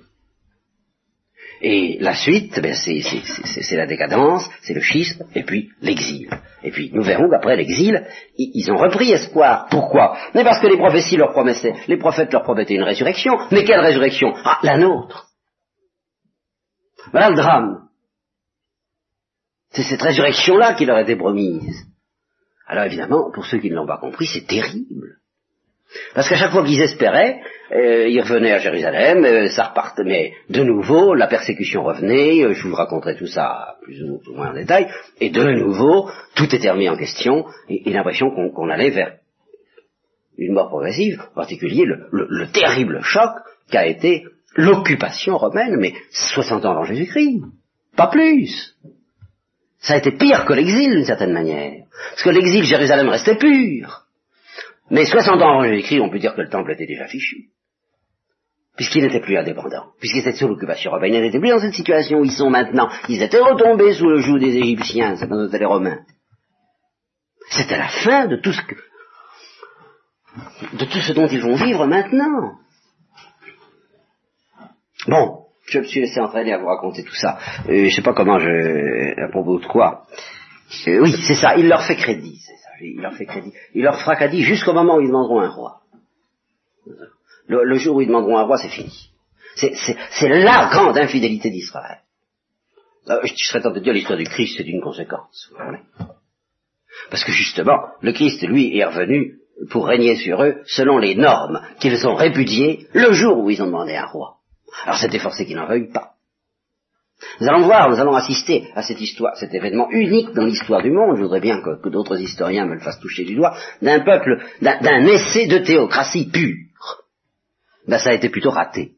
Et 1.65 1.99
la 2.01 2.17
suite, 2.17 2.61
ben, 2.61 2.75
c'est 2.75 3.77
la 3.77 3.87
décadence, 3.87 4.51
c'est 4.63 4.75
le 4.75 4.81
schisme, 4.81 5.25
et 5.33 5.45
puis 5.45 5.71
l'exil. 5.81 6.29
Et 6.65 6.73
puis 6.73 6.91
nous 6.93 7.05
verrons 7.05 7.31
qu'après 7.31 7.57
l'exil, 7.57 8.05
ils 8.37 8.73
ont 8.73 8.77
repris 8.77 9.13
espoir. 9.13 9.69
Pourquoi? 9.71 10.19
Mais 10.35 10.43
parce 10.43 10.59
que 10.59 10.67
les 10.67 10.77
prophéties 10.77 11.17
leur 11.17 11.31
promettaient, 11.31 11.75
les 11.87 11.99
prophètes 11.99 12.33
leur 12.33 12.43
promettaient 12.43 12.75
une 12.75 12.83
résurrection. 12.83 13.35
Mais 13.53 13.63
quelle 13.63 13.79
résurrection? 13.79 14.35
Ah, 14.45 14.59
la 14.65 14.77
nôtre. 14.77 15.29
Voilà 17.13 17.31
le 17.31 17.37
drame. 17.37 17.89
C'est 19.71 19.85
cette 19.85 20.03
résurrection-là 20.03 20.75
qui 20.75 20.85
leur 20.85 20.99
était 20.99 21.17
promise. 21.17 21.87
Alors 22.67 22.85
évidemment, 22.85 23.31
pour 23.33 23.47
ceux 23.47 23.59
qui 23.59 23.71
ne 23.71 23.77
l'ont 23.77 23.87
pas 23.87 23.99
compris, 23.99 24.27
c'est 24.27 24.47
terrible. 24.49 25.22
Parce 26.15 26.29
qu'à 26.29 26.37
chaque 26.37 26.53
fois 26.53 26.65
qu'ils 26.65 26.81
espéraient, 26.81 27.41
euh, 27.73 28.09
ils 28.09 28.21
revenaient 28.21 28.53
à 28.53 28.59
Jérusalem, 28.59 29.25
euh, 29.25 29.49
ça 29.49 29.65
repartait, 29.65 30.05
mais 30.05 30.33
de 30.51 30.63
nouveau, 30.63 31.15
la 31.15 31.27
persécution 31.27 31.83
revenait, 31.83 32.43
euh, 32.43 32.53
je 32.53 32.69
vous 32.69 32.75
raconterai 32.75 33.17
tout 33.17 33.27
ça 33.27 33.77
plus 33.83 34.03
ou 34.03 34.21
moins 34.35 34.51
en 34.51 34.55
détail, 34.55 34.89
et 35.21 35.31
de 35.31 35.43
nouveau, 35.43 36.11
tout 36.35 36.55
était 36.55 36.71
remis 36.71 36.89
en 36.89 36.97
question, 36.97 37.47
et, 37.69 37.91
l'impression 37.91 38.31
qu'on 38.31 38.69
allait 38.69 38.91
vers 38.91 39.15
une 40.37 40.55
mort 40.55 40.69
progressive, 40.69 41.23
en 41.33 41.35
particulier 41.35 41.85
le, 41.87 42.47
terrible 42.53 43.01
choc 43.03 43.31
qu'a 43.71 43.87
été 43.87 44.25
l'occupation 44.55 45.39
romaine, 45.39 45.77
mais 45.79 45.95
60 46.11 46.65
ans 46.65 46.73
avant 46.73 46.85
Jésus-Christ, 46.85 47.41
pas 47.97 48.09
plus. 48.09 48.77
Ça 49.79 49.95
a 49.95 49.97
été 49.97 50.13
pire 50.13 50.45
que 50.45 50.53
l'exil 50.53 50.91
d'une 50.91 51.05
certaine 51.05 51.33
manière, 51.33 51.85
parce 52.11 52.23
que 52.23 52.31
l'exil, 52.31 52.65
Jérusalem 52.65 53.09
restait 53.09 53.37
pur. 53.37 54.02
Mais 54.93 55.07
60 55.07 55.41
ans 55.41 55.53
avant 55.53 55.65
Jésus-Christ, 55.65 56.01
on 56.01 56.11
peut 56.11 56.19
dire 56.19 56.35
que 56.35 56.43
le 56.43 56.51
temple 56.51 56.73
était 56.73 56.85
déjà 56.85 57.07
fichu. 57.07 57.49
Puisqu'il 58.77 59.03
n'était 59.03 59.21
plus 59.21 59.39
indépendant, 59.39 59.87
puisqu'il 59.99 60.21
était 60.21 60.33
sous 60.33 60.49
l'occupation 60.49 60.91
romaine, 60.91 61.15
il 61.15 61.23
n'était 61.23 61.41
plus 61.41 61.49
dans 61.49 61.61
cette 61.61 61.73
situation 61.73 62.19
où 62.19 62.25
ils 62.25 62.31
sont 62.31 62.51
maintenant. 62.51 62.91
Ils 63.09 63.23
étaient 63.23 63.41
retombés 63.41 63.95
sous 63.95 64.09
le 64.09 64.19
joug 64.19 64.39
des 64.39 64.55
Égyptiens, 64.55 65.17
c'est 65.17 65.29
pas 65.29 65.37
les 65.51 65.65
Romains. 65.65 66.01
C'était 67.49 67.79
la 67.79 67.89
fin 67.89 68.27
de 68.27 68.37
tout 68.37 68.53
ce 68.53 68.61
que, 68.61 68.75
de 70.77 70.85
tout 70.85 71.01
ce 71.01 71.13
dont 71.15 71.27
ils 71.27 71.41
vont 71.41 71.55
vivre 71.55 71.87
maintenant. 71.87 72.53
Bon, 75.09 75.47
je 75.71 75.79
me 75.79 75.85
suis 75.85 76.01
laissé 76.01 76.21
entraîner 76.21 76.53
à 76.53 76.59
vous 76.59 76.67
raconter 76.67 77.03
tout 77.03 77.15
ça. 77.15 77.39
Euh, 77.67 77.87
je 77.87 77.95
sais 77.95 78.03
pas 78.03 78.13
comment 78.13 78.39
je, 78.39 79.21
à 79.23 79.29
propos 79.31 79.59
de 79.59 79.67
quoi. 79.67 80.05
Euh, 80.87 81.01
oui, 81.01 81.15
c'est 81.27 81.35
ça, 81.35 81.57
il 81.57 81.69
leur 81.69 81.83
fait 81.83 81.97
crédit 81.97 82.39
il 82.83 83.01
leur 83.01 83.15
fait 83.15 83.27
crédit. 83.27 83.53
Il 83.75 83.83
leur 83.83 84.01
fera 84.01 84.29
jusqu'au 84.29 84.73
moment 84.73 84.97
où 84.97 85.01
ils 85.01 85.09
demanderont 85.09 85.41
un 85.41 85.49
roi. 85.49 85.81
Le, 87.47 87.77
jour 87.77 87.97
où 87.97 88.01
ils 88.01 88.07
demanderont 88.07 88.39
un 88.39 88.45
roi, 88.45 88.59
c'est 88.59 88.69
fini. 88.69 89.11
C'est 89.57 90.29
la 90.29 90.69
grande 90.71 90.97
infidélité 90.97 91.51
d'Israël. 91.51 91.99
Euh, 93.11 93.21
je 93.25 93.45
serais 93.45 93.61
tenté 93.61 93.81
de 93.81 93.85
dire 93.85 93.93
l'histoire 93.93 94.19
du 94.19 94.25
Christ, 94.25 94.57
c'est 94.57 94.67
une 94.67 94.81
conséquence. 94.81 95.53
Parce 97.11 97.25
que 97.25 97.33
justement, 97.33 97.89
le 98.01 98.13
Christ, 98.13 98.43
lui, 98.43 98.79
est 98.79 98.85
revenu 98.85 99.39
pour 99.71 99.87
régner 99.87 100.17
sur 100.17 100.43
eux 100.43 100.63
selon 100.67 100.99
les 100.99 101.15
normes 101.15 101.61
qu'ils 101.81 102.07
ont 102.07 102.15
répudiées 102.15 102.87
le 102.93 103.13
jour 103.13 103.39
où 103.39 103.51
ils 103.51 103.63
ont 103.63 103.67
demandé 103.67 103.95
un 103.95 104.07
roi. 104.07 104.37
Alors 104.85 104.99
c'était 104.99 105.19
forcé 105.19 105.45
qu'ils 105.45 105.57
n'en 105.57 105.67
veuillent 105.67 105.93
pas. 105.93 106.12
Nous 107.41 107.49
allons 107.49 107.63
voir, 107.63 107.91
nous 107.91 108.01
allons 108.01 108.15
assister 108.15 108.69
à 108.75 108.83
cette 108.83 109.01
histoire, 109.01 109.37
cet 109.37 109.55
événement 109.55 109.89
unique 109.91 110.33
dans 110.33 110.45
l'histoire 110.45 110.83
du 110.83 110.91
monde, 110.91 111.17
je 111.17 111.23
voudrais 111.23 111.41
bien 111.41 111.61
que, 111.61 111.89
d'autres 111.89 112.21
historiens 112.21 112.67
me 112.67 112.75
le 112.75 112.81
fassent 112.81 113.01
toucher 113.01 113.25
du 113.25 113.35
doigt, 113.35 113.55
d'un 113.81 114.01
peuple, 114.01 114.43
d'un 114.61 115.07
essai 115.07 115.47
de 115.47 115.59
théocratie 115.59 116.29
pure. 116.31 116.57
Ben 117.87 117.99
ça 117.99 118.11
a 118.11 118.15
été 118.15 118.29
plutôt 118.29 118.51
raté. 118.51 118.93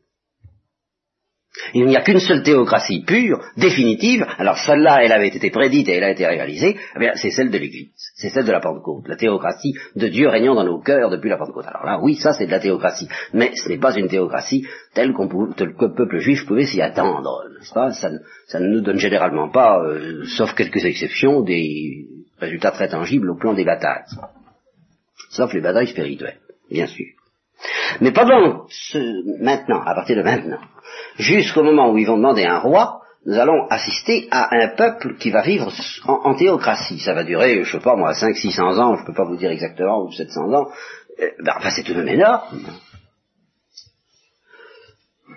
Il 1.72 1.86
n'y 1.86 1.96
a 1.96 2.02
qu'une 2.02 2.18
seule 2.18 2.42
théocratie 2.42 3.04
pure, 3.04 3.40
définitive, 3.56 4.26
alors 4.38 4.58
celle-là, 4.58 5.04
elle 5.04 5.12
avait 5.12 5.28
été 5.28 5.50
prédite 5.50 5.88
et 5.88 5.92
elle 5.92 6.04
a 6.04 6.10
été 6.10 6.26
réalisée, 6.26 6.76
eh 7.00 7.10
c'est 7.14 7.30
celle 7.30 7.50
de 7.50 7.58
l'Église, 7.58 7.90
c'est 8.16 8.30
celle 8.30 8.44
de 8.44 8.50
la 8.50 8.60
Pentecôte, 8.60 9.06
la 9.06 9.16
théocratie 9.16 9.72
de 9.94 10.08
Dieu 10.08 10.28
régnant 10.28 10.56
dans 10.56 10.64
nos 10.64 10.80
cœurs 10.80 11.10
depuis 11.10 11.30
la 11.30 11.36
Pentecôte. 11.36 11.66
Alors 11.66 11.84
là, 11.84 12.00
oui, 12.02 12.16
ça 12.16 12.32
c'est 12.32 12.46
de 12.46 12.50
la 12.50 12.58
théocratie, 12.58 13.08
mais 13.32 13.52
ce 13.54 13.68
n'est 13.68 13.78
pas 13.78 13.94
une 13.94 14.08
théocratie 14.08 14.66
telle 14.94 15.12
qu'on 15.12 15.28
que 15.28 15.64
le 15.64 15.94
peuple 15.94 16.18
juif 16.18 16.44
pouvait 16.44 16.66
s'y 16.66 16.82
attendre, 16.82 17.44
n'est-ce 17.58 17.72
pas? 17.72 17.92
Ça, 17.92 18.10
ne 18.58 18.66
nous 18.66 18.80
donne 18.80 18.98
généralement 18.98 19.48
pas, 19.48 19.80
euh, 19.80 20.24
sauf 20.24 20.54
quelques 20.54 20.84
exceptions, 20.84 21.42
des 21.42 22.06
résultats 22.40 22.72
très 22.72 22.88
tangibles 22.88 23.30
au 23.30 23.36
plan 23.36 23.54
des 23.54 23.64
batailles, 23.64 24.02
sauf 25.30 25.52
les 25.52 25.60
batailles 25.60 25.86
spirituelles, 25.86 26.40
bien 26.68 26.86
sûr. 26.86 27.06
Mais 28.00 28.10
pendant 28.10 28.66
ce, 28.68 29.42
maintenant, 29.42 29.80
à 29.82 29.94
partir 29.94 30.16
de 30.16 30.22
maintenant, 30.22 30.60
jusqu'au 31.18 31.62
moment 31.62 31.90
où 31.90 31.98
ils 31.98 32.06
vont 32.06 32.16
demander 32.16 32.44
un 32.44 32.58
roi, 32.58 33.00
nous 33.26 33.38
allons 33.38 33.66
assister 33.68 34.28
à 34.30 34.54
un 34.54 34.68
peuple 34.68 35.16
qui 35.16 35.30
va 35.30 35.42
vivre 35.42 35.72
en, 36.06 36.34
théocratie. 36.34 36.98
Ça 36.98 37.14
va 37.14 37.24
durer, 37.24 37.64
je 37.64 37.72
sais 37.72 37.82
pas 37.82 37.96
moi, 37.96 38.12
5 38.12 38.36
600 38.36 38.78
ans, 38.78 38.96
je 38.96 39.02
ne 39.02 39.06
peux 39.06 39.14
pas 39.14 39.24
vous 39.24 39.36
dire 39.36 39.50
exactement, 39.50 40.04
ou 40.04 40.12
700 40.12 40.52
ans. 40.52 40.66
Euh, 41.20 41.30
ben, 41.42 41.54
c'est 41.70 41.82
tout 41.82 41.94
de 41.94 42.02
même 42.02 42.14
énorme. 42.14 42.60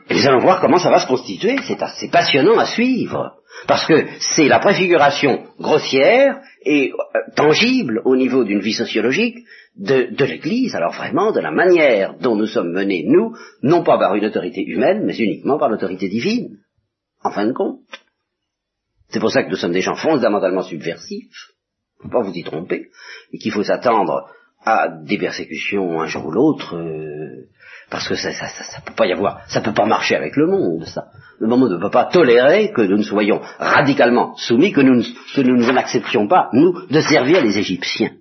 Et 0.10 0.16
nous 0.16 0.28
allons 0.28 0.40
voir 0.40 0.60
comment 0.60 0.80
ça 0.80 0.90
va 0.90 1.00
se 1.00 1.08
constituer. 1.08 1.58
C'est 1.66 2.12
passionnant 2.12 2.58
à 2.58 2.66
suivre. 2.66 3.37
Parce 3.66 3.86
que 3.86 4.06
c'est 4.20 4.48
la 4.48 4.60
préfiguration 4.60 5.48
grossière 5.60 6.40
et 6.64 6.92
euh, 6.92 7.20
tangible 7.36 8.02
au 8.06 8.16
niveau 8.16 8.44
d'une 8.44 8.60
vie 8.60 8.74
sociologique 8.74 9.40
de, 9.76 10.26
l'Église, 10.26 10.76
alors 10.76 10.94
vraiment 10.94 11.32
de 11.32 11.40
la 11.40 11.52
manière 11.52 12.18
dont 12.20 12.36
nous 12.36 12.46
sommes 12.46 12.72
menés, 12.72 13.04
nous, 13.08 13.36
non 13.62 13.84
pas 13.84 13.98
par 13.98 14.16
une 14.16 14.26
autorité 14.26 14.64
humaine, 14.64 15.04
mais 15.06 15.16
uniquement 15.16 15.58
par 15.58 15.70
l'autorité 15.70 16.08
divine, 16.10 16.58
en 17.24 17.32
fin 17.32 17.46
de 17.46 17.54
compte. 17.54 17.82
C'est 19.10 19.20
pour 19.20 19.32
ça 19.32 19.44
que 19.44 19.50
nous 19.50 19.56
sommes 19.56 19.74
des 19.74 19.82
gens 19.82 19.96
fondamentalement 19.96 20.64
subversifs, 20.64 21.54
faut 22.02 22.10
pas 22.10 22.22
vous 22.22 22.34
y 22.34 22.44
tromper, 22.44 22.90
et 23.32 23.38
qu'il 23.38 23.52
faut 23.52 23.64
s'attendre 23.64 24.30
à 24.64 24.90
des 24.90 25.18
persécutions 25.18 26.02
un 26.02 26.08
jour 26.08 26.26
ou 26.26 26.32
l'autre, 26.32 26.76
euh, 26.76 27.48
parce 27.90 28.08
que 28.08 28.16
ça, 28.16 28.34
ça, 28.34 28.48
ça, 28.48 28.82
peut 28.82 28.96
pas 28.96 29.08
y 29.08 29.14
avoir, 29.14 29.48
ça 29.50 29.62
peut 29.62 29.74
pas 29.74 29.86
marcher 29.86 30.16
avec 30.16 30.36
le 30.36 30.48
monde, 30.48 30.86
ça. 30.86 31.08
Le 31.40 31.48
monde 31.48 31.72
ne 31.72 31.78
peut 31.78 31.92
pas 31.92 32.06
tolérer 32.06 32.72
que 32.72 32.82
nous 32.82 32.98
ne 32.98 33.04
soyons 33.04 33.42
radicalement 33.60 34.36
soumis, 34.38 34.72
que 34.72 34.82
nous, 34.82 35.04
que 35.36 35.42
nous 35.42 35.72
n'acceptions 35.72 36.28
pas, 36.28 36.50
nous, 36.54 36.88
de 36.88 37.00
servir 37.00 37.44
les 37.44 37.58
Égyptiens. 37.58 38.12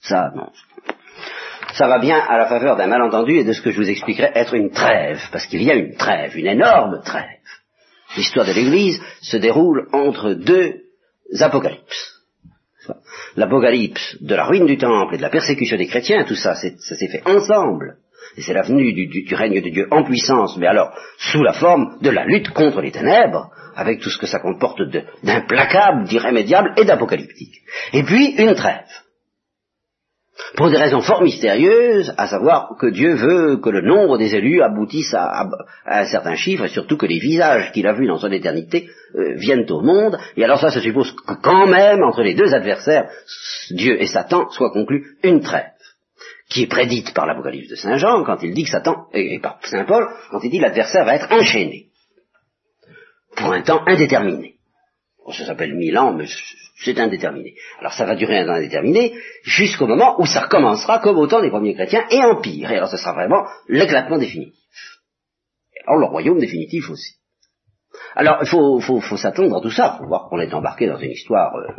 Ça, 0.00 0.32
non. 0.34 0.48
Ça 1.74 1.86
va 1.86 1.98
bien 1.98 2.18
à 2.18 2.36
la 2.36 2.46
faveur 2.46 2.76
d'un 2.76 2.88
malentendu 2.88 3.36
et 3.36 3.44
de 3.44 3.52
ce 3.52 3.62
que 3.62 3.70
je 3.70 3.76
vous 3.76 3.88
expliquerai 3.88 4.32
être 4.34 4.54
une 4.54 4.70
trêve, 4.70 5.20
parce 5.30 5.46
qu'il 5.46 5.62
y 5.62 5.70
a 5.70 5.74
une 5.74 5.94
trêve, 5.94 6.36
une 6.36 6.48
énorme 6.48 7.00
trêve. 7.04 7.24
L'histoire 8.16 8.46
de 8.46 8.52
l'Église 8.52 9.00
se 9.20 9.36
déroule 9.36 9.86
entre 9.92 10.32
deux 10.32 10.80
apocalypses. 11.38 12.16
L'apocalypse 13.36 14.16
de 14.20 14.34
la 14.34 14.46
ruine 14.46 14.66
du 14.66 14.78
temple 14.78 15.14
et 15.14 15.18
de 15.18 15.22
la 15.22 15.30
persécution 15.30 15.76
des 15.76 15.86
chrétiens, 15.86 16.24
tout 16.24 16.34
ça, 16.34 16.54
ça 16.54 16.96
s'est 16.96 17.08
fait 17.08 17.22
ensemble. 17.24 17.98
C'est 18.38 18.52
la 18.52 18.62
venue 18.62 18.92
du, 18.92 19.34
règne 19.34 19.60
de 19.60 19.68
Dieu 19.68 19.86
en 19.90 20.04
puissance, 20.04 20.56
mais 20.56 20.66
alors 20.66 20.92
sous 21.18 21.42
la 21.42 21.52
forme 21.52 21.98
de 22.00 22.10
la 22.10 22.24
lutte 22.24 22.50
contre 22.50 22.80
les 22.80 22.92
ténèbres, 22.92 23.50
avec 23.74 24.00
tout 24.00 24.10
ce 24.10 24.18
que 24.18 24.26
ça 24.26 24.38
comporte 24.38 24.80
d'implacable, 25.22 26.04
d'irrémédiable 26.04 26.72
et 26.76 26.84
d'apocalyptique. 26.84 27.56
Et 27.92 28.02
puis 28.02 28.34
une 28.38 28.54
trêve. 28.54 28.84
Pour 30.56 30.70
des 30.70 30.78
raisons 30.78 31.00
fort 31.00 31.22
mystérieuses, 31.22 32.12
à 32.16 32.26
savoir 32.26 32.70
que 32.78 32.86
Dieu 32.86 33.14
veut 33.14 33.58
que 33.58 33.70
le 33.70 33.82
nombre 33.82 34.18
des 34.18 34.34
élus 34.34 34.62
aboutisse 34.62 35.14
à, 35.14 35.48
un 35.86 36.04
certain 36.06 36.34
chiffre, 36.34 36.64
et 36.64 36.68
surtout 36.68 36.96
que 36.96 37.06
les 37.06 37.18
visages 37.18 37.70
qu'il 37.72 37.86
a 37.86 37.92
vus 37.92 38.06
dans 38.06 38.18
son 38.18 38.32
éternité 38.32 38.88
euh, 39.14 39.34
viennent 39.36 39.70
au 39.70 39.80
monde, 39.80 40.18
et 40.36 40.44
alors 40.44 40.60
ça, 40.60 40.70
se 40.70 40.80
suppose 40.80 41.12
que 41.12 41.34
quand 41.42 41.66
même, 41.66 42.02
entre 42.02 42.22
les 42.22 42.34
deux 42.34 42.52
adversaires, 42.54 43.08
Dieu 43.70 44.00
et 44.00 44.06
Satan, 44.06 44.48
soit 44.50 44.72
conclu 44.72 45.16
une 45.22 45.40
trêve, 45.40 45.70
qui 46.50 46.64
est 46.64 46.66
prédite 46.66 47.14
par 47.14 47.26
l'Apocalypse 47.26 47.68
de 47.68 47.76
Saint 47.76 47.96
Jean, 47.96 48.24
quand 48.24 48.42
il 48.42 48.52
dit 48.52 48.64
que 48.64 48.70
Satan, 48.70 49.06
et, 49.14 49.38
par 49.38 49.58
Saint 49.64 49.84
Paul, 49.84 50.08
quand 50.30 50.40
il 50.42 50.50
dit 50.50 50.58
l'adversaire 50.58 51.04
va 51.04 51.14
être 51.14 51.32
enchaîné, 51.32 51.86
pour 53.36 53.52
un 53.52 53.62
temps 53.62 53.82
indéterminé. 53.86 54.56
ça 55.32 55.46
s'appelle 55.46 55.74
mille 55.76 55.96
ans, 55.96 56.12
mais 56.12 56.26
c'est 56.82 56.98
indéterminé. 56.98 57.54
Alors 57.78 57.92
ça 57.92 58.04
va 58.04 58.16
durer 58.16 58.38
un 58.38 58.46
temps 58.46 58.54
indéterminé 58.54 59.14
jusqu'au 59.44 59.86
moment 59.86 60.20
où 60.20 60.26
ça 60.26 60.40
recommencera 60.40 60.98
comme 60.98 61.18
au 61.18 61.26
temps 61.28 61.40
des 61.40 61.50
premiers 61.50 61.74
chrétiens 61.74 62.04
et 62.10 62.18
en 62.18 62.40
pire. 62.40 62.70
Et 62.72 62.76
alors 62.76 62.90
ce 62.90 62.96
sera 62.96 63.12
vraiment 63.12 63.46
l'éclatement 63.68 64.18
définitif. 64.18 64.58
alors 65.86 66.00
le 66.00 66.06
royaume 66.06 66.40
définitif 66.40 66.90
aussi. 66.90 67.14
Alors 68.16 68.38
il 68.42 68.48
faut, 68.48 68.80
faut, 68.80 69.16
s'attendre 69.16 69.56
à 69.56 69.60
tout 69.60 69.70
ça. 69.70 69.96
Faut 69.98 70.06
voir 70.06 70.28
qu'on 70.28 70.40
est 70.40 70.52
embarqué 70.52 70.88
dans 70.88 70.98
une 70.98 71.12
histoire 71.12 71.54
euh, 71.54 71.72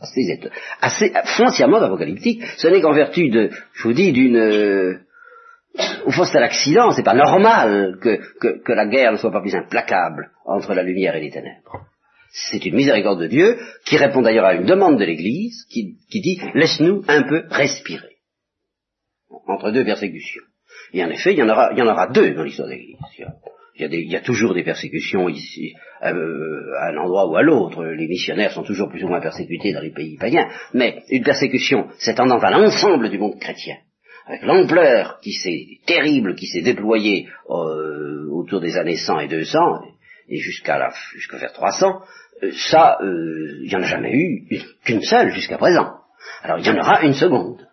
assez, 0.00 0.50
assez 0.80 1.12
foncièrement 1.36 1.78
apocalyptique. 1.78 2.42
Ce 2.56 2.68
n'est 2.68 2.80
qu'en 2.80 2.92
vertu 2.92 3.30
de, 3.30 3.50
je 3.72 3.82
vous 3.82 3.94
dis, 3.94 4.12
d'une... 4.12 4.36
Euh, 4.36 4.98
au 6.06 6.10
fond, 6.10 6.24
c'est 6.24 6.40
l'accident, 6.40 6.90
c'est 6.90 7.04
pas 7.04 7.14
normal 7.14 7.98
que, 8.00 8.20
que, 8.40 8.62
que 8.64 8.72
la 8.72 8.86
guerre 8.86 9.12
ne 9.12 9.16
soit 9.16 9.30
pas 9.30 9.40
plus 9.40 9.54
implacable 9.54 10.30
entre 10.44 10.74
la 10.74 10.82
lumière 10.82 11.14
et 11.14 11.20
les 11.20 11.30
ténèbres. 11.30 11.86
C'est 12.30 12.64
une 12.64 12.74
miséricorde 12.74 13.20
de 13.20 13.26
Dieu 13.26 13.58
qui 13.84 13.96
répond 13.96 14.22
d'ailleurs 14.22 14.44
à 14.44 14.54
une 14.54 14.66
demande 14.66 14.98
de 14.98 15.04
l'Église 15.04 15.64
qui, 15.70 15.96
dit 16.10 16.40
laisse-nous 16.54 17.04
un 17.08 17.22
peu 17.22 17.44
respirer 17.50 18.16
entre 19.46 19.70
deux 19.70 19.84
persécutions. 19.84 20.42
Et 20.92 21.02
en 21.02 21.10
effet, 21.10 21.32
il 21.32 21.38
y 21.38 21.42
en 21.42 21.48
aura, 21.48 21.70
il 21.72 21.78
y 21.78 21.82
en 21.82 21.88
aura 21.88 22.08
deux 22.08 22.34
dans 22.34 22.44
l'histoire 22.44 22.68
de 22.68 22.74
l'Église. 22.74 22.96
Il 23.76 24.10
y, 24.10 24.16
a 24.16 24.20
toujours 24.20 24.54
des 24.54 24.64
persécutions 24.64 25.28
ici, 25.28 25.72
euh, 26.02 26.74
à 26.78 26.88
un 26.88 26.96
endroit 26.96 27.26
ou 27.26 27.36
à 27.36 27.42
l'autre. 27.42 27.84
Les 27.84 28.06
missionnaires 28.06 28.52
sont 28.52 28.62
toujours 28.62 28.88
plus 28.88 29.04
ou 29.04 29.08
moins 29.08 29.20
persécutés 29.20 29.72
dans 29.72 29.80
les 29.80 29.92
pays 29.92 30.16
païens. 30.16 30.48
Mais 30.74 31.02
une 31.10 31.24
persécution 31.24 31.88
s'étendant 31.98 32.38
à 32.38 32.50
l'ensemble 32.50 33.10
du 33.10 33.18
monde 33.18 33.38
chrétien, 33.38 33.76
avec 34.26 34.42
l'ampleur 34.42 35.18
qui 35.20 35.32
s'est 35.32 35.66
terrible, 35.86 36.34
qui 36.34 36.46
s'est 36.46 36.62
déployée 36.62 37.28
euh, 37.50 38.28
autour 38.30 38.60
des 38.60 38.76
années 38.76 38.96
100 38.96 39.20
et 39.20 39.28
200, 39.28 39.58
et 40.28 40.36
jusqu'à 40.36 40.78
la, 40.78 40.90
jusqu'à 41.14 41.38
vers 41.38 41.52
300, 41.52 42.02
euh, 42.42 42.52
ça, 42.70 42.98
euh, 43.00 43.60
il 43.62 43.68
n'y 43.68 43.76
en 43.76 43.82
a 43.82 43.86
jamais 43.86 44.12
eu 44.12 44.46
qu'une 44.84 45.02
seule 45.02 45.30
jusqu'à 45.32 45.58
présent. 45.58 45.94
Alors 46.42 46.58
il 46.58 46.66
y 46.66 46.70
en 46.70 46.78
aura 46.78 47.02
une 47.02 47.14
seconde. 47.14 47.66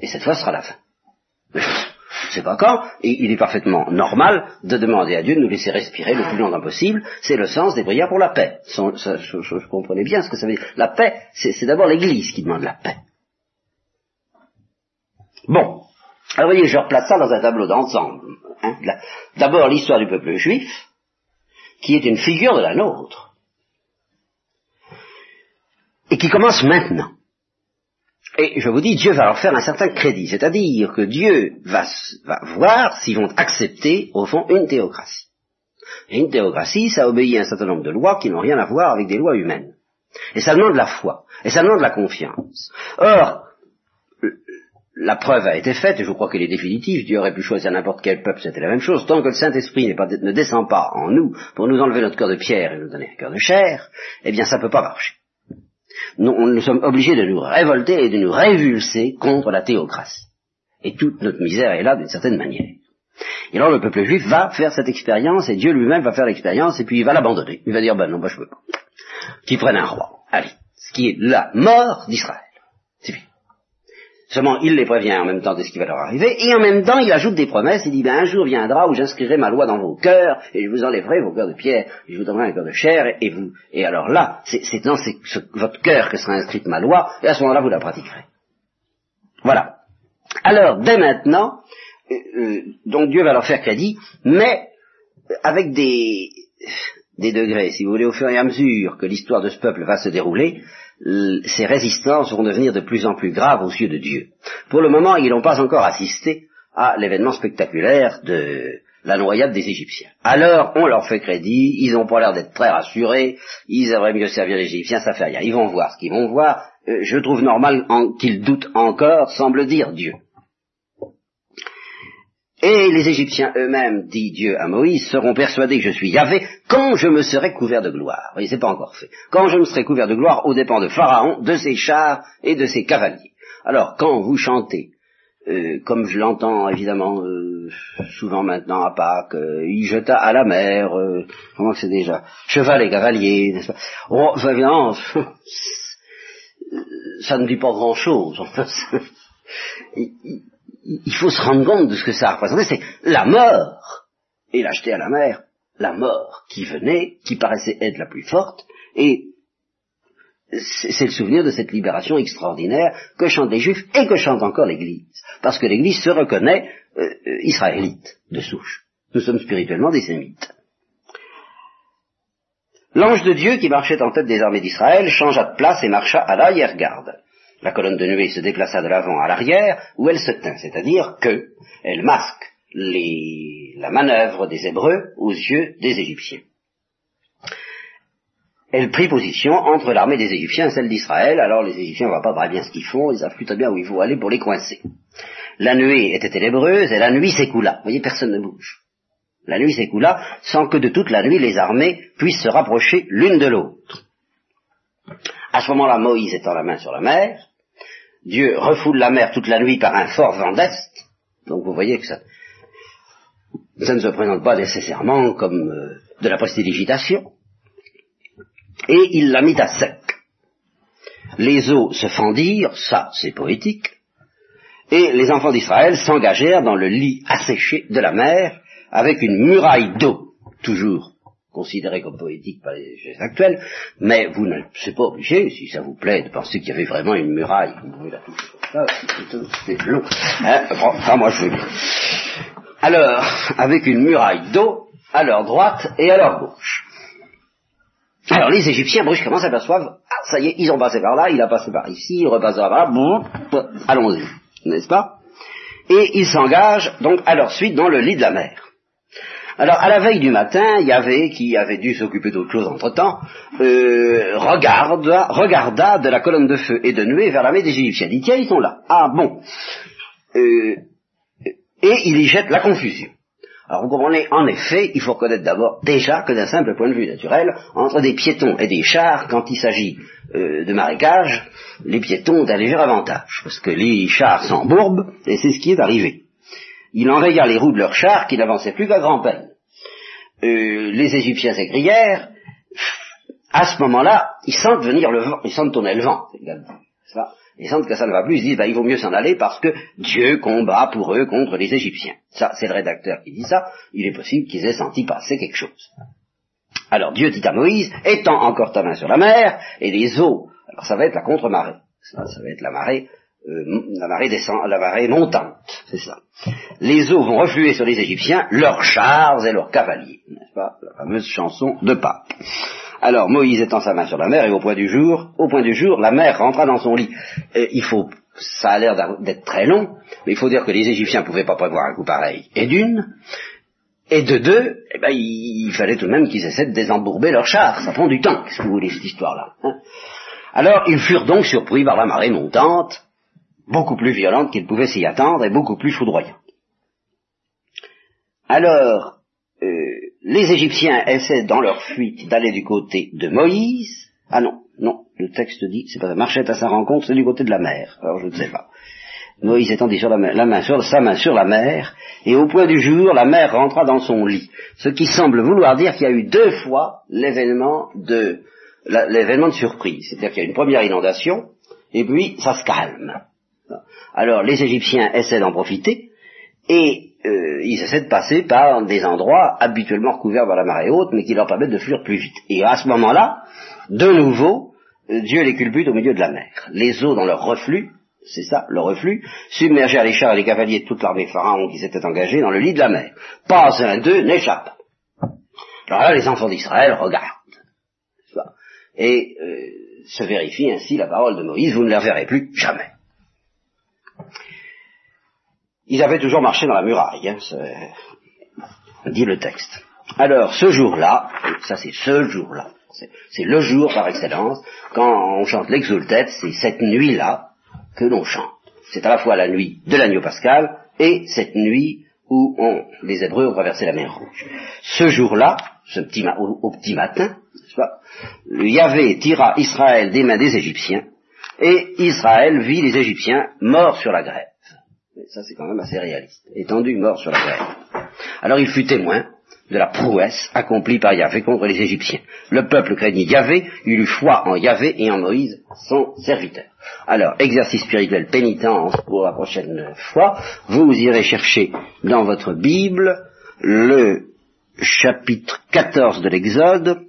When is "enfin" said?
240.70-241.16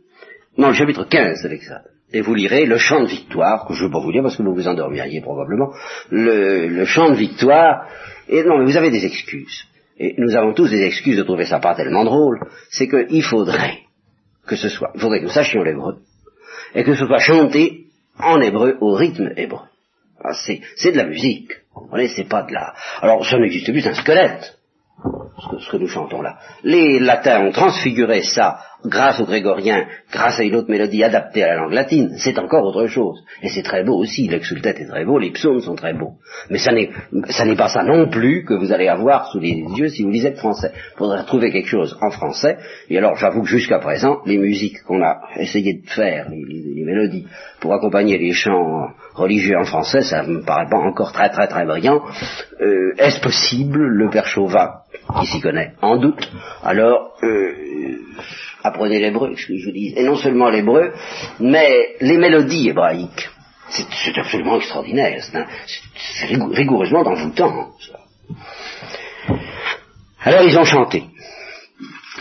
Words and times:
non, 0.57 0.69
le 0.69 0.73
chapitre 0.73 1.05
15 1.05 1.43
de 1.43 1.49
l'Exode 1.49 1.92
et 2.13 2.21
vous 2.21 2.36
lirez 2.36 2.65
le 2.65 2.78
chant 2.78 3.02
de 3.02 3.08
victoire, 3.08 3.65
que 3.67 3.73
je 3.73 3.84
ne 3.84 3.88
vais 3.88 3.93
pas 3.93 3.99
vous 3.99 4.12
lire 4.12 4.21
parce 4.21 4.38
que 4.38 4.43
vous 4.43 4.54
vous 4.54 4.67
endormiriez 4.67 5.21
probablement, 5.21 5.73
le, 6.10 6.67
le 6.67 6.86
chant 6.86 7.10
de 7.10 7.15
victoire, 7.15 7.88
et 8.30 8.43
non, 8.43 8.60
mais 8.60 8.65
vous 8.65 8.78
avez 8.78 8.91
des 8.91 9.06
excuses. 9.06 9.65
Et 9.99 10.15
nous 10.17 10.36
avons 10.36 10.54
tous 10.54 10.69
des 10.69 10.84
excuses 10.84 11.17
de 11.17 11.23
trouver 11.23 11.45
ça 11.45 11.60
pas 11.60 11.76
tellement 11.76 12.06
drôle, 12.06 12.39
c'est 12.69 12.88
qu'il 12.88 13.23
faudrait 13.23 13.80
que 14.45 14.56
ce 14.56 14.69
soit, 14.69 14.91
il 14.95 15.02
faudrait 15.02 15.19
que 15.19 15.26
nous 15.26 15.32
sachions 15.32 15.63
l'hébreu, 15.63 15.97
et 16.76 16.84
que 16.84 16.95
ce 16.95 17.06
soit 17.06 17.19
chanté 17.19 17.86
en 18.19 18.41
hébreu 18.41 18.78
au 18.82 18.93
rythme 18.93 19.32
hébreu. 19.36 19.67
Ah, 20.23 20.34
c'est 20.34 20.91
de 20.91 20.97
la 20.97 21.06
musique, 21.06 21.52
vous 21.76 21.88
voyez, 21.88 22.08
c'est 22.08 22.30
pas 22.30 22.43
de 22.43 22.54
la... 22.54 22.73
Alors, 23.02 23.26
ça 23.26 23.38
n'existe 23.39 23.71
plus 23.71 23.86
un 23.86 23.93
squelette, 23.93 24.58
ce 25.04 25.49
que, 25.49 25.60
ce 25.60 25.69
que, 25.71 25.78
nous 25.78 25.88
chantons 25.88 26.21
là. 26.21 26.38
Les 26.63 26.99
latins 26.99 27.45
ont 27.45 27.52
transfiguré 27.52 28.21
ça 28.21 28.60
grâce 28.85 29.19
aux 29.19 29.25
grégoriens, 29.25 29.85
grâce 30.11 30.39
à 30.39 30.43
une 30.43 30.55
autre 30.55 30.69
mélodie 30.69 31.03
adaptée 31.03 31.43
à 31.43 31.47
la 31.47 31.55
langue 31.61 31.73
latine, 31.73 32.15
c'est 32.17 32.37
encore 32.37 32.63
autre 32.65 32.87
chose. 32.87 33.23
Et 33.41 33.49
c'est 33.49 33.63
très 33.63 33.83
beau 33.83 33.97
aussi, 33.97 34.27
l'exultet 34.27 34.75
est 34.81 34.87
très 34.87 35.05
beau, 35.05 35.19
les 35.19 35.31
psaumes 35.31 35.61
sont 35.61 35.75
très 35.75 35.93
beaux. 35.93 36.13
Mais 36.49 36.57
ça 36.57 36.71
n'est, 36.71 37.55
pas 37.55 37.69
ça 37.69 37.83
non 37.83 38.09
plus 38.09 38.43
que 38.45 38.53
vous 38.53 38.71
allez 38.71 38.87
avoir 38.87 39.31
sous 39.31 39.39
les 39.39 39.63
yeux 39.75 39.89
si 39.89 40.03
vous 40.03 40.09
lisez 40.09 40.31
le 40.31 40.35
français. 40.35 40.71
Il 40.73 40.97
faudra 40.97 41.23
trouver 41.23 41.51
quelque 41.51 41.69
chose 41.69 41.97
en 42.01 42.11
français. 42.11 42.57
Et 42.89 42.97
alors, 42.97 43.15
j'avoue 43.15 43.43
que 43.43 43.49
jusqu'à 43.49 43.79
présent, 43.79 44.19
les 44.25 44.37
musiques 44.37 44.81
qu'on 44.85 45.01
a 45.01 45.21
essayé 45.37 45.81
de 45.81 45.89
faire, 45.89 46.29
les, 46.29 46.43
les 46.75 46.83
mélodies, 46.83 47.27
pour 47.59 47.73
accompagner 47.73 48.17
les 48.17 48.33
chants 48.33 48.89
religieux 49.13 49.57
en 49.57 49.63
français, 49.63 50.01
ça 50.01 50.23
me 50.23 50.41
paraît 50.43 50.69
pas 50.69 50.77
encore 50.77 51.13
très 51.13 51.29
très 51.29 51.47
très 51.47 51.65
brillant. 51.65 52.01
Euh, 52.61 52.93
est-ce 52.97 53.21
possible 53.21 53.79
Le 53.79 54.09
père 54.09 54.25
Chauvat, 54.25 54.83
qui 55.19 55.27
s'y 55.27 55.41
connaît, 55.41 55.73
en 55.81 55.97
doute. 55.97 56.29
Alors, 56.63 57.13
euh, 57.23 57.53
apprenez 58.63 58.99
l'hébreu, 58.99 59.34
je, 59.36 59.56
je 59.58 59.69
dis, 59.69 59.93
et 59.95 60.04
non 60.04 60.15
seulement 60.15 60.49
l'hébreu, 60.49 60.93
mais 61.39 61.95
les 61.99 62.17
mélodies 62.17 62.69
hébraïques. 62.69 63.30
C'est 63.69 64.17
absolument 64.17 64.58
extraordinaire, 64.58 65.23
c'est 65.95 66.26
rigoureusement 66.26 67.04
d'envoûtant. 67.04 67.71
Alors 70.21 70.43
ils 70.43 70.58
ont 70.58 70.65
chanté. 70.65 71.06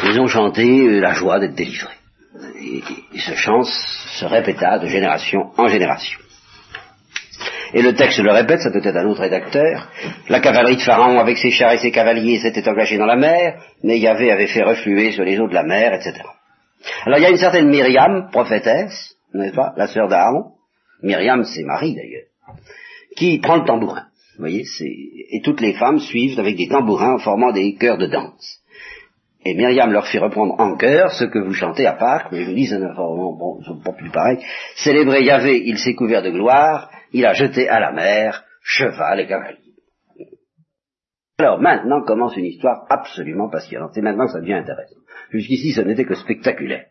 Ils 0.05 0.19
ont 0.21 0.27
chanté 0.27 0.65
euh, 0.65 1.01
la 1.01 1.13
joie 1.13 1.39
d'être 1.39 1.55
délivrés. 1.55 1.95
Et 3.15 3.19
ce 3.19 3.35
chant 3.35 3.63
se 3.63 4.25
répéta 4.25 4.79
de 4.79 4.87
génération 4.87 5.51
en 5.57 5.69
génération. 5.69 6.19
Et 7.75 7.83
le 7.83 7.95
texte 7.95 8.19
le 8.19 8.33
répète, 8.33 8.61
ça 8.61 8.71
peut 8.71 8.83
être 8.83 8.97
un 8.97 9.07
autre 9.07 9.23
rédacteur. 9.23 9.89
La 10.29 10.41
cavalerie 10.41 10.77
de 10.77 10.83
Pharaon 10.83 11.19
avec 11.19 11.39
ses 11.39 11.51
chars 11.51 11.73
et 11.73 11.79
ses 11.79 11.91
cavaliers 11.91 12.41
s'était 12.41 12.69
engagée 12.69 12.99
dans 12.99 13.07
la 13.07 13.17
mer, 13.17 13.63
mais 13.83 13.99
Yahvé 13.99 14.31
avait 14.31 14.47
fait 14.47 14.63
refluer 14.63 15.13
sur 15.13 15.25
les 15.25 15.39
eaux 15.39 15.49
de 15.49 15.55
la 15.55 15.63
mer, 15.63 15.95
etc. 15.95 16.23
Alors 17.07 17.19
il 17.19 17.23
y 17.23 17.27
a 17.27 17.31
une 17.31 17.37
certaine 17.37 17.69
Myriam, 17.69 18.29
prophétesse, 18.31 19.17
n'est-ce 19.33 19.55
pas, 19.55 19.73
la 19.77 19.87
sœur 19.87 20.09
d'Aaron, 20.09 20.53
Myriam 21.03 21.45
c'est 21.45 21.65
Marie 21.65 21.95
d'ailleurs, 21.95 22.27
qui 23.17 23.39
prend 23.39 23.57
le 23.57 23.65
tambourin. 23.65 24.07
Vous 24.37 24.45
voyez, 24.45 24.65
et 25.31 25.41
toutes 25.43 25.61
les 25.61 25.75
femmes 25.75 25.99
suivent 25.99 26.39
avec 26.39 26.57
des 26.57 26.69
tambourins 26.69 27.15
en 27.15 27.19
formant 27.19 27.53
des 27.53 27.75
chœurs 27.75 27.99
de 27.99 28.07
danse. 28.07 28.62
Et 29.45 29.55
Myriam 29.55 29.91
leur 29.91 30.07
fit 30.07 30.19
reprendre 30.19 30.55
en 30.59 30.77
chœur 30.77 31.11
ce 31.13 31.25
que 31.25 31.39
vous 31.39 31.53
chantez 31.53 31.87
à 31.87 31.95
Pâques, 31.95 32.31
mais 32.31 32.43
je 32.43 32.51
vous 32.51 32.55
dis, 32.55 32.67
c'est 32.67 32.79
bon, 32.79 33.61
pas 33.85 33.93
plus 33.93 34.11
pareil. 34.11 34.39
Célébré 34.77 35.25
Yahvé, 35.25 35.63
il 35.65 35.79
s'est 35.79 35.95
couvert 35.95 36.23
de 36.23 36.31
gloire, 36.31 36.91
il 37.13 37.27
a 37.27 37.33
jeté 37.33 37.69
à 37.69 37.81
la 37.81 37.93
mer 37.93 38.45
cheval 38.63 39.21
et 39.21 39.27
cavalier. 39.27 39.59
Alors 41.39 41.61
maintenant 41.61 42.03
commence 42.05 42.37
une 42.37 42.45
histoire 42.45 42.87
absolument 42.89 43.51
passionnante. 43.51 43.91
C'est 43.95 44.01
maintenant 44.01 44.27
que 44.27 44.33
ça 44.33 44.41
devient 44.41 44.55
intéressant. 44.55 45.01
Jusqu'ici, 45.31 45.73
ce 45.73 45.81
n'était 45.81 46.05
que 46.05 46.15
spectaculaire. 46.15 46.87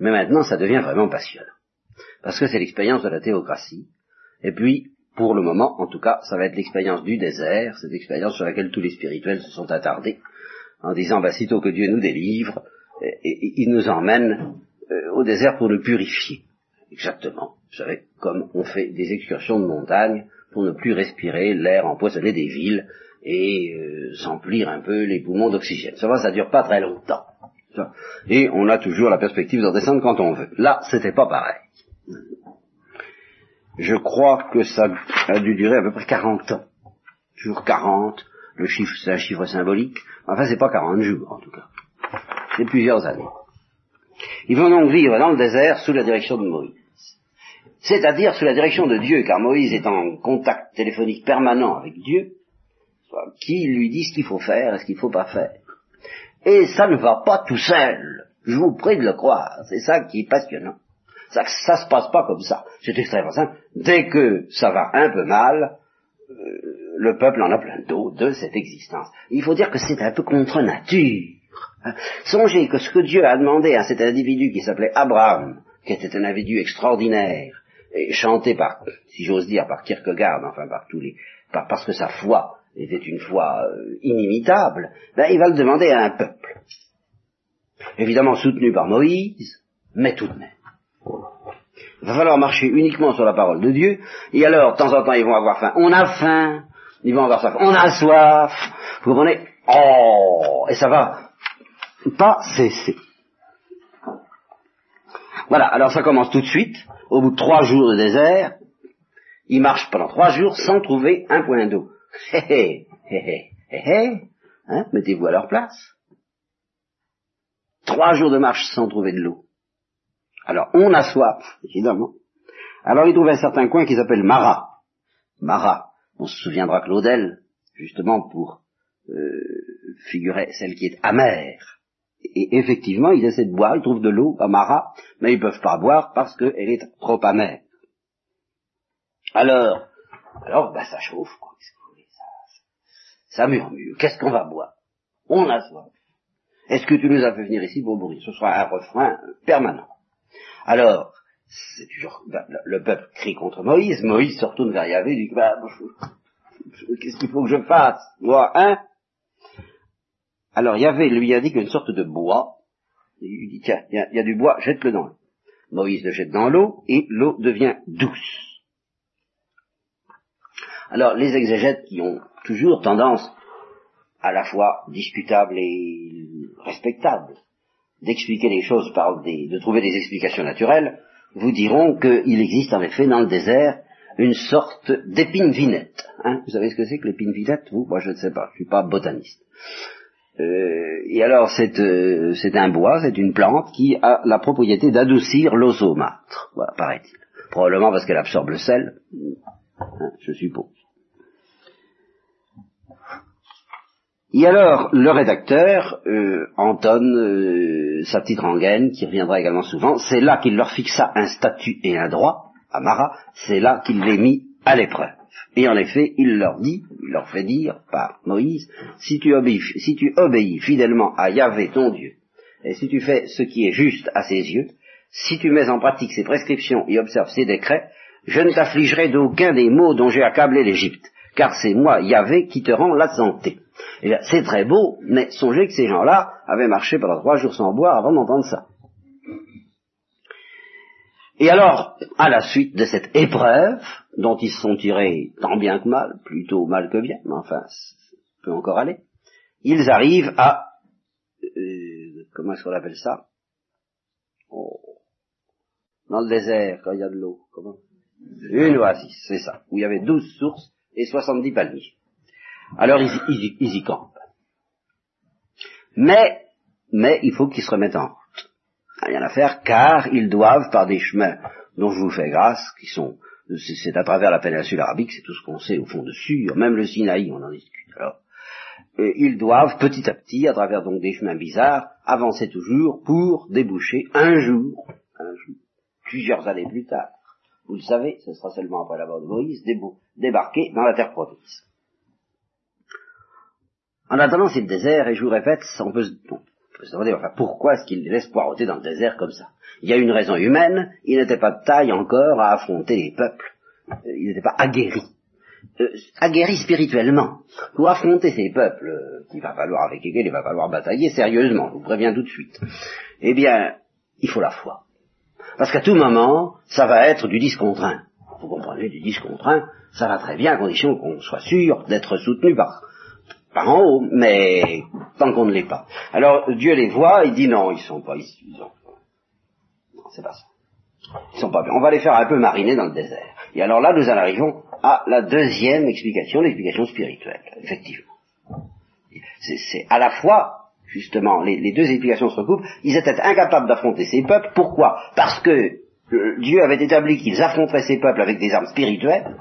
Mais 0.00 0.10
maintenant, 0.10 0.42
ça 0.42 0.56
devient 0.56 0.80
vraiment 0.82 1.08
passionnant. 1.08 1.46
Parce 2.22 2.40
que 2.40 2.46
c'est 2.46 2.58
l'expérience 2.58 3.02
de 3.02 3.08
la 3.08 3.20
théocratie. 3.20 3.86
Et 4.42 4.52
puis, 4.52 4.88
pour 5.14 5.34
le 5.34 5.42
moment, 5.42 5.80
en 5.80 5.86
tout 5.86 6.00
cas, 6.00 6.18
ça 6.22 6.36
va 6.36 6.46
être 6.46 6.56
l'expérience 6.56 7.04
du 7.04 7.18
désert, 7.18 7.76
cette 7.78 7.92
expérience 7.92 8.34
sur 8.36 8.44
laquelle 8.44 8.70
tous 8.70 8.80
les 8.80 8.90
spirituels 8.90 9.42
se 9.42 9.50
sont 9.50 9.70
attardés, 9.70 10.18
en 10.82 10.92
disant, 10.92 11.20
bah, 11.20 11.32
sitôt 11.32 11.60
que 11.60 11.68
Dieu 11.68 11.90
nous 11.90 12.00
délivre, 12.00 12.62
il 13.22 13.70
nous 13.70 13.88
emmène 13.88 14.54
euh, 14.90 15.10
au 15.12 15.24
désert 15.24 15.56
pour 15.58 15.68
le 15.68 15.80
purifier. 15.80 16.42
Exactement. 16.90 17.54
Vous 17.70 17.76
savez, 17.76 18.02
comme 18.18 18.50
on 18.54 18.64
fait 18.64 18.88
des 18.88 19.12
excursions 19.12 19.60
de 19.60 19.66
montagne 19.66 20.26
pour 20.52 20.64
ne 20.64 20.72
plus 20.72 20.92
respirer 20.92 21.54
l'air 21.54 21.86
empoisonné 21.86 22.32
des 22.32 22.48
villes 22.48 22.88
et 23.22 23.74
euh, 23.74 24.14
s'emplir 24.14 24.68
un 24.68 24.80
peu 24.80 25.04
les 25.04 25.20
poumons 25.20 25.50
d'oxygène. 25.50 25.96
Ça 25.96 26.08
va, 26.08 26.16
ça 26.16 26.30
dure 26.30 26.50
pas 26.50 26.62
très 26.62 26.80
longtemps. 26.80 27.24
Et 28.28 28.50
on 28.50 28.68
a 28.68 28.78
toujours 28.78 29.10
la 29.10 29.18
perspective 29.18 29.62
d'en 29.62 29.72
descendre 29.72 30.02
quand 30.02 30.18
on 30.18 30.32
veut. 30.32 30.48
Là, 30.58 30.80
c'était 30.90 31.12
pas 31.12 31.26
pareil. 31.26 31.60
Je 33.78 33.94
crois 33.94 34.48
que 34.52 34.64
ça 34.64 34.88
a 35.28 35.38
dû 35.38 35.54
durer 35.54 35.76
à 35.76 35.82
peu 35.82 35.92
près 35.92 36.04
40 36.04 36.50
ans. 36.50 36.64
Toujours 37.40 37.64
40, 37.64 38.24
le 38.60 38.66
chiffre, 38.66 38.92
c'est 39.02 39.12
un 39.12 39.16
chiffre 39.16 39.44
symbolique. 39.44 39.98
Enfin, 40.26 40.46
c'est 40.46 40.58
pas 40.58 40.70
40 40.70 41.00
jours, 41.00 41.32
en 41.32 41.40
tout 41.40 41.50
cas. 41.50 41.66
C'est 42.56 42.64
plusieurs 42.64 43.04
années. 43.06 43.24
Ils 44.48 44.56
vont 44.56 44.70
donc 44.70 44.90
vivre 44.90 45.18
dans 45.18 45.30
le 45.30 45.36
désert 45.36 45.78
sous 45.78 45.92
la 45.92 46.04
direction 46.04 46.36
de 46.36 46.46
Moïse 46.48 46.80
c'est-à-dire 47.80 48.34
sous 48.34 48.44
la 48.44 48.54
direction 48.54 48.86
de 48.86 48.98
Dieu, 48.98 49.22
car 49.22 49.40
Moïse 49.40 49.72
est 49.72 49.86
en 49.86 50.16
contact 50.16 50.74
téléphonique 50.76 51.24
permanent 51.24 51.76
avec 51.76 51.94
Dieu, 51.94 52.32
qui 53.40 53.66
lui 53.66 53.90
dit 53.90 54.04
ce 54.04 54.14
qu'il 54.14 54.24
faut 54.24 54.38
faire 54.38 54.74
et 54.74 54.78
ce 54.78 54.84
qu'il 54.84 54.96
ne 54.96 55.00
faut 55.00 55.10
pas 55.10 55.24
faire. 55.24 55.52
Et 56.44 56.66
ça 56.66 56.86
ne 56.86 56.96
va 56.96 57.22
pas 57.24 57.44
tout 57.46 57.56
seul. 57.56 58.26
Je 58.44 58.56
vous 58.56 58.76
prie 58.76 58.96
de 58.96 59.02
le 59.02 59.14
croire. 59.14 59.50
C'est 59.68 59.80
ça 59.80 60.00
qui 60.04 60.20
est 60.20 60.28
passionnant. 60.28 60.76
Ça, 61.30 61.42
ça 61.44 61.76
se 61.76 61.88
passe 61.88 62.10
pas 62.10 62.26
comme 62.26 62.40
ça. 62.40 62.64
C'est 62.82 62.98
extrêmement 62.98 63.30
simple. 63.30 63.56
Dès 63.74 64.08
que 64.08 64.46
ça 64.50 64.70
va 64.70 64.90
un 64.92 65.10
peu 65.10 65.24
mal, 65.24 65.76
le 66.96 67.16
peuple 67.18 67.42
en 67.42 67.50
a 67.50 67.58
plein 67.58 67.80
d'eau 67.86 68.12
de 68.12 68.32
cette 68.32 68.54
existence. 68.54 69.08
Il 69.30 69.42
faut 69.42 69.54
dire 69.54 69.70
que 69.70 69.78
c'est 69.78 70.00
un 70.02 70.12
peu 70.12 70.22
contre 70.22 70.60
nature. 70.62 71.28
Hein. 71.84 71.94
Songez 72.24 72.68
que 72.68 72.78
ce 72.78 72.90
que 72.90 73.00
Dieu 73.00 73.24
a 73.24 73.36
demandé 73.36 73.74
à 73.74 73.84
cet 73.84 74.00
individu 74.00 74.52
qui 74.52 74.60
s'appelait 74.60 74.92
Abraham, 74.94 75.62
qui 75.84 75.94
était 75.94 76.14
un 76.16 76.24
individu 76.24 76.58
extraordinaire, 76.58 77.62
et 77.92 78.12
chanté 78.12 78.54
par, 78.54 78.84
si 79.08 79.24
j'ose 79.24 79.46
dire, 79.46 79.66
par 79.66 79.82
Kierkegaard, 79.82 80.44
enfin 80.44 80.68
par 80.68 80.86
tous 80.88 81.00
les, 81.00 81.16
par, 81.52 81.66
parce 81.66 81.84
que 81.84 81.92
sa 81.92 82.08
foi 82.08 82.58
était 82.76 82.96
une 83.04 83.18
foi 83.18 83.64
euh, 83.64 83.98
inimitable, 84.02 84.90
ben, 85.16 85.26
il 85.30 85.38
va 85.38 85.48
le 85.48 85.56
demander 85.56 85.90
à 85.90 86.04
un 86.04 86.10
peuple. 86.10 86.60
Évidemment 87.98 88.36
soutenu 88.36 88.72
par 88.72 88.86
Moïse, 88.86 89.62
mais 89.94 90.14
tout 90.14 90.28
de 90.28 90.38
même. 90.38 90.50
Il 92.02 92.08
va 92.08 92.14
falloir 92.14 92.38
marcher 92.38 92.66
uniquement 92.66 93.12
sur 93.12 93.24
la 93.24 93.34
parole 93.34 93.60
de 93.60 93.70
Dieu, 93.70 94.00
et 94.32 94.46
alors, 94.46 94.72
de 94.72 94.78
temps 94.78 94.92
en 94.92 95.02
temps, 95.04 95.12
ils 95.12 95.24
vont 95.24 95.34
avoir 95.34 95.60
faim. 95.60 95.72
On 95.76 95.92
a 95.92 96.06
faim, 96.06 96.64
ils 97.04 97.14
vont 97.14 97.24
avoir 97.24 97.40
soif. 97.40 97.56
On 97.58 97.74
a 97.74 97.90
soif, 97.90 98.52
vous 99.02 99.10
comprenez? 99.10 99.46
Oh, 99.68 100.66
et 100.68 100.74
ça 100.74 100.88
va 100.88 101.30
pas 102.16 102.38
cesser. 102.56 102.96
Voilà, 105.48 105.66
alors 105.66 105.90
ça 105.90 106.02
commence 106.02 106.30
tout 106.30 106.40
de 106.40 106.46
suite, 106.46 106.76
au 107.10 107.20
bout 107.20 107.32
de 107.32 107.36
trois 107.36 107.62
jours 107.62 107.90
de 107.90 107.96
désert, 107.96 108.54
ils 109.48 109.60
marchent 109.60 109.90
pendant 109.90 110.08
trois 110.08 110.30
jours 110.30 110.56
sans 110.56 110.80
trouver 110.80 111.26
un 111.28 111.42
point 111.42 111.66
d'eau. 111.66 111.90
Hé 112.32 112.38
hé, 112.48 112.86
hé 113.10 113.50
hé, 113.70 114.20
hein, 114.68 114.86
mettez-vous 114.92 115.26
à 115.26 115.32
leur 115.32 115.48
place. 115.48 115.76
Trois 117.84 118.12
jours 118.12 118.30
de 118.30 118.38
marche 118.38 118.64
sans 118.74 118.88
trouver 118.88 119.12
de 119.12 119.18
l'eau. 119.18 119.44
Alors, 120.50 120.68
on 120.74 120.92
a 120.94 121.04
soif, 121.12 121.44
évidemment. 121.62 122.10
Alors, 122.82 123.06
ils 123.06 123.14
trouvent 123.14 123.28
un 123.28 123.40
certain 123.40 123.68
coin 123.68 123.86
qui 123.86 123.94
s'appelle 123.94 124.24
Mara. 124.24 124.80
Mara, 125.38 125.92
on 126.18 126.26
se 126.26 126.36
souviendra 126.42 126.80
Claudel, 126.80 127.38
justement 127.74 128.28
pour 128.28 128.60
euh, 129.10 129.14
figurer 130.10 130.50
celle 130.50 130.74
qui 130.74 130.86
est 130.86 130.98
amère. 131.04 131.78
Et 132.24 132.58
effectivement, 132.58 133.12
ils 133.12 133.24
essaient 133.24 133.44
de 133.44 133.54
boire, 133.54 133.76
ils 133.76 133.82
trouvent 133.82 134.02
de 134.02 134.08
l'eau 134.08 134.36
à 134.40 134.48
Mara, 134.48 134.92
mais 135.20 135.34
ils 135.34 135.38
peuvent 135.38 135.60
pas 135.60 135.78
boire 135.78 136.12
parce 136.14 136.36
qu'elle 136.36 136.68
est 136.68 136.82
trop 136.98 137.24
amère. 137.24 137.60
Alors, 139.34 139.86
alors, 140.46 140.72
ben, 140.72 140.82
ça 140.82 140.98
chauffe, 140.98 141.36
quoi. 141.38 141.52
Ça, 142.08 142.24
ça 143.28 143.46
murmure. 143.46 143.96
Qu'est-ce 144.00 144.18
qu'on 144.18 144.32
va 144.32 144.42
boire? 144.42 144.72
On 145.28 145.48
a 145.48 145.60
soif. 145.60 145.92
Est-ce 146.68 146.86
que 146.88 146.96
tu 146.96 147.08
nous 147.08 147.22
as 147.24 147.36
fait 147.36 147.44
venir 147.44 147.62
ici 147.62 147.84
pour 147.84 147.96
mourir 147.96 148.20
Ce 148.26 148.32
sera 148.32 148.62
un 148.62 148.64
refrain 148.64 149.16
permanent. 149.46 149.86
Alors, 150.64 151.12
ben, 152.26 152.44
le 152.64 152.82
peuple 152.82 153.08
crie 153.14 153.34
contre 153.34 153.62
Moïse. 153.62 154.02
Moïse 154.02 154.38
se 154.38 154.44
retourne 154.44 154.72
vers 154.72 154.86
Yahvé 154.86 155.16
dit, 155.16 155.30
bah, 155.34 155.56
qu'est-ce 157.00 157.18
qu'il 157.18 157.30
faut 157.30 157.44
que 157.44 157.50
je 157.50 157.62
fasse 157.62 158.00
Moi, 158.20 158.50
hein? 158.54 158.78
Alors 160.54 160.76
Yahvé 160.76 161.08
lui 161.08 161.32
a 161.34 161.40
dit 161.40 161.52
qu'une 161.52 161.68
sorte 161.68 161.90
de 161.90 162.02
bois. 162.02 162.56
Il 163.20 163.30
lui 163.30 163.48
dit, 163.48 163.60
tiens, 163.60 163.82
il 163.90 164.08
y, 164.12 164.18
a 164.18 164.22
du 164.22 164.36
bois, 164.36 164.58
jette-le 164.60 164.92
dans 164.92 165.06
l'eau. 165.06 165.16
Moïse 165.72 166.04
le 166.04 166.10
jette 166.10 166.30
dans 166.30 166.48
l'eau 166.48 166.82
et 166.88 167.06
l'eau 167.08 167.36
devient 167.38 167.76
douce. 167.86 168.62
Alors 170.90 171.14
les 171.14 171.36
exégètes 171.36 171.84
qui 171.84 172.00
ont 172.00 172.20
toujours 172.44 172.82
tendance 172.82 173.30
à 174.20 174.32
la 174.32 174.44
fois 174.44 174.84
discutable 174.88 175.56
et 175.56 176.26
respectable 176.64 177.36
d'expliquer 178.02 178.48
les 178.48 178.62
choses 178.62 178.92
par 178.94 179.22
des, 179.22 179.48
de 179.48 179.58
trouver 179.58 179.80
des 179.80 179.96
explications 179.96 180.44
naturelles, 180.44 181.00
vous 181.34 181.52
diront 181.52 181.98
qu'il 181.98 182.40
existe 182.40 182.72
en 182.72 182.82
effet 182.82 183.06
dans 183.06 183.20
le 183.20 183.26
désert 183.26 183.80
une 184.18 184.34
sorte 184.34 184.92
d'épine 185.06 185.50
vinette. 185.50 186.04
Hein 186.24 186.42
vous 186.44 186.52
savez 186.52 186.70
ce 186.70 186.76
que 186.76 186.84
c'est 186.84 186.98
que 186.98 187.06
l'épine 187.06 187.32
vinette 187.32 187.68
Vous? 187.70 187.86
Moi 187.88 188.00
je 188.00 188.10
ne 188.10 188.16
sais 188.16 188.32
pas, 188.32 188.46
je 188.48 188.50
ne 188.50 188.56
suis 188.56 188.70
pas 188.70 188.82
botaniste. 188.82 189.42
Euh, 190.38 191.02
et 191.08 191.22
alors 191.22 191.50
euh, 191.58 192.34
c'est 192.34 192.56
un 192.56 192.68
bois, 192.70 193.00
c'est 193.02 193.16
une 193.18 193.32
plante 193.32 193.72
qui 193.72 193.96
a 194.00 194.20
la 194.24 194.38
propriété 194.38 194.90
d'adoucir 194.90 195.54
l'eau 195.54 195.72
saumâtre, 195.72 196.50
voilà, 196.54 196.72
paraît-il. 196.76 197.16
Probablement 197.50 197.90
parce 197.90 198.06
qu'elle 198.06 198.16
absorbe 198.16 198.50
le 198.50 198.58
sel, 198.58 198.94
hein, 199.80 200.10
je 200.20 200.32
suppose. 200.32 200.79
Et 204.32 204.46
alors, 204.46 204.90
le 204.92 205.10
rédacteur, 205.10 206.00
euh, 206.06 206.46
Anton, 206.56 207.02
euh, 207.02 208.02
sa 208.04 208.20
petite 208.20 208.38
rengaine, 208.38 208.92
qui 208.92 209.04
reviendra 209.06 209.40
également 209.40 209.62
souvent, 209.62 209.98
c'est 209.98 210.20
là 210.20 210.36
qu'il 210.36 210.54
leur 210.54 210.70
fixa 210.70 211.10
un 211.16 211.26
statut 211.26 211.78
et 211.82 211.98
un 211.98 212.08
droit, 212.08 212.52
à 212.70 212.80
Marat, 212.80 213.12
c'est 213.34 213.58
là 213.58 213.82
qu'il 213.84 214.00
les 214.00 214.18
mit 214.18 214.44
à 214.64 214.76
l'épreuve. 214.76 215.10
Et 215.56 215.68
en 215.68 215.76
effet, 215.76 216.14
il 216.16 216.38
leur 216.38 216.60
dit, 216.60 216.84
il 217.02 217.10
leur 217.10 217.28
fait 217.28 217.42
dire 217.42 217.80
par 217.90 218.20
Moïse, 218.24 218.70
si 219.00 219.18
tu 219.18 219.34
obéis, 219.34 219.60
si 219.76 219.96
tu 219.96 220.12
obéis 220.16 220.60
fidèlement 220.60 221.12
à 221.16 221.30
Yahvé 221.30 221.70
ton 221.74 221.90
Dieu, 221.90 222.12
et 222.64 222.74
si 222.74 222.88
tu 222.88 223.00
fais 223.00 223.26
ce 223.26 223.42
qui 223.42 223.66
est 223.66 223.72
juste 223.72 224.10
à 224.14 224.22
ses 224.22 224.52
yeux, 224.52 224.68
si 225.10 225.38
tu 225.40 225.50
mets 225.50 225.68
en 225.68 225.80
pratique 225.80 226.12
ses 226.12 226.24
prescriptions 226.24 226.84
et 226.86 227.00
observes 227.00 227.30
ses 227.30 227.46
décrets, 227.46 227.88
je 228.26 228.40
ne 228.40 228.52
t'affligerai 228.52 229.08
d'aucun 229.08 229.52
des 229.52 229.70
maux 229.70 229.94
dont 229.94 230.08
j'ai 230.08 230.22
accablé 230.22 230.62
l'Égypte, 230.62 231.04
car 231.34 231.54
c'est 231.54 231.74
moi, 231.74 232.00
Yahvé, 232.00 232.46
qui 232.46 232.62
te 232.62 232.70
rend 232.70 232.94
la 232.94 233.08
santé. 233.08 233.59
C'est 234.00 234.42
très 234.44 234.64
beau, 234.64 234.98
mais 235.02 235.30
songez 235.30 235.66
que 235.66 235.74
ces 235.74 235.86
gens-là 235.86 236.32
avaient 236.46 236.68
marché 236.68 236.98
pendant 236.98 237.20
trois 237.20 237.36
jours 237.36 237.54
sans 237.54 237.74
boire 237.74 237.96
avant 237.98 238.12
d'entendre 238.12 238.44
ça. 238.44 238.66
Et 241.38 241.48
alors, 241.48 241.98
à 242.18 242.28
la 242.28 242.40
suite 242.40 242.76
de 242.76 242.84
cette 242.84 243.14
épreuve, 243.14 243.82
dont 244.16 244.36
ils 244.36 244.50
se 244.50 244.60
sont 244.60 244.76
tirés 244.76 245.32
tant 245.40 245.56
bien 245.56 245.78
que 245.80 245.88
mal, 245.88 246.20
plutôt 246.24 246.66
mal 246.66 246.90
que 246.90 246.98
bien, 246.98 247.16
mais 247.24 247.34
enfin, 247.34 247.62
ça 247.66 247.96
peut 248.42 248.52
encore 248.52 248.78
aller, 248.78 248.98
ils 249.62 249.90
arrivent 249.90 250.34
à, 250.36 250.66
euh, 251.42 252.26
comment 252.34 252.52
est-ce 252.52 252.64
qu'on 252.64 252.72
appelle 252.72 252.96
ça? 252.96 253.26
Oh, 254.50 254.80
Dans 256.08 256.20
le 256.20 256.28
désert, 256.28 256.80
quand 256.84 256.92
il 256.92 257.00
y 257.00 257.04
a 257.04 257.08
de 257.08 257.14
l'eau, 257.14 257.40
comment? 257.52 257.76
Une 258.50 258.76
oasis, 258.76 259.24
c'est 259.26 259.38
ça, 259.38 259.62
où 259.70 259.78
il 259.78 259.80
y 259.80 259.84
avait 259.84 260.00
douze 260.00 260.36
sources 260.38 260.74
et 260.94 261.06
soixante-dix 261.06 261.52
palmiers. 261.52 261.94
Alors 262.78 263.00
ils, 263.00 263.10
ils, 263.28 263.56
ils 263.60 263.76
y 263.76 263.82
campent. 263.82 264.16
Mais, 265.96 266.42
mais 266.92 267.20
il 267.22 267.34
faut 267.34 267.48
qu'ils 267.48 267.64
se 267.64 267.70
remettent 267.70 267.96
en 267.96 268.14
rien 269.02 269.22
à 269.22 269.28
faire, 269.30 269.62
car 269.62 270.08
ils 270.08 270.28
doivent, 270.28 270.70
par 270.70 270.86
des 270.86 270.98
chemins 270.98 271.38
dont 271.76 271.90
je 271.90 272.00
vous 272.00 272.10
fais 272.10 272.28
grâce, 272.30 272.62
qui 272.78 272.86
sont, 272.86 273.18
c'est 273.56 273.96
à 273.96 274.04
travers 274.04 274.30
la 274.30 274.38
péninsule 274.38 274.80
arabique, 274.80 275.12
c'est 275.12 275.22
tout 275.22 275.34
ce 275.34 275.44
qu'on 275.44 275.58
sait 275.58 275.78
au 275.78 275.86
fond 275.86 276.02
dessus, 276.02 276.48
même 276.54 276.74
le 276.74 276.86
Sinaï, 276.86 277.30
on 277.32 277.42
en 277.42 277.50
discute. 277.50 277.96
Alors, 277.96 278.16
ils 278.98 279.38
doivent 279.38 279.78
petit 279.78 280.08
à 280.08 280.14
petit, 280.14 280.46
à 280.48 280.52
travers 280.52 280.82
donc 280.82 281.00
des 281.00 281.12
chemins 281.12 281.36
bizarres, 281.36 281.88
avancer 282.04 282.50
toujours 282.50 283.02
pour 283.04 283.46
déboucher 283.50 284.04
un 284.14 284.38
jour, 284.40 284.86
un 285.18 285.34
jour, 285.46 285.56
plusieurs 286.04 286.46
années 286.46 286.68
plus 286.68 286.86
tard. 286.86 287.08
Vous 287.66 287.76
le 287.76 287.82
savez, 287.82 288.18
ce 288.24 288.32
sera 288.34 288.50
seulement 288.50 288.84
après 288.84 288.98
la 288.98 289.06
mort 289.06 289.20
de 289.20 289.26
Moïse, 289.26 289.64
débarquer 290.16 290.72
dans 290.74 290.82
la 290.82 290.94
terre 290.94 291.12
promise. 291.12 291.62
En 294.10 294.18
attendant, 294.18 294.48
c'est 294.48 294.62
le 294.62 294.66
désert, 294.66 295.06
et 295.06 295.14
je 295.14 295.22
vous 295.22 295.30
répète, 295.30 295.60
on 295.78 295.92
peut, 295.92 296.04
enfin, 296.92 297.30
pourquoi 297.36 297.74
est-ce 297.74 297.86
qu'il 297.86 298.02
les 298.02 298.10
laisse 298.10 298.26
poireauter 298.26 298.66
dans 298.66 298.76
le 298.76 298.82
désert 298.82 299.16
comme 299.16 299.30
ça? 299.30 299.46
Il 299.82 299.88
y 299.88 299.92
a 299.92 299.96
une 299.96 300.10
raison 300.10 300.34
humaine, 300.34 300.92
il 301.04 301.18
n'était 301.18 301.38
pas 301.38 301.52
de 301.52 301.64
taille 301.64 301.92
encore 301.92 302.40
à 302.40 302.54
affronter 302.54 302.96
les 302.96 303.14
peuples, 303.16 303.54
euh, 303.90 303.94
il 304.04 304.28
n'était 304.28 304.42
pas 304.42 304.56
aguerri. 304.58 305.02
Euh, 305.80 305.88
aguerri 306.18 306.56
spirituellement. 306.56 307.38
Pour 307.76 307.88
affronter 307.88 308.32
ces 308.32 308.50
peuples, 308.52 308.88
euh, 308.88 309.26
il 309.32 309.40
va 309.40 309.54
falloir, 309.54 309.84
avec 309.84 310.02
lesquels 310.02 310.26
il 310.26 310.32
va 310.32 310.42
falloir 310.42 310.68
batailler 310.68 311.10
sérieusement, 311.10 311.68
je 311.68 311.74
vous 311.74 311.84
préviens 311.84 312.12
tout 312.12 312.22
de 312.22 312.28
suite. 312.28 312.58
Eh 313.20 313.32
bien, 313.32 313.76
il 314.18 314.28
faut 314.28 314.40
la 314.40 314.50
foi. 314.50 314.80
Parce 315.56 315.70
qu'à 315.70 315.82
tout 315.82 315.94
moment, 315.94 316.56
ça 316.66 316.86
va 316.86 317.06
être 317.08 317.28
du 317.28 317.38
10 317.38 317.56
contre 317.56 317.84
1. 317.84 318.02
Vous 318.40 318.48
comprenez, 318.48 318.88
du 318.88 319.00
10 319.00 319.20
contre 319.20 319.46
1, 319.46 319.68
ça 319.92 320.08
va 320.08 320.18
très 320.18 320.36
bien 320.36 320.54
à 320.54 320.56
condition 320.56 320.96
qu'on 320.96 321.20
soit 321.20 321.40
sûr 321.40 321.84
d'être 321.84 322.16
soutenu 322.16 322.56
par, 322.56 322.82
par 323.54 323.68
en 323.68 323.82
haut, 323.82 324.00
mais 324.12 324.82
tant 325.18 325.32
qu'on 325.32 325.46
ne 325.46 325.52
l'est 325.52 325.68
pas. 325.68 325.86
Alors 326.12 326.50
Dieu 326.54 326.74
les 326.74 326.88
voit, 326.88 327.24
il 327.24 327.34
dit 327.34 327.48
non, 327.48 327.70
ils 327.72 327.80
sont 327.80 328.02
pas 328.02 328.16
ici. 328.16 328.44
Non, 328.58 328.70
c'est 330.14 330.22
pas 330.22 330.32
ça. 330.32 330.46
Ils 331.34 331.40
sont 331.40 331.50
pas 331.50 331.62
bien. 331.62 331.72
On 331.72 331.80
va 331.80 331.90
les 331.90 332.00
faire 332.00 332.14
un 332.14 332.26
peu 332.26 332.38
mariner 332.38 332.76
dans 332.76 332.86
le 332.86 332.94
désert. 332.94 333.34
Et 333.54 333.62
alors 333.62 333.80
là, 333.80 333.92
nous 333.92 334.08
en 334.08 334.16
arrivons 334.16 334.62
à 334.82 335.02
la 335.06 335.22
deuxième 335.22 335.86
explication, 335.86 336.40
l'explication 336.40 336.84
spirituelle, 336.86 337.40
effectivement. 337.62 338.12
C'est 339.40 339.86
à 339.88 339.98
la 339.98 340.10
fois, 340.10 340.70
justement, 340.86 341.42
les, 341.42 341.72
deux 341.72 341.90
explications 341.90 342.28
se 342.28 342.36
recoupent, 342.36 342.64
ils 342.84 342.96
étaient 342.96 343.20
incapables 343.20 343.66
d'affronter 343.66 344.04
ces 344.04 344.22
peuples. 344.22 344.50
Pourquoi? 344.54 345.00
Parce 345.16 345.40
que 345.40 345.50
euh, 345.50 346.40
Dieu 346.40 346.62
avait 346.62 346.82
établi 346.82 347.18
qu'ils 347.18 347.42
affronteraient 347.42 347.82
ces 347.82 347.98
peuples 347.98 348.20
avec 348.20 348.38
des 348.38 348.52
armes 348.52 348.66
spirituelles, 348.66 349.36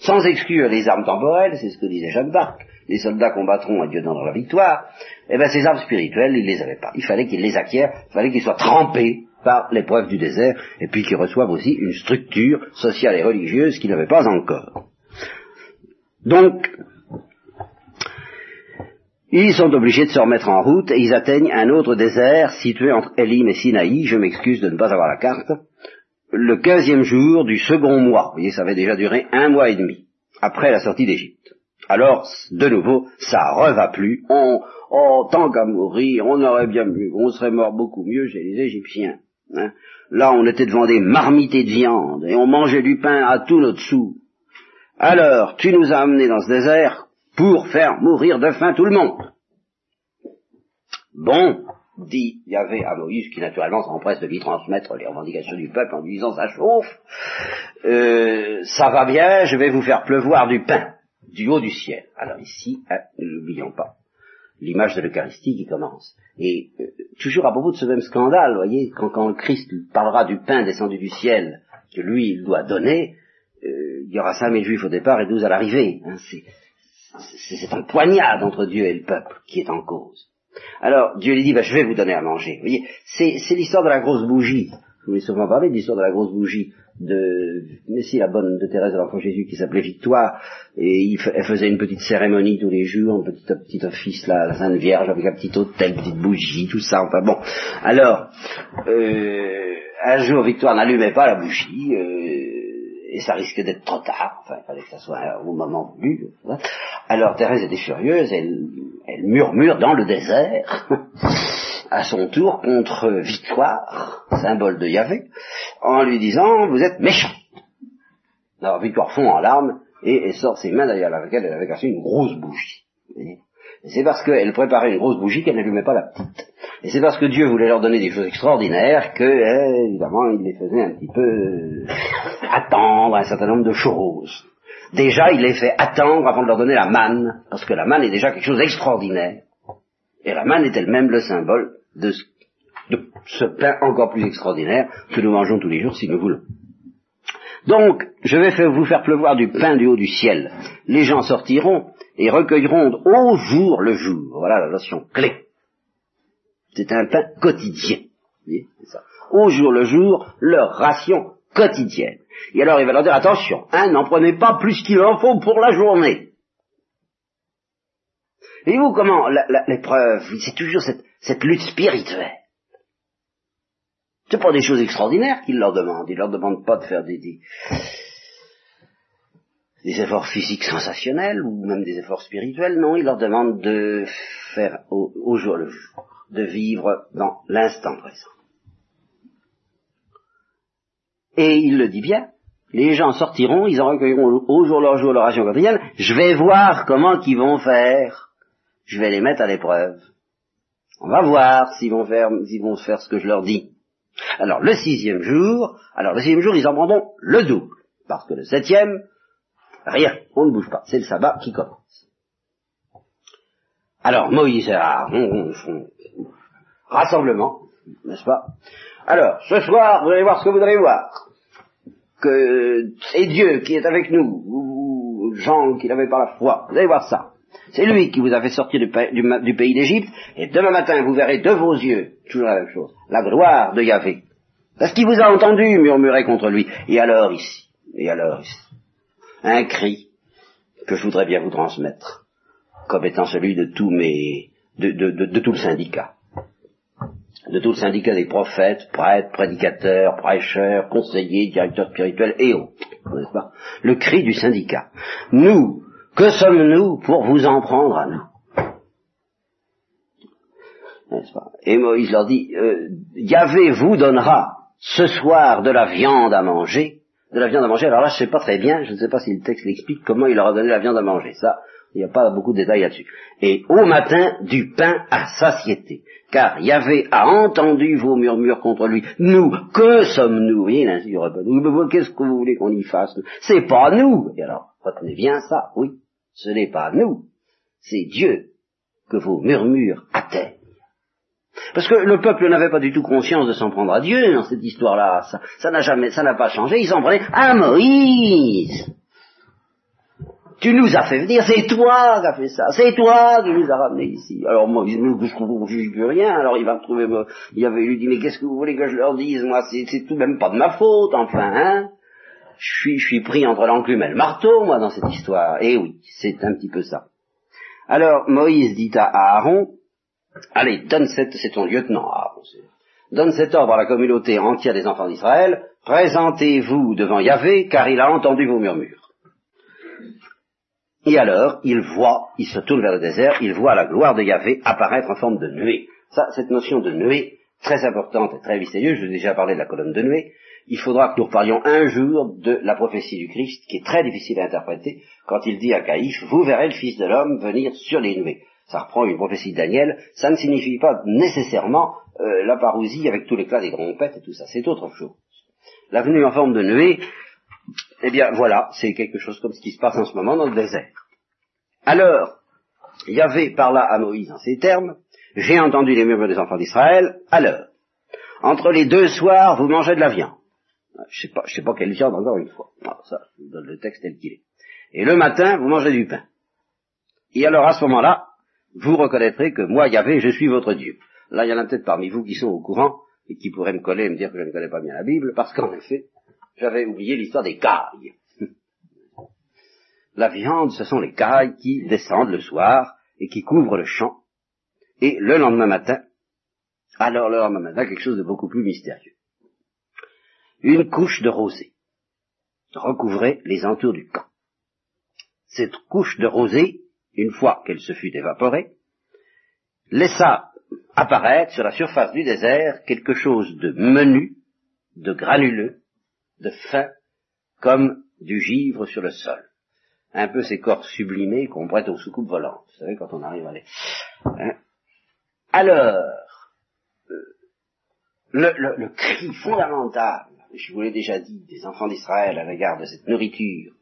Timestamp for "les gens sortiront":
150.86-151.86, 192.72-193.66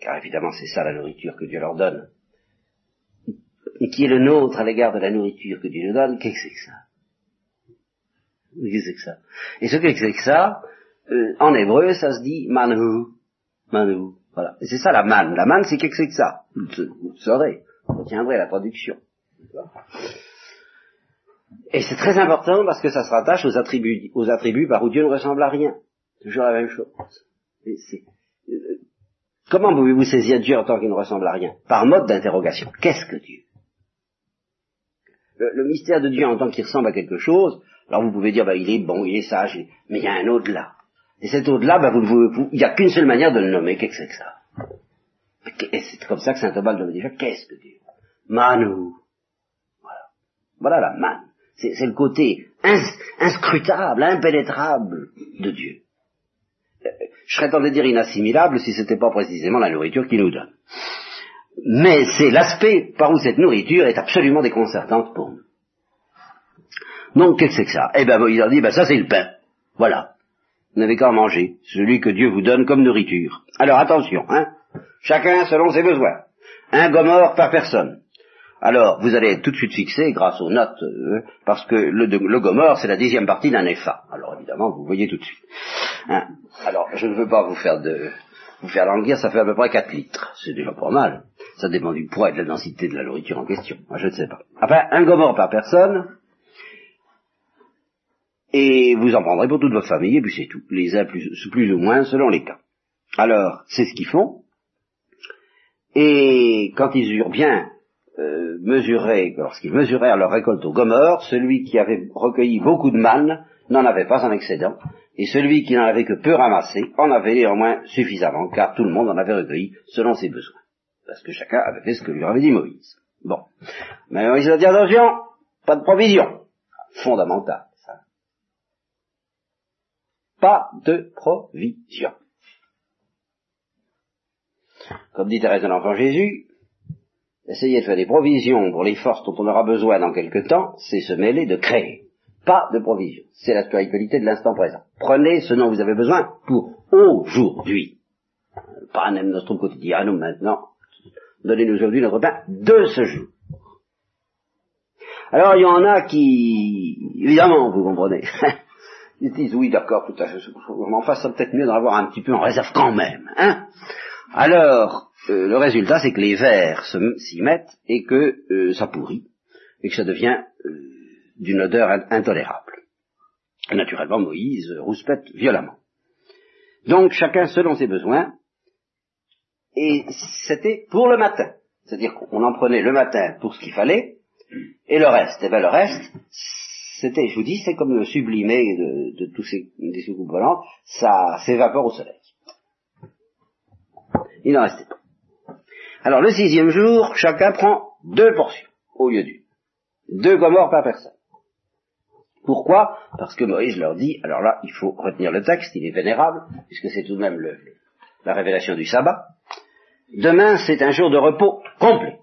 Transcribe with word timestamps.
car 0.00 0.16
évidemment 0.16 0.50
c'est 0.52 0.66
ça 0.66 0.84
la 0.84 0.94
nourriture 0.94 1.36
que 1.36 1.44
Dieu 1.44 1.60
leur 1.60 1.74
donne, 1.74 2.08
et 3.82 3.90
qui 3.90 4.04
est 4.04 4.08
le 4.08 4.20
nôtre 4.20 4.58
à 4.58 4.64
l'égard 4.64 4.92
de 4.92 5.00
la 5.00 5.10
nourriture 5.10 5.60
que 5.60 5.68
Dieu 5.68 5.88
nous 5.88 5.94
donne, 5.94 6.18
qu'est-ce 6.18 6.34
que 6.34 6.40
c'est 6.42 6.54
que 6.54 6.64
ça? 6.66 6.78
Qu'est-ce 8.54 8.92
que 8.92 9.00
ça? 9.00 9.16
Et 9.60 9.68
ce 9.68 9.76
que 9.76 9.92
c'est 9.94 10.12
que 10.12 10.22
ça, 10.24 10.62
Euh, 11.10 11.34
en 11.40 11.52
hébreu, 11.54 11.92
ça 11.94 12.12
se 12.12 12.22
dit 12.22 12.46
manhu. 12.48 13.06
Manhu. 13.72 14.14
Voilà. 14.34 14.56
Et 14.60 14.66
c'est 14.66 14.78
ça 14.78 14.92
la 14.92 15.02
manne. 15.02 15.34
La 15.34 15.46
manne, 15.46 15.64
c'est 15.64 15.76
qu'est-ce 15.76 15.90
que 15.90 15.96
c'est 15.96 16.06
que 16.06 16.14
ça? 16.14 16.42
Vous 16.54 17.10
le 17.10 17.18
saurez. 17.18 17.64
Vous 17.88 18.04
retiendrez 18.04 18.38
la 18.38 18.46
traduction. 18.46 18.96
Et 21.72 21.82
c'est 21.82 21.96
très 21.96 22.16
important 22.18 22.64
parce 22.64 22.80
que 22.80 22.88
ça 22.88 23.02
se 23.02 23.10
rattache 23.10 23.44
aux 23.44 23.58
attributs, 23.58 24.10
aux 24.14 24.30
attributs 24.30 24.68
par 24.68 24.82
où 24.84 24.88
Dieu 24.90 25.02
ne 25.02 25.08
ressemble 25.10 25.42
à 25.42 25.48
rien. 25.48 25.74
Toujours 26.22 26.44
la 26.44 26.52
même 26.52 26.68
chose. 26.68 26.86
Euh, 27.66 28.78
comment 29.50 29.74
pouvez-vous 29.74 30.04
saisir 30.04 30.40
Dieu 30.40 30.56
en 30.56 30.64
tant 30.64 30.78
qu'il 30.78 30.88
ne 30.88 30.94
ressemble 30.94 31.26
à 31.26 31.32
rien? 31.32 31.52
Par 31.68 31.84
mode 31.84 32.06
d'interrogation. 32.06 32.70
Qu'est-ce 32.80 33.06
que 33.10 33.16
Dieu? 33.16 33.41
Le, 35.54 35.64
mystère 35.64 36.00
de 36.00 36.08
Dieu 36.08 36.26
en 36.26 36.36
tant 36.36 36.50
qu'il 36.50 36.64
ressemble 36.64 36.88
à 36.88 36.92
quelque 36.92 37.18
chose, 37.18 37.60
alors 37.88 38.02
vous 38.02 38.12
pouvez 38.12 38.32
dire, 38.32 38.44
bah, 38.44 38.54
il 38.54 38.68
est 38.70 38.78
bon, 38.78 39.04
il 39.04 39.16
est 39.16 39.28
sage, 39.28 39.58
mais 39.88 39.98
il 39.98 40.04
y 40.04 40.08
a 40.08 40.14
un 40.14 40.28
au-delà. 40.28 40.72
Et 41.20 41.28
cet 41.28 41.48
au-delà, 41.48 41.78
bah, 41.78 41.90
vous, 41.90 42.48
il 42.52 42.58
n'y 42.58 42.64
a 42.64 42.74
qu'une 42.74 42.88
seule 42.88 43.06
manière 43.06 43.32
de 43.32 43.40
le 43.40 43.50
nommer, 43.50 43.76
qu'est-ce 43.76 43.98
que 43.98 44.04
c'est 44.04 44.08
que 44.08 44.14
ça? 44.14 44.34
Et 45.72 45.80
c'est 45.80 46.06
comme 46.06 46.18
ça 46.18 46.32
que 46.32 46.38
saint 46.38 46.52
Thomas 46.52 46.74
me 46.74 46.92
dit, 46.92 47.02
qu'est-ce 47.18 47.46
que 47.46 47.60
Dieu? 47.60 47.78
Manu. 48.28 48.92
Voilà. 49.82 50.00
Voilà 50.60 50.80
la 50.80 50.96
manne. 50.96 51.28
C'est 51.56 51.86
le 51.86 51.92
côté 51.92 52.48
inscrutable, 53.20 54.02
impénétrable 54.02 55.08
de 55.38 55.50
Dieu. 55.50 55.82
Euh, 56.84 56.90
je 57.26 57.36
serais 57.36 57.50
tenté 57.50 57.70
de 57.70 57.74
dire 57.74 57.84
inassimilable 57.84 58.58
si 58.58 58.72
ce 58.72 58.80
n'était 58.82 58.96
pas 58.96 59.10
précisément 59.10 59.58
la 59.58 59.70
nourriture 59.70 60.06
qu'il 60.08 60.20
nous 60.20 60.30
donne. 60.30 60.50
Mais 61.64 62.04
c'est 62.18 62.30
l'aspect 62.30 62.92
par 62.96 63.12
où 63.12 63.18
cette 63.18 63.38
nourriture 63.38 63.86
est 63.86 63.98
absolument 63.98 64.42
déconcertante 64.42 65.14
pour 65.14 65.30
nous. 65.30 65.40
Donc, 67.14 67.38
qu'est-ce 67.38 67.50
que 67.50 67.56
c'est 67.56 67.64
que 67.66 67.72
ça? 67.72 67.90
Eh 67.94 68.04
bien, 68.04 68.18
il 68.28 68.40
a 68.40 68.48
dit, 68.48 68.60
ben 68.60 68.72
ça 68.72 68.86
c'est 68.86 68.96
le 68.96 69.06
pain. 69.06 69.28
Voilà. 69.76 70.12
Vous 70.74 70.80
n'avez 70.80 70.96
qu'à 70.96 71.10
en 71.10 71.12
manger, 71.12 71.56
celui 71.74 72.00
que 72.00 72.08
Dieu 72.08 72.30
vous 72.30 72.40
donne 72.40 72.64
comme 72.64 72.82
nourriture. 72.82 73.42
Alors 73.58 73.78
attention, 73.78 74.24
hein, 74.30 74.46
chacun 75.02 75.44
selon 75.44 75.70
ses 75.70 75.82
besoins. 75.82 76.22
Un 76.72 76.90
gomorre 76.90 77.34
par 77.34 77.50
personne. 77.50 78.00
Alors, 78.62 79.00
vous 79.02 79.14
allez 79.14 79.32
être 79.32 79.42
tout 79.42 79.50
de 79.50 79.56
suite 79.56 79.74
fixé 79.74 80.12
grâce 80.12 80.40
aux 80.40 80.48
notes, 80.48 80.80
euh, 80.82 81.20
parce 81.44 81.66
que 81.66 81.74
le, 81.74 82.06
le 82.06 82.40
gomorre, 82.40 82.78
c'est 82.78 82.86
la 82.86 82.96
dixième 82.96 83.26
partie 83.26 83.50
d'un 83.50 83.66
EFA. 83.66 84.04
Alors, 84.12 84.36
évidemment, 84.36 84.70
vous 84.70 84.86
voyez 84.86 85.08
tout 85.08 85.16
de 85.18 85.24
suite. 85.24 85.44
Hein. 86.08 86.28
Alors, 86.64 86.88
je 86.94 87.08
ne 87.08 87.14
veux 87.14 87.28
pas 87.28 87.42
vous 87.42 87.56
faire 87.56 87.80
de 87.80 88.12
vous 88.62 88.68
faire 88.68 88.86
languir, 88.86 89.18
ça 89.18 89.30
fait 89.30 89.40
à 89.40 89.44
peu 89.44 89.56
près 89.56 89.68
4 89.68 89.92
litres. 89.92 90.32
C'est 90.42 90.54
déjà 90.54 90.72
pas 90.72 90.90
mal. 90.90 91.24
Ça 91.58 91.68
dépend 91.68 91.92
du 91.92 92.06
poids 92.06 92.30
et 92.30 92.32
de 92.32 92.38
la 92.38 92.44
densité 92.44 92.88
de 92.88 92.94
la 92.94 93.04
nourriture 93.04 93.38
en 93.38 93.44
question. 93.44 93.76
Moi, 93.88 93.98
je 93.98 94.06
ne 94.06 94.12
sais 94.12 94.26
pas. 94.26 94.40
Enfin, 94.60 94.82
un 94.90 95.04
gomorre 95.04 95.34
par 95.34 95.50
personne, 95.50 96.16
et 98.52 98.94
vous 98.96 99.14
en 99.14 99.22
prendrez 99.22 99.48
pour 99.48 99.60
toute 99.60 99.72
votre 99.72 99.88
famille, 99.88 100.16
et 100.16 100.20
puis 100.20 100.32
c'est 100.32 100.46
tout. 100.46 100.60
Les 100.70 100.94
uns 100.94 101.06
plus, 101.06 101.72
ou 101.72 101.78
moins 101.78 102.04
selon 102.04 102.28
les 102.28 102.44
cas. 102.44 102.58
Alors, 103.16 103.62
c'est 103.66 103.84
ce 103.84 103.94
qu'ils 103.94 104.06
font. 104.06 104.42
Et 105.94 106.72
quand 106.76 106.94
ils 106.94 107.12
eurent 107.14 107.30
bien 107.30 107.68
euh, 108.18 108.58
mesuré, 108.62 109.34
lorsqu'ils 109.36 109.72
mesurèrent 109.72 110.16
leur 110.16 110.30
récolte 110.30 110.64
au 110.64 110.72
Gomorre, 110.72 111.22
celui 111.24 111.64
qui 111.64 111.78
avait 111.78 112.08
recueilli 112.14 112.60
beaucoup 112.60 112.90
de 112.90 112.96
manne 112.96 113.44
n'en 113.70 113.84
avait 113.84 114.06
pas 114.06 114.24
en 114.24 114.32
excédent, 114.32 114.76
et 115.16 115.26
celui 115.26 115.64
qui 115.64 115.74
n'en 115.74 115.84
avait 115.84 116.04
que 116.04 116.20
peu 116.20 116.34
ramassé 116.34 116.92
en 116.96 117.10
avait 117.10 117.34
néanmoins 117.34 117.82
suffisamment, 117.86 118.48
car 118.48 118.74
tout 118.74 118.84
le 118.84 118.92
monde 118.92 119.08
en 119.08 119.16
avait 119.16 119.34
recueilli 119.34 119.72
selon 119.86 120.14
ses 120.14 120.28
besoins. 120.28 120.61
Parce 121.06 121.22
que 121.22 121.32
chacun 121.32 121.58
avait 121.58 121.82
fait 121.82 121.94
ce 121.94 122.02
que 122.02 122.12
lui 122.12 122.24
avait 122.24 122.40
dit 122.40 122.52
Moïse. 122.52 122.96
Bon. 123.24 123.44
Mais 124.10 124.28
Moïse 124.28 124.48
a 124.48 124.56
dit 124.56 124.66
attention, 124.66 125.02
pas 125.66 125.76
de 125.76 125.82
provision. 125.82 126.46
Fondamental, 127.02 127.64
ça. 127.86 128.00
Pas 130.40 130.70
de 130.84 131.12
provision. 131.14 132.12
Comme 135.14 135.28
dit 135.28 135.40
Thérèse 135.40 135.62
de 135.62 135.68
l'Enfant 135.68 135.94
Jésus, 135.94 136.48
essayer 137.46 137.80
de 137.80 137.86
faire 137.86 137.96
des 137.96 138.06
provisions 138.06 138.70
pour 138.72 138.84
les 138.84 138.96
forces 138.96 139.24
dont 139.24 139.34
on 139.38 139.46
aura 139.46 139.64
besoin 139.64 140.00
dans 140.00 140.12
quelque 140.12 140.46
temps, 140.46 140.74
c'est 140.78 141.00
se 141.00 141.14
mêler 141.14 141.46
de 141.46 141.56
créer. 141.56 142.08
Pas 142.44 142.68
de 142.72 142.80
provisions. 142.80 143.24
C'est 143.32 143.54
la 143.54 143.64
spiritualité 143.64 144.18
de 144.18 144.24
l'instant 144.24 144.54
présent. 144.54 144.82
Prenez 144.98 145.40
ce 145.42 145.54
dont 145.54 145.68
vous 145.68 145.80
avez 145.80 145.94
besoin 145.94 146.34
pour 146.46 146.84
aujourd'hui. 146.90 148.00
Pas 148.92 149.06
un 149.06 149.22
nostrum 149.22 149.58
quotidianum 149.58 150.18
maintenant. 150.18 150.71
Donnez-nous 151.44 151.74
aujourd'hui 151.74 152.00
notre 152.00 152.20
pain 152.20 152.42
de 152.48 152.84
ce 152.86 153.04
jour. 153.04 153.26
Alors 155.30 155.56
il 155.56 155.62
y 155.62 155.64
en 155.64 155.82
a 155.84 156.02
qui, 156.02 156.98
évidemment, 157.16 157.70
vous 157.70 157.82
comprenez, 157.82 158.22
ils 159.20 159.32
disent 159.32 159.54
oui 159.54 159.70
d'accord, 159.70 160.04
tout 160.06 160.22
à 160.22 160.26
fait, 160.26 160.38
mais 160.38 160.96
enfin 160.96 161.14
ça 161.14 161.30
peut-être 161.30 161.54
mieux 161.54 161.66
d'en 161.66 161.74
avoir 161.74 161.94
un 161.94 162.06
petit 162.06 162.22
peu 162.22 162.34
en 162.34 162.40
réserve 162.40 162.70
quand 162.74 162.92
même. 162.92 163.28
Hein 163.36 163.66
Alors, 164.34 165.10
euh, 165.30 165.48
le 165.48 165.56
résultat, 165.56 166.00
c'est 166.00 166.12
que 166.12 166.20
les 166.20 166.34
vers 166.34 166.84
s'y 166.84 167.40
mettent 167.40 167.78
et 167.86 168.04
que 168.04 168.36
euh, 168.50 168.72
ça 168.74 168.88
pourrit, 168.88 169.24
et 169.82 169.88
que 169.88 169.94
ça 169.94 170.04
devient 170.04 170.36
euh, 170.64 170.70
d'une 171.38 171.60
odeur 171.60 171.88
intolérable. 172.10 172.72
naturellement, 173.72 174.18
Moïse 174.18 174.70
rouspète 174.80 175.30
violemment. 175.34 175.76
Donc, 176.86 177.12
chacun 177.12 177.46
selon 177.46 177.74
ses 177.74 177.86
besoins, 177.86 178.34
et 179.76 180.04
c'était 180.46 180.86
pour 180.90 181.08
le 181.08 181.16
matin. 181.16 181.52
C'est-à-dire 181.84 182.14
qu'on 182.14 182.42
en 182.42 182.52
prenait 182.52 182.82
le 182.82 182.92
matin 182.92 183.36
pour 183.40 183.54
ce 183.54 183.60
qu'il 183.60 183.72
fallait, 183.72 184.18
et 184.86 184.98
le 184.98 185.08
reste, 185.08 185.40
eh 185.42 185.48
bien 185.48 185.60
le 185.60 185.68
reste, 185.68 186.12
c'était, 187.00 187.28
je 187.28 187.34
vous 187.34 187.42
dis, 187.42 187.60
c'est 187.64 187.74
comme 187.74 187.94
le 187.94 188.04
sublimé 188.04 188.76
de, 188.76 189.26
tous 189.34 189.42
ces 189.42 189.70
des 189.78 190.02
soucoupes 190.02 190.30
volantes, 190.30 190.64
ça 190.84 191.38
s'évapore 191.44 191.86
au 191.86 191.90
soleil. 191.90 192.18
Il 194.44 194.52
n'en 194.52 194.62
restait 194.62 194.84
pas. 194.84 195.56
Alors 196.04 196.20
le 196.20 196.30
sixième 196.30 196.68
jour, 196.68 197.14
chacun 197.16 197.52
prend 197.52 197.92
deux 198.04 198.34
portions 198.34 198.68
au 198.94 199.10
lieu 199.10 199.22
d'une. 199.22 199.42
Deux 200.08 200.36
gomorres 200.36 200.70
par 200.70 200.84
personne. 200.84 201.12
Pourquoi? 202.44 202.98
Parce 203.18 203.36
que 203.36 203.44
Moïse 203.44 203.78
leur 203.78 203.94
dit, 203.94 204.20
alors 204.24 204.40
là, 204.40 204.58
il 204.64 204.72
faut 204.72 204.90
retenir 204.92 205.30
le 205.30 205.42
texte, 205.42 205.74
il 205.76 205.86
est 205.86 205.92
vénérable, 205.92 206.42
puisque 206.66 206.90
c'est 206.90 207.04
tout 207.04 207.14
de 207.14 207.20
même 207.20 207.40
la 208.24 208.34
révélation 208.34 208.74
du 208.74 208.84
sabbat. 208.84 209.26
Demain, 210.12 210.58
c'est 210.66 210.82
un 210.82 210.90
jour 210.90 211.10
de 211.10 211.16
repos 211.16 211.62
complet. 211.78 212.18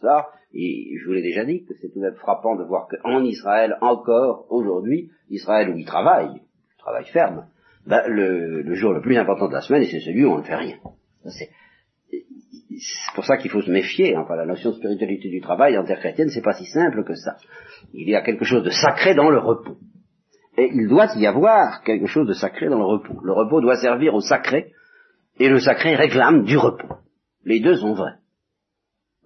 Ça, 0.00 0.28
et 0.54 0.96
je 0.98 1.06
vous 1.06 1.12
l'ai 1.12 1.22
déjà 1.22 1.44
dit, 1.44 1.64
que 1.64 1.74
c'est 1.80 1.88
tout 1.88 1.98
de 1.98 2.04
même 2.04 2.14
frappant 2.16 2.56
de 2.56 2.64
voir 2.64 2.88
qu'en 2.88 3.22
Israël, 3.24 3.76
encore 3.80 4.46
aujourd'hui, 4.50 5.10
Israël 5.28 5.70
où 5.70 5.76
il 5.76 5.84
travaille, 5.84 6.42
travail 6.78 7.04
ferme, 7.06 7.46
ben, 7.86 8.02
le, 8.06 8.74
jour 8.74 8.92
le 8.92 9.00
plus 9.00 9.16
important 9.16 9.48
de 9.48 9.54
la 9.54 9.60
semaine, 9.60 9.84
c'est 9.84 10.00
celui 10.00 10.24
où 10.24 10.32
on 10.32 10.38
ne 10.38 10.42
fait 10.42 10.54
rien. 10.54 10.76
C'est 11.26 11.50
pour 13.14 13.24
ça 13.24 13.36
qu'il 13.36 13.50
faut 13.50 13.62
se 13.62 13.70
méfier. 13.70 14.16
Enfin, 14.16 14.36
la 14.36 14.46
notion 14.46 14.70
de 14.70 14.76
spiritualité 14.76 15.28
du 15.28 15.40
travail 15.40 15.76
en 15.78 15.84
terre 15.84 15.98
chrétienne, 15.98 16.28
c'est 16.28 16.42
pas 16.42 16.54
si 16.54 16.64
simple 16.66 17.04
que 17.04 17.14
ça. 17.14 17.36
Il 17.92 18.08
y 18.08 18.14
a 18.14 18.22
quelque 18.22 18.44
chose 18.44 18.64
de 18.64 18.70
sacré 18.70 19.14
dans 19.14 19.30
le 19.30 19.38
repos. 19.38 19.76
Et 20.56 20.70
il 20.72 20.88
doit 20.88 21.08
y 21.16 21.26
avoir 21.26 21.82
quelque 21.82 22.06
chose 22.06 22.26
de 22.26 22.34
sacré 22.34 22.68
dans 22.68 22.78
le 22.78 22.84
repos. 22.84 23.20
Le 23.22 23.32
repos 23.32 23.60
doit 23.60 23.76
servir 23.76 24.14
au 24.14 24.20
sacré, 24.20 24.72
et 25.38 25.48
le 25.48 25.58
sacré 25.58 25.94
réclame 25.94 26.44
du 26.44 26.56
repos. 26.56 26.96
Les 27.44 27.60
deux 27.60 27.76
sont 27.76 27.94
vrais. 27.94 28.16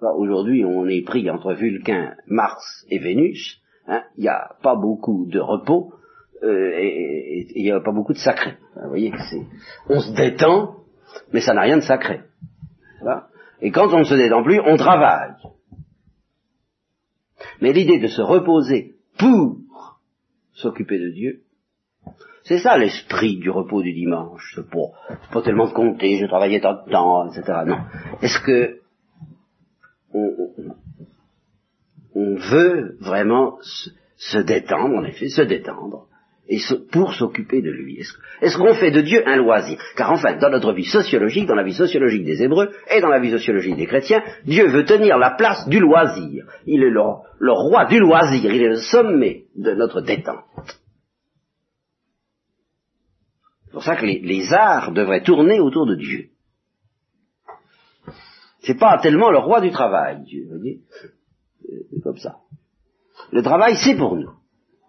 Aujourd'hui, 0.00 0.64
on 0.64 0.86
est 0.86 1.02
pris 1.02 1.28
entre 1.30 1.54
Vulcain, 1.54 2.14
Mars 2.26 2.86
et 2.90 2.98
Vénus. 2.98 3.60
Hein. 3.86 4.02
Il 4.16 4.22
n'y 4.22 4.28
a 4.28 4.56
pas 4.62 4.76
beaucoup 4.76 5.26
de 5.26 5.40
repos 5.40 5.94
euh, 6.42 6.70
et 6.78 7.46
il 7.54 7.62
n'y 7.62 7.70
a 7.70 7.80
pas 7.80 7.92
beaucoup 7.92 8.12
de 8.12 8.18
sacré. 8.18 8.56
Vous 8.74 8.88
voyez, 8.88 9.12
on 9.88 10.00
se 10.00 10.14
détend, 10.14 10.76
mais 11.32 11.40
ça 11.40 11.54
n'a 11.54 11.62
rien 11.62 11.76
de 11.76 11.82
sacré. 11.82 12.20
Et 13.62 13.70
quand 13.70 13.92
on 13.92 14.00
ne 14.00 14.04
se 14.04 14.14
détend 14.14 14.42
plus, 14.42 14.60
on 14.60 14.76
travaille. 14.76 15.32
Mais 17.60 17.72
l'idée 17.72 17.98
de 17.98 18.08
se 18.08 18.20
reposer 18.20 18.96
pour 19.18 20.00
s'occuper 20.52 20.98
de 20.98 21.10
Dieu, 21.10 21.42
c'est 22.46 22.58
ça 22.58 22.78
l'esprit 22.78 23.38
du 23.38 23.50
repos 23.50 23.82
du 23.82 23.92
dimanche. 23.92 24.52
C'est 24.54 24.70
pas, 24.70 25.18
pas 25.32 25.42
tellement 25.42 25.68
compter, 25.68 26.18
je 26.18 26.26
travaillais 26.26 26.60
tant 26.60 26.74
de 26.74 26.90
temps, 26.90 27.28
etc. 27.28 27.42
Non. 27.66 27.78
Est-ce 28.22 28.38
que 28.40 28.78
on, 32.14 32.36
veut 32.36 32.96
vraiment 33.00 33.58
se 34.16 34.38
détendre, 34.38 34.94
en 34.96 35.04
effet, 35.04 35.28
se 35.28 35.42
détendre, 35.42 36.06
et 36.48 36.58
pour 36.92 37.14
s'occuper 37.14 37.60
de 37.62 37.70
lui? 37.70 37.98
Est-ce 38.40 38.56
qu'on 38.56 38.74
fait 38.74 38.92
de 38.92 39.00
Dieu 39.00 39.22
un 39.26 39.36
loisir? 39.36 39.78
Car 39.96 40.12
enfin, 40.12 40.36
dans 40.36 40.50
notre 40.50 40.72
vie 40.72 40.84
sociologique, 40.84 41.46
dans 41.46 41.56
la 41.56 41.64
vie 41.64 41.74
sociologique 41.74 42.24
des 42.24 42.44
Hébreux 42.44 42.70
et 42.94 43.00
dans 43.00 43.08
la 43.08 43.18
vie 43.18 43.32
sociologique 43.32 43.76
des 43.76 43.86
chrétiens, 43.86 44.22
Dieu 44.44 44.68
veut 44.68 44.84
tenir 44.84 45.18
la 45.18 45.32
place 45.32 45.68
du 45.68 45.80
loisir. 45.80 46.46
Il 46.64 46.84
est 46.84 46.90
le, 46.90 47.52
roi 47.52 47.86
du 47.86 47.98
loisir, 47.98 48.54
il 48.54 48.62
est 48.62 48.68
le 48.68 48.76
sommet 48.76 49.46
de 49.56 49.72
notre 49.72 50.00
détente. 50.00 50.44
C'est 53.76 53.80
pour 53.80 53.94
ça 53.94 54.00
que 54.00 54.06
les, 54.06 54.52
arts 54.54 54.92
devraient 54.92 55.22
tourner 55.22 55.60
autour 55.60 55.84
de 55.84 55.96
Dieu. 55.96 56.30
C'est 58.60 58.78
pas 58.78 58.96
tellement 59.02 59.30
le 59.30 59.36
roi 59.36 59.60
du 59.60 59.70
travail, 59.70 60.22
Dieu, 60.22 60.48
voyez 60.48 60.80
C'est 61.60 62.00
comme 62.02 62.16
ça. 62.16 62.38
Le 63.32 63.42
travail, 63.42 63.76
c'est 63.76 63.94
pour 63.94 64.16
nous. 64.16 64.32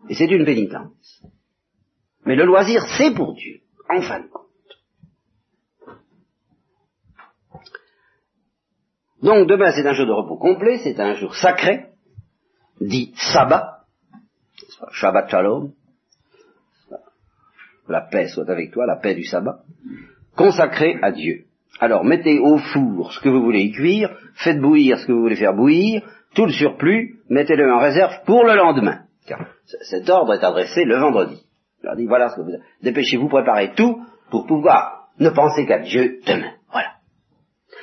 Et 0.08 0.16
c'est 0.16 0.32
une 0.32 0.46
pénitence. 0.46 1.22
Mais 2.26 2.38
le 2.38 2.46
loisir, 2.46 2.82
c'est 2.98 3.14
pour 3.14 3.34
Dieu, 3.34 3.60
en 3.90 4.00
fin 4.00 4.22
de 4.22 4.28
compte. 4.30 4.46
Donc 9.22 9.50
demain, 9.50 9.74
c'est 9.74 9.86
un 9.86 9.94
jour 9.96 10.06
de 10.06 10.14
repos 10.14 10.38
complet, 10.38 10.80
c'est 10.82 10.98
un 11.02 11.16
jour 11.16 11.36
sacré, 11.36 11.88
dit 12.80 13.14
sabbat, 13.18 13.84
Shabbat 14.94 15.30
Shalom, 15.30 15.74
la 17.90 18.02
paix 18.02 18.28
soit 18.28 18.50
avec 18.50 18.72
toi, 18.72 18.86
la 18.86 18.98
paix 18.98 19.16
du 19.16 19.24
sabbat, 19.24 19.60
consacré 20.36 20.98
à 21.02 21.12
Dieu. 21.12 21.46
Alors 21.80 22.04
mettez 22.04 22.40
au 22.40 22.58
four 22.58 23.14
ce 23.14 23.20
que 23.20 23.30
vous 23.30 23.44
voulez 23.44 23.62
y 23.62 23.72
cuire, 23.72 24.16
faites 24.36 24.60
bouillir 24.60 24.98
ce 24.98 25.06
que 25.06 25.12
vous 25.12 25.22
voulez 25.22 25.36
faire 25.36 25.54
bouillir, 25.54 26.02
tout 26.36 26.46
le 26.46 26.52
surplus, 26.52 27.20
mettez-le 27.30 27.72
en 27.72 27.80
réserve 27.80 28.14
pour 28.26 28.44
le 28.44 28.56
lendemain. 28.56 29.02
Car 29.28 29.46
cet 29.66 30.10
ordre 30.10 30.34
est 30.34 30.44
adressé 30.44 30.84
le 30.86 30.98
vendredi. 30.98 31.44
Dis, 31.96 32.06
voilà 32.06 32.30
ce 32.30 32.36
que 32.36 32.42
vous... 32.42 32.52
Dépêchez-vous, 32.84 33.30
préparez 33.30 33.74
tout 33.76 34.04
pour 34.30 34.46
pouvoir 34.46 35.10
ne 35.20 35.30
penser 35.30 35.66
qu'à 35.66 35.80
Dieu 35.80 36.20
demain. 36.26 36.52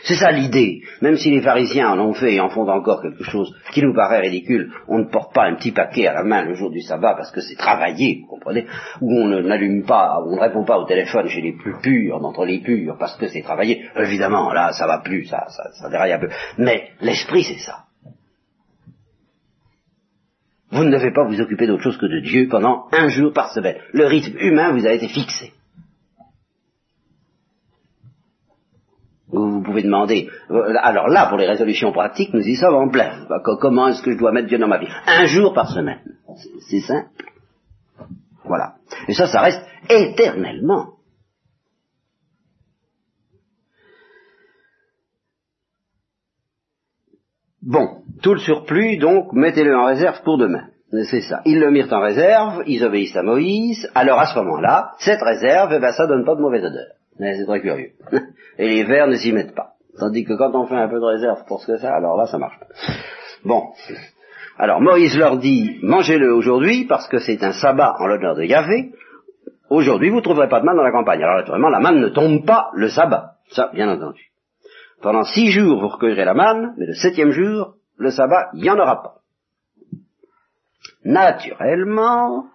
C'est 0.04 0.16
ça 0.16 0.30
l'idée. 0.30 0.82
Même 1.00 1.16
si 1.16 1.30
les 1.30 1.40
pharisiens 1.40 1.90
en 1.90 1.98
ont 1.98 2.12
fait 2.12 2.34
et 2.34 2.40
en 2.40 2.50
font 2.50 2.68
encore 2.68 3.00
quelque 3.00 3.24
chose 3.24 3.50
qui 3.72 3.82
nous 3.82 3.94
paraît 3.94 4.20
ridicule, 4.20 4.70
on 4.86 4.98
ne 4.98 5.04
porte 5.04 5.34
pas 5.34 5.46
un 5.46 5.54
petit 5.54 5.72
paquet 5.72 6.06
à 6.06 6.12
la 6.12 6.22
main 6.22 6.44
le 6.44 6.54
jour 6.54 6.70
du 6.70 6.82
sabbat 6.82 7.14
parce 7.14 7.30
que 7.30 7.40
c'est 7.40 7.56
travaillé, 7.56 8.20
vous 8.20 8.26
comprenez, 8.26 8.66
ou 9.00 9.10
on 9.10 9.28
n'allume 9.42 9.84
pas, 9.84 10.20
on 10.26 10.36
ne 10.36 10.40
répond 10.40 10.64
pas 10.64 10.78
au 10.78 10.84
téléphone 10.84 11.28
chez 11.28 11.40
les 11.40 11.54
plus 11.54 11.74
purs, 11.80 12.20
d'entre 12.20 12.44
les 12.44 12.60
purs, 12.60 12.96
parce 12.98 13.16
que 13.16 13.28
c'est 13.28 13.40
travaillé. 13.40 13.82
Évidemment, 13.96 14.52
là, 14.52 14.72
ça 14.72 14.86
va 14.86 14.98
plus, 14.98 15.24
ça, 15.24 15.46
ça, 15.48 15.72
ça 15.72 15.88
déraille 15.88 16.12
un 16.12 16.18
peu. 16.18 16.28
Mais 16.58 16.90
l'esprit, 17.00 17.42
c'est 17.42 17.60
ça. 17.60 17.84
Vous 20.70 20.84
ne 20.84 20.90
devez 20.90 21.12
pas 21.12 21.24
vous 21.24 21.40
occuper 21.40 21.66
d'autre 21.66 21.82
chose 21.82 21.96
que 21.96 22.06
de 22.06 22.20
Dieu 22.20 22.48
pendant 22.50 22.88
un 22.92 23.08
jour 23.08 23.32
par 23.32 23.52
semaine. 23.52 23.76
Le 23.92 24.04
rythme 24.04 24.36
humain 24.38 24.72
vous 24.72 24.86
a 24.86 24.92
été 24.92 25.08
fixé. 25.08 25.52
Vous, 29.28 29.62
pouvez 29.62 29.82
demander. 29.82 30.28
Euh, 30.50 30.74
alors 30.80 31.08
là, 31.08 31.26
pour 31.26 31.38
les 31.38 31.46
résolutions 31.46 31.92
pratiques, 31.92 32.32
nous 32.34 32.46
y 32.46 32.56
sommes 32.56 32.74
en 32.74 32.88
plein. 32.88 33.26
Bah, 33.28 33.40
comment 33.42 33.88
est-ce 33.88 34.02
que 34.02 34.12
je 34.12 34.18
dois 34.18 34.32
mettre 34.32 34.48
Dieu 34.48 34.58
dans 34.58 34.68
ma 34.68 34.78
vie? 34.78 34.88
Un 35.06 35.26
jour 35.26 35.54
par 35.54 35.70
semaine. 35.70 36.00
C'est 36.68 36.80
simple. 36.80 37.08
Voilà. 38.44 38.74
Et 39.08 39.14
ça, 39.14 39.26
ça 39.26 39.40
reste 39.40 39.62
éternellement. 39.88 40.94
Bon, 47.62 48.02
tout 48.22 48.34
le 48.34 48.40
surplus, 48.40 48.98
donc, 48.98 49.32
mettez-le 49.32 49.74
en 49.74 49.86
réserve 49.86 50.22
pour 50.22 50.36
demain. 50.36 50.68
C'est 51.10 51.22
ça. 51.22 51.40
Ils 51.46 51.58
le 51.58 51.70
mirent 51.70 51.92
en 51.92 52.00
réserve, 52.00 52.62
ils 52.66 52.84
obéissent 52.84 53.16
à 53.16 53.22
Moïse, 53.22 53.90
alors 53.94 54.20
à 54.20 54.26
ce 54.26 54.38
moment-là, 54.38 54.92
cette 54.98 55.22
réserve, 55.22 55.72
eh 55.74 55.80
ben, 55.80 55.92
ça 55.92 56.06
donne 56.06 56.24
pas 56.24 56.36
de 56.36 56.40
mauvaise 56.40 56.64
odeur. 56.64 56.86
C'est 57.18 57.46
très 57.46 57.60
curieux. 57.60 57.92
Et 58.58 58.68
les 58.68 58.84
vers 58.84 59.06
ne 59.06 59.16
s'y 59.16 59.32
mettent 59.32 59.54
pas. 59.54 59.74
Tandis 59.98 60.24
que 60.24 60.34
quand 60.34 60.54
on 60.54 60.66
fait 60.66 60.76
un 60.76 60.88
peu 60.88 60.98
de 60.98 61.04
réserve 61.04 61.44
pour 61.46 61.60
ce 61.60 61.68
que 61.68 61.78
ça, 61.78 61.94
alors 61.94 62.16
là, 62.16 62.26
ça 62.26 62.38
marche 62.38 62.58
pas. 62.58 62.66
Bon. 63.44 63.72
Alors 64.58 64.80
Moïse 64.80 65.16
leur 65.16 65.38
dit, 65.38 65.78
mangez-le 65.82 66.32
aujourd'hui, 66.32 66.84
parce 66.84 67.08
que 67.08 67.18
c'est 67.18 67.42
un 67.42 67.52
sabbat 67.52 67.96
en 67.98 68.06
l'honneur 68.06 68.34
de 68.34 68.44
Yahvé. 68.44 68.92
Aujourd'hui, 69.70 70.10
vous 70.10 70.16
ne 70.16 70.22
trouverez 70.22 70.48
pas 70.48 70.60
de 70.60 70.64
manne 70.64 70.76
dans 70.76 70.82
la 70.82 70.92
campagne. 70.92 71.22
Alors 71.22 71.36
naturellement, 71.36 71.70
la 71.70 71.80
manne 71.80 72.00
ne 72.00 72.08
tombe 72.08 72.44
pas 72.44 72.70
le 72.74 72.88
sabbat. 72.88 73.34
Ça, 73.50 73.70
bien 73.72 73.88
entendu. 73.88 74.30
Pendant 75.02 75.24
six 75.24 75.50
jours, 75.50 75.80
vous 75.80 75.88
recueillerez 75.88 76.24
la 76.24 76.34
manne, 76.34 76.74
mais 76.76 76.86
le 76.86 76.94
septième 76.94 77.30
jour, 77.30 77.74
le 77.96 78.10
sabbat, 78.10 78.50
il 78.54 78.62
n'y 78.62 78.70
en 78.70 78.78
aura 78.78 79.02
pas. 79.02 79.14
Naturellement, 81.04 82.46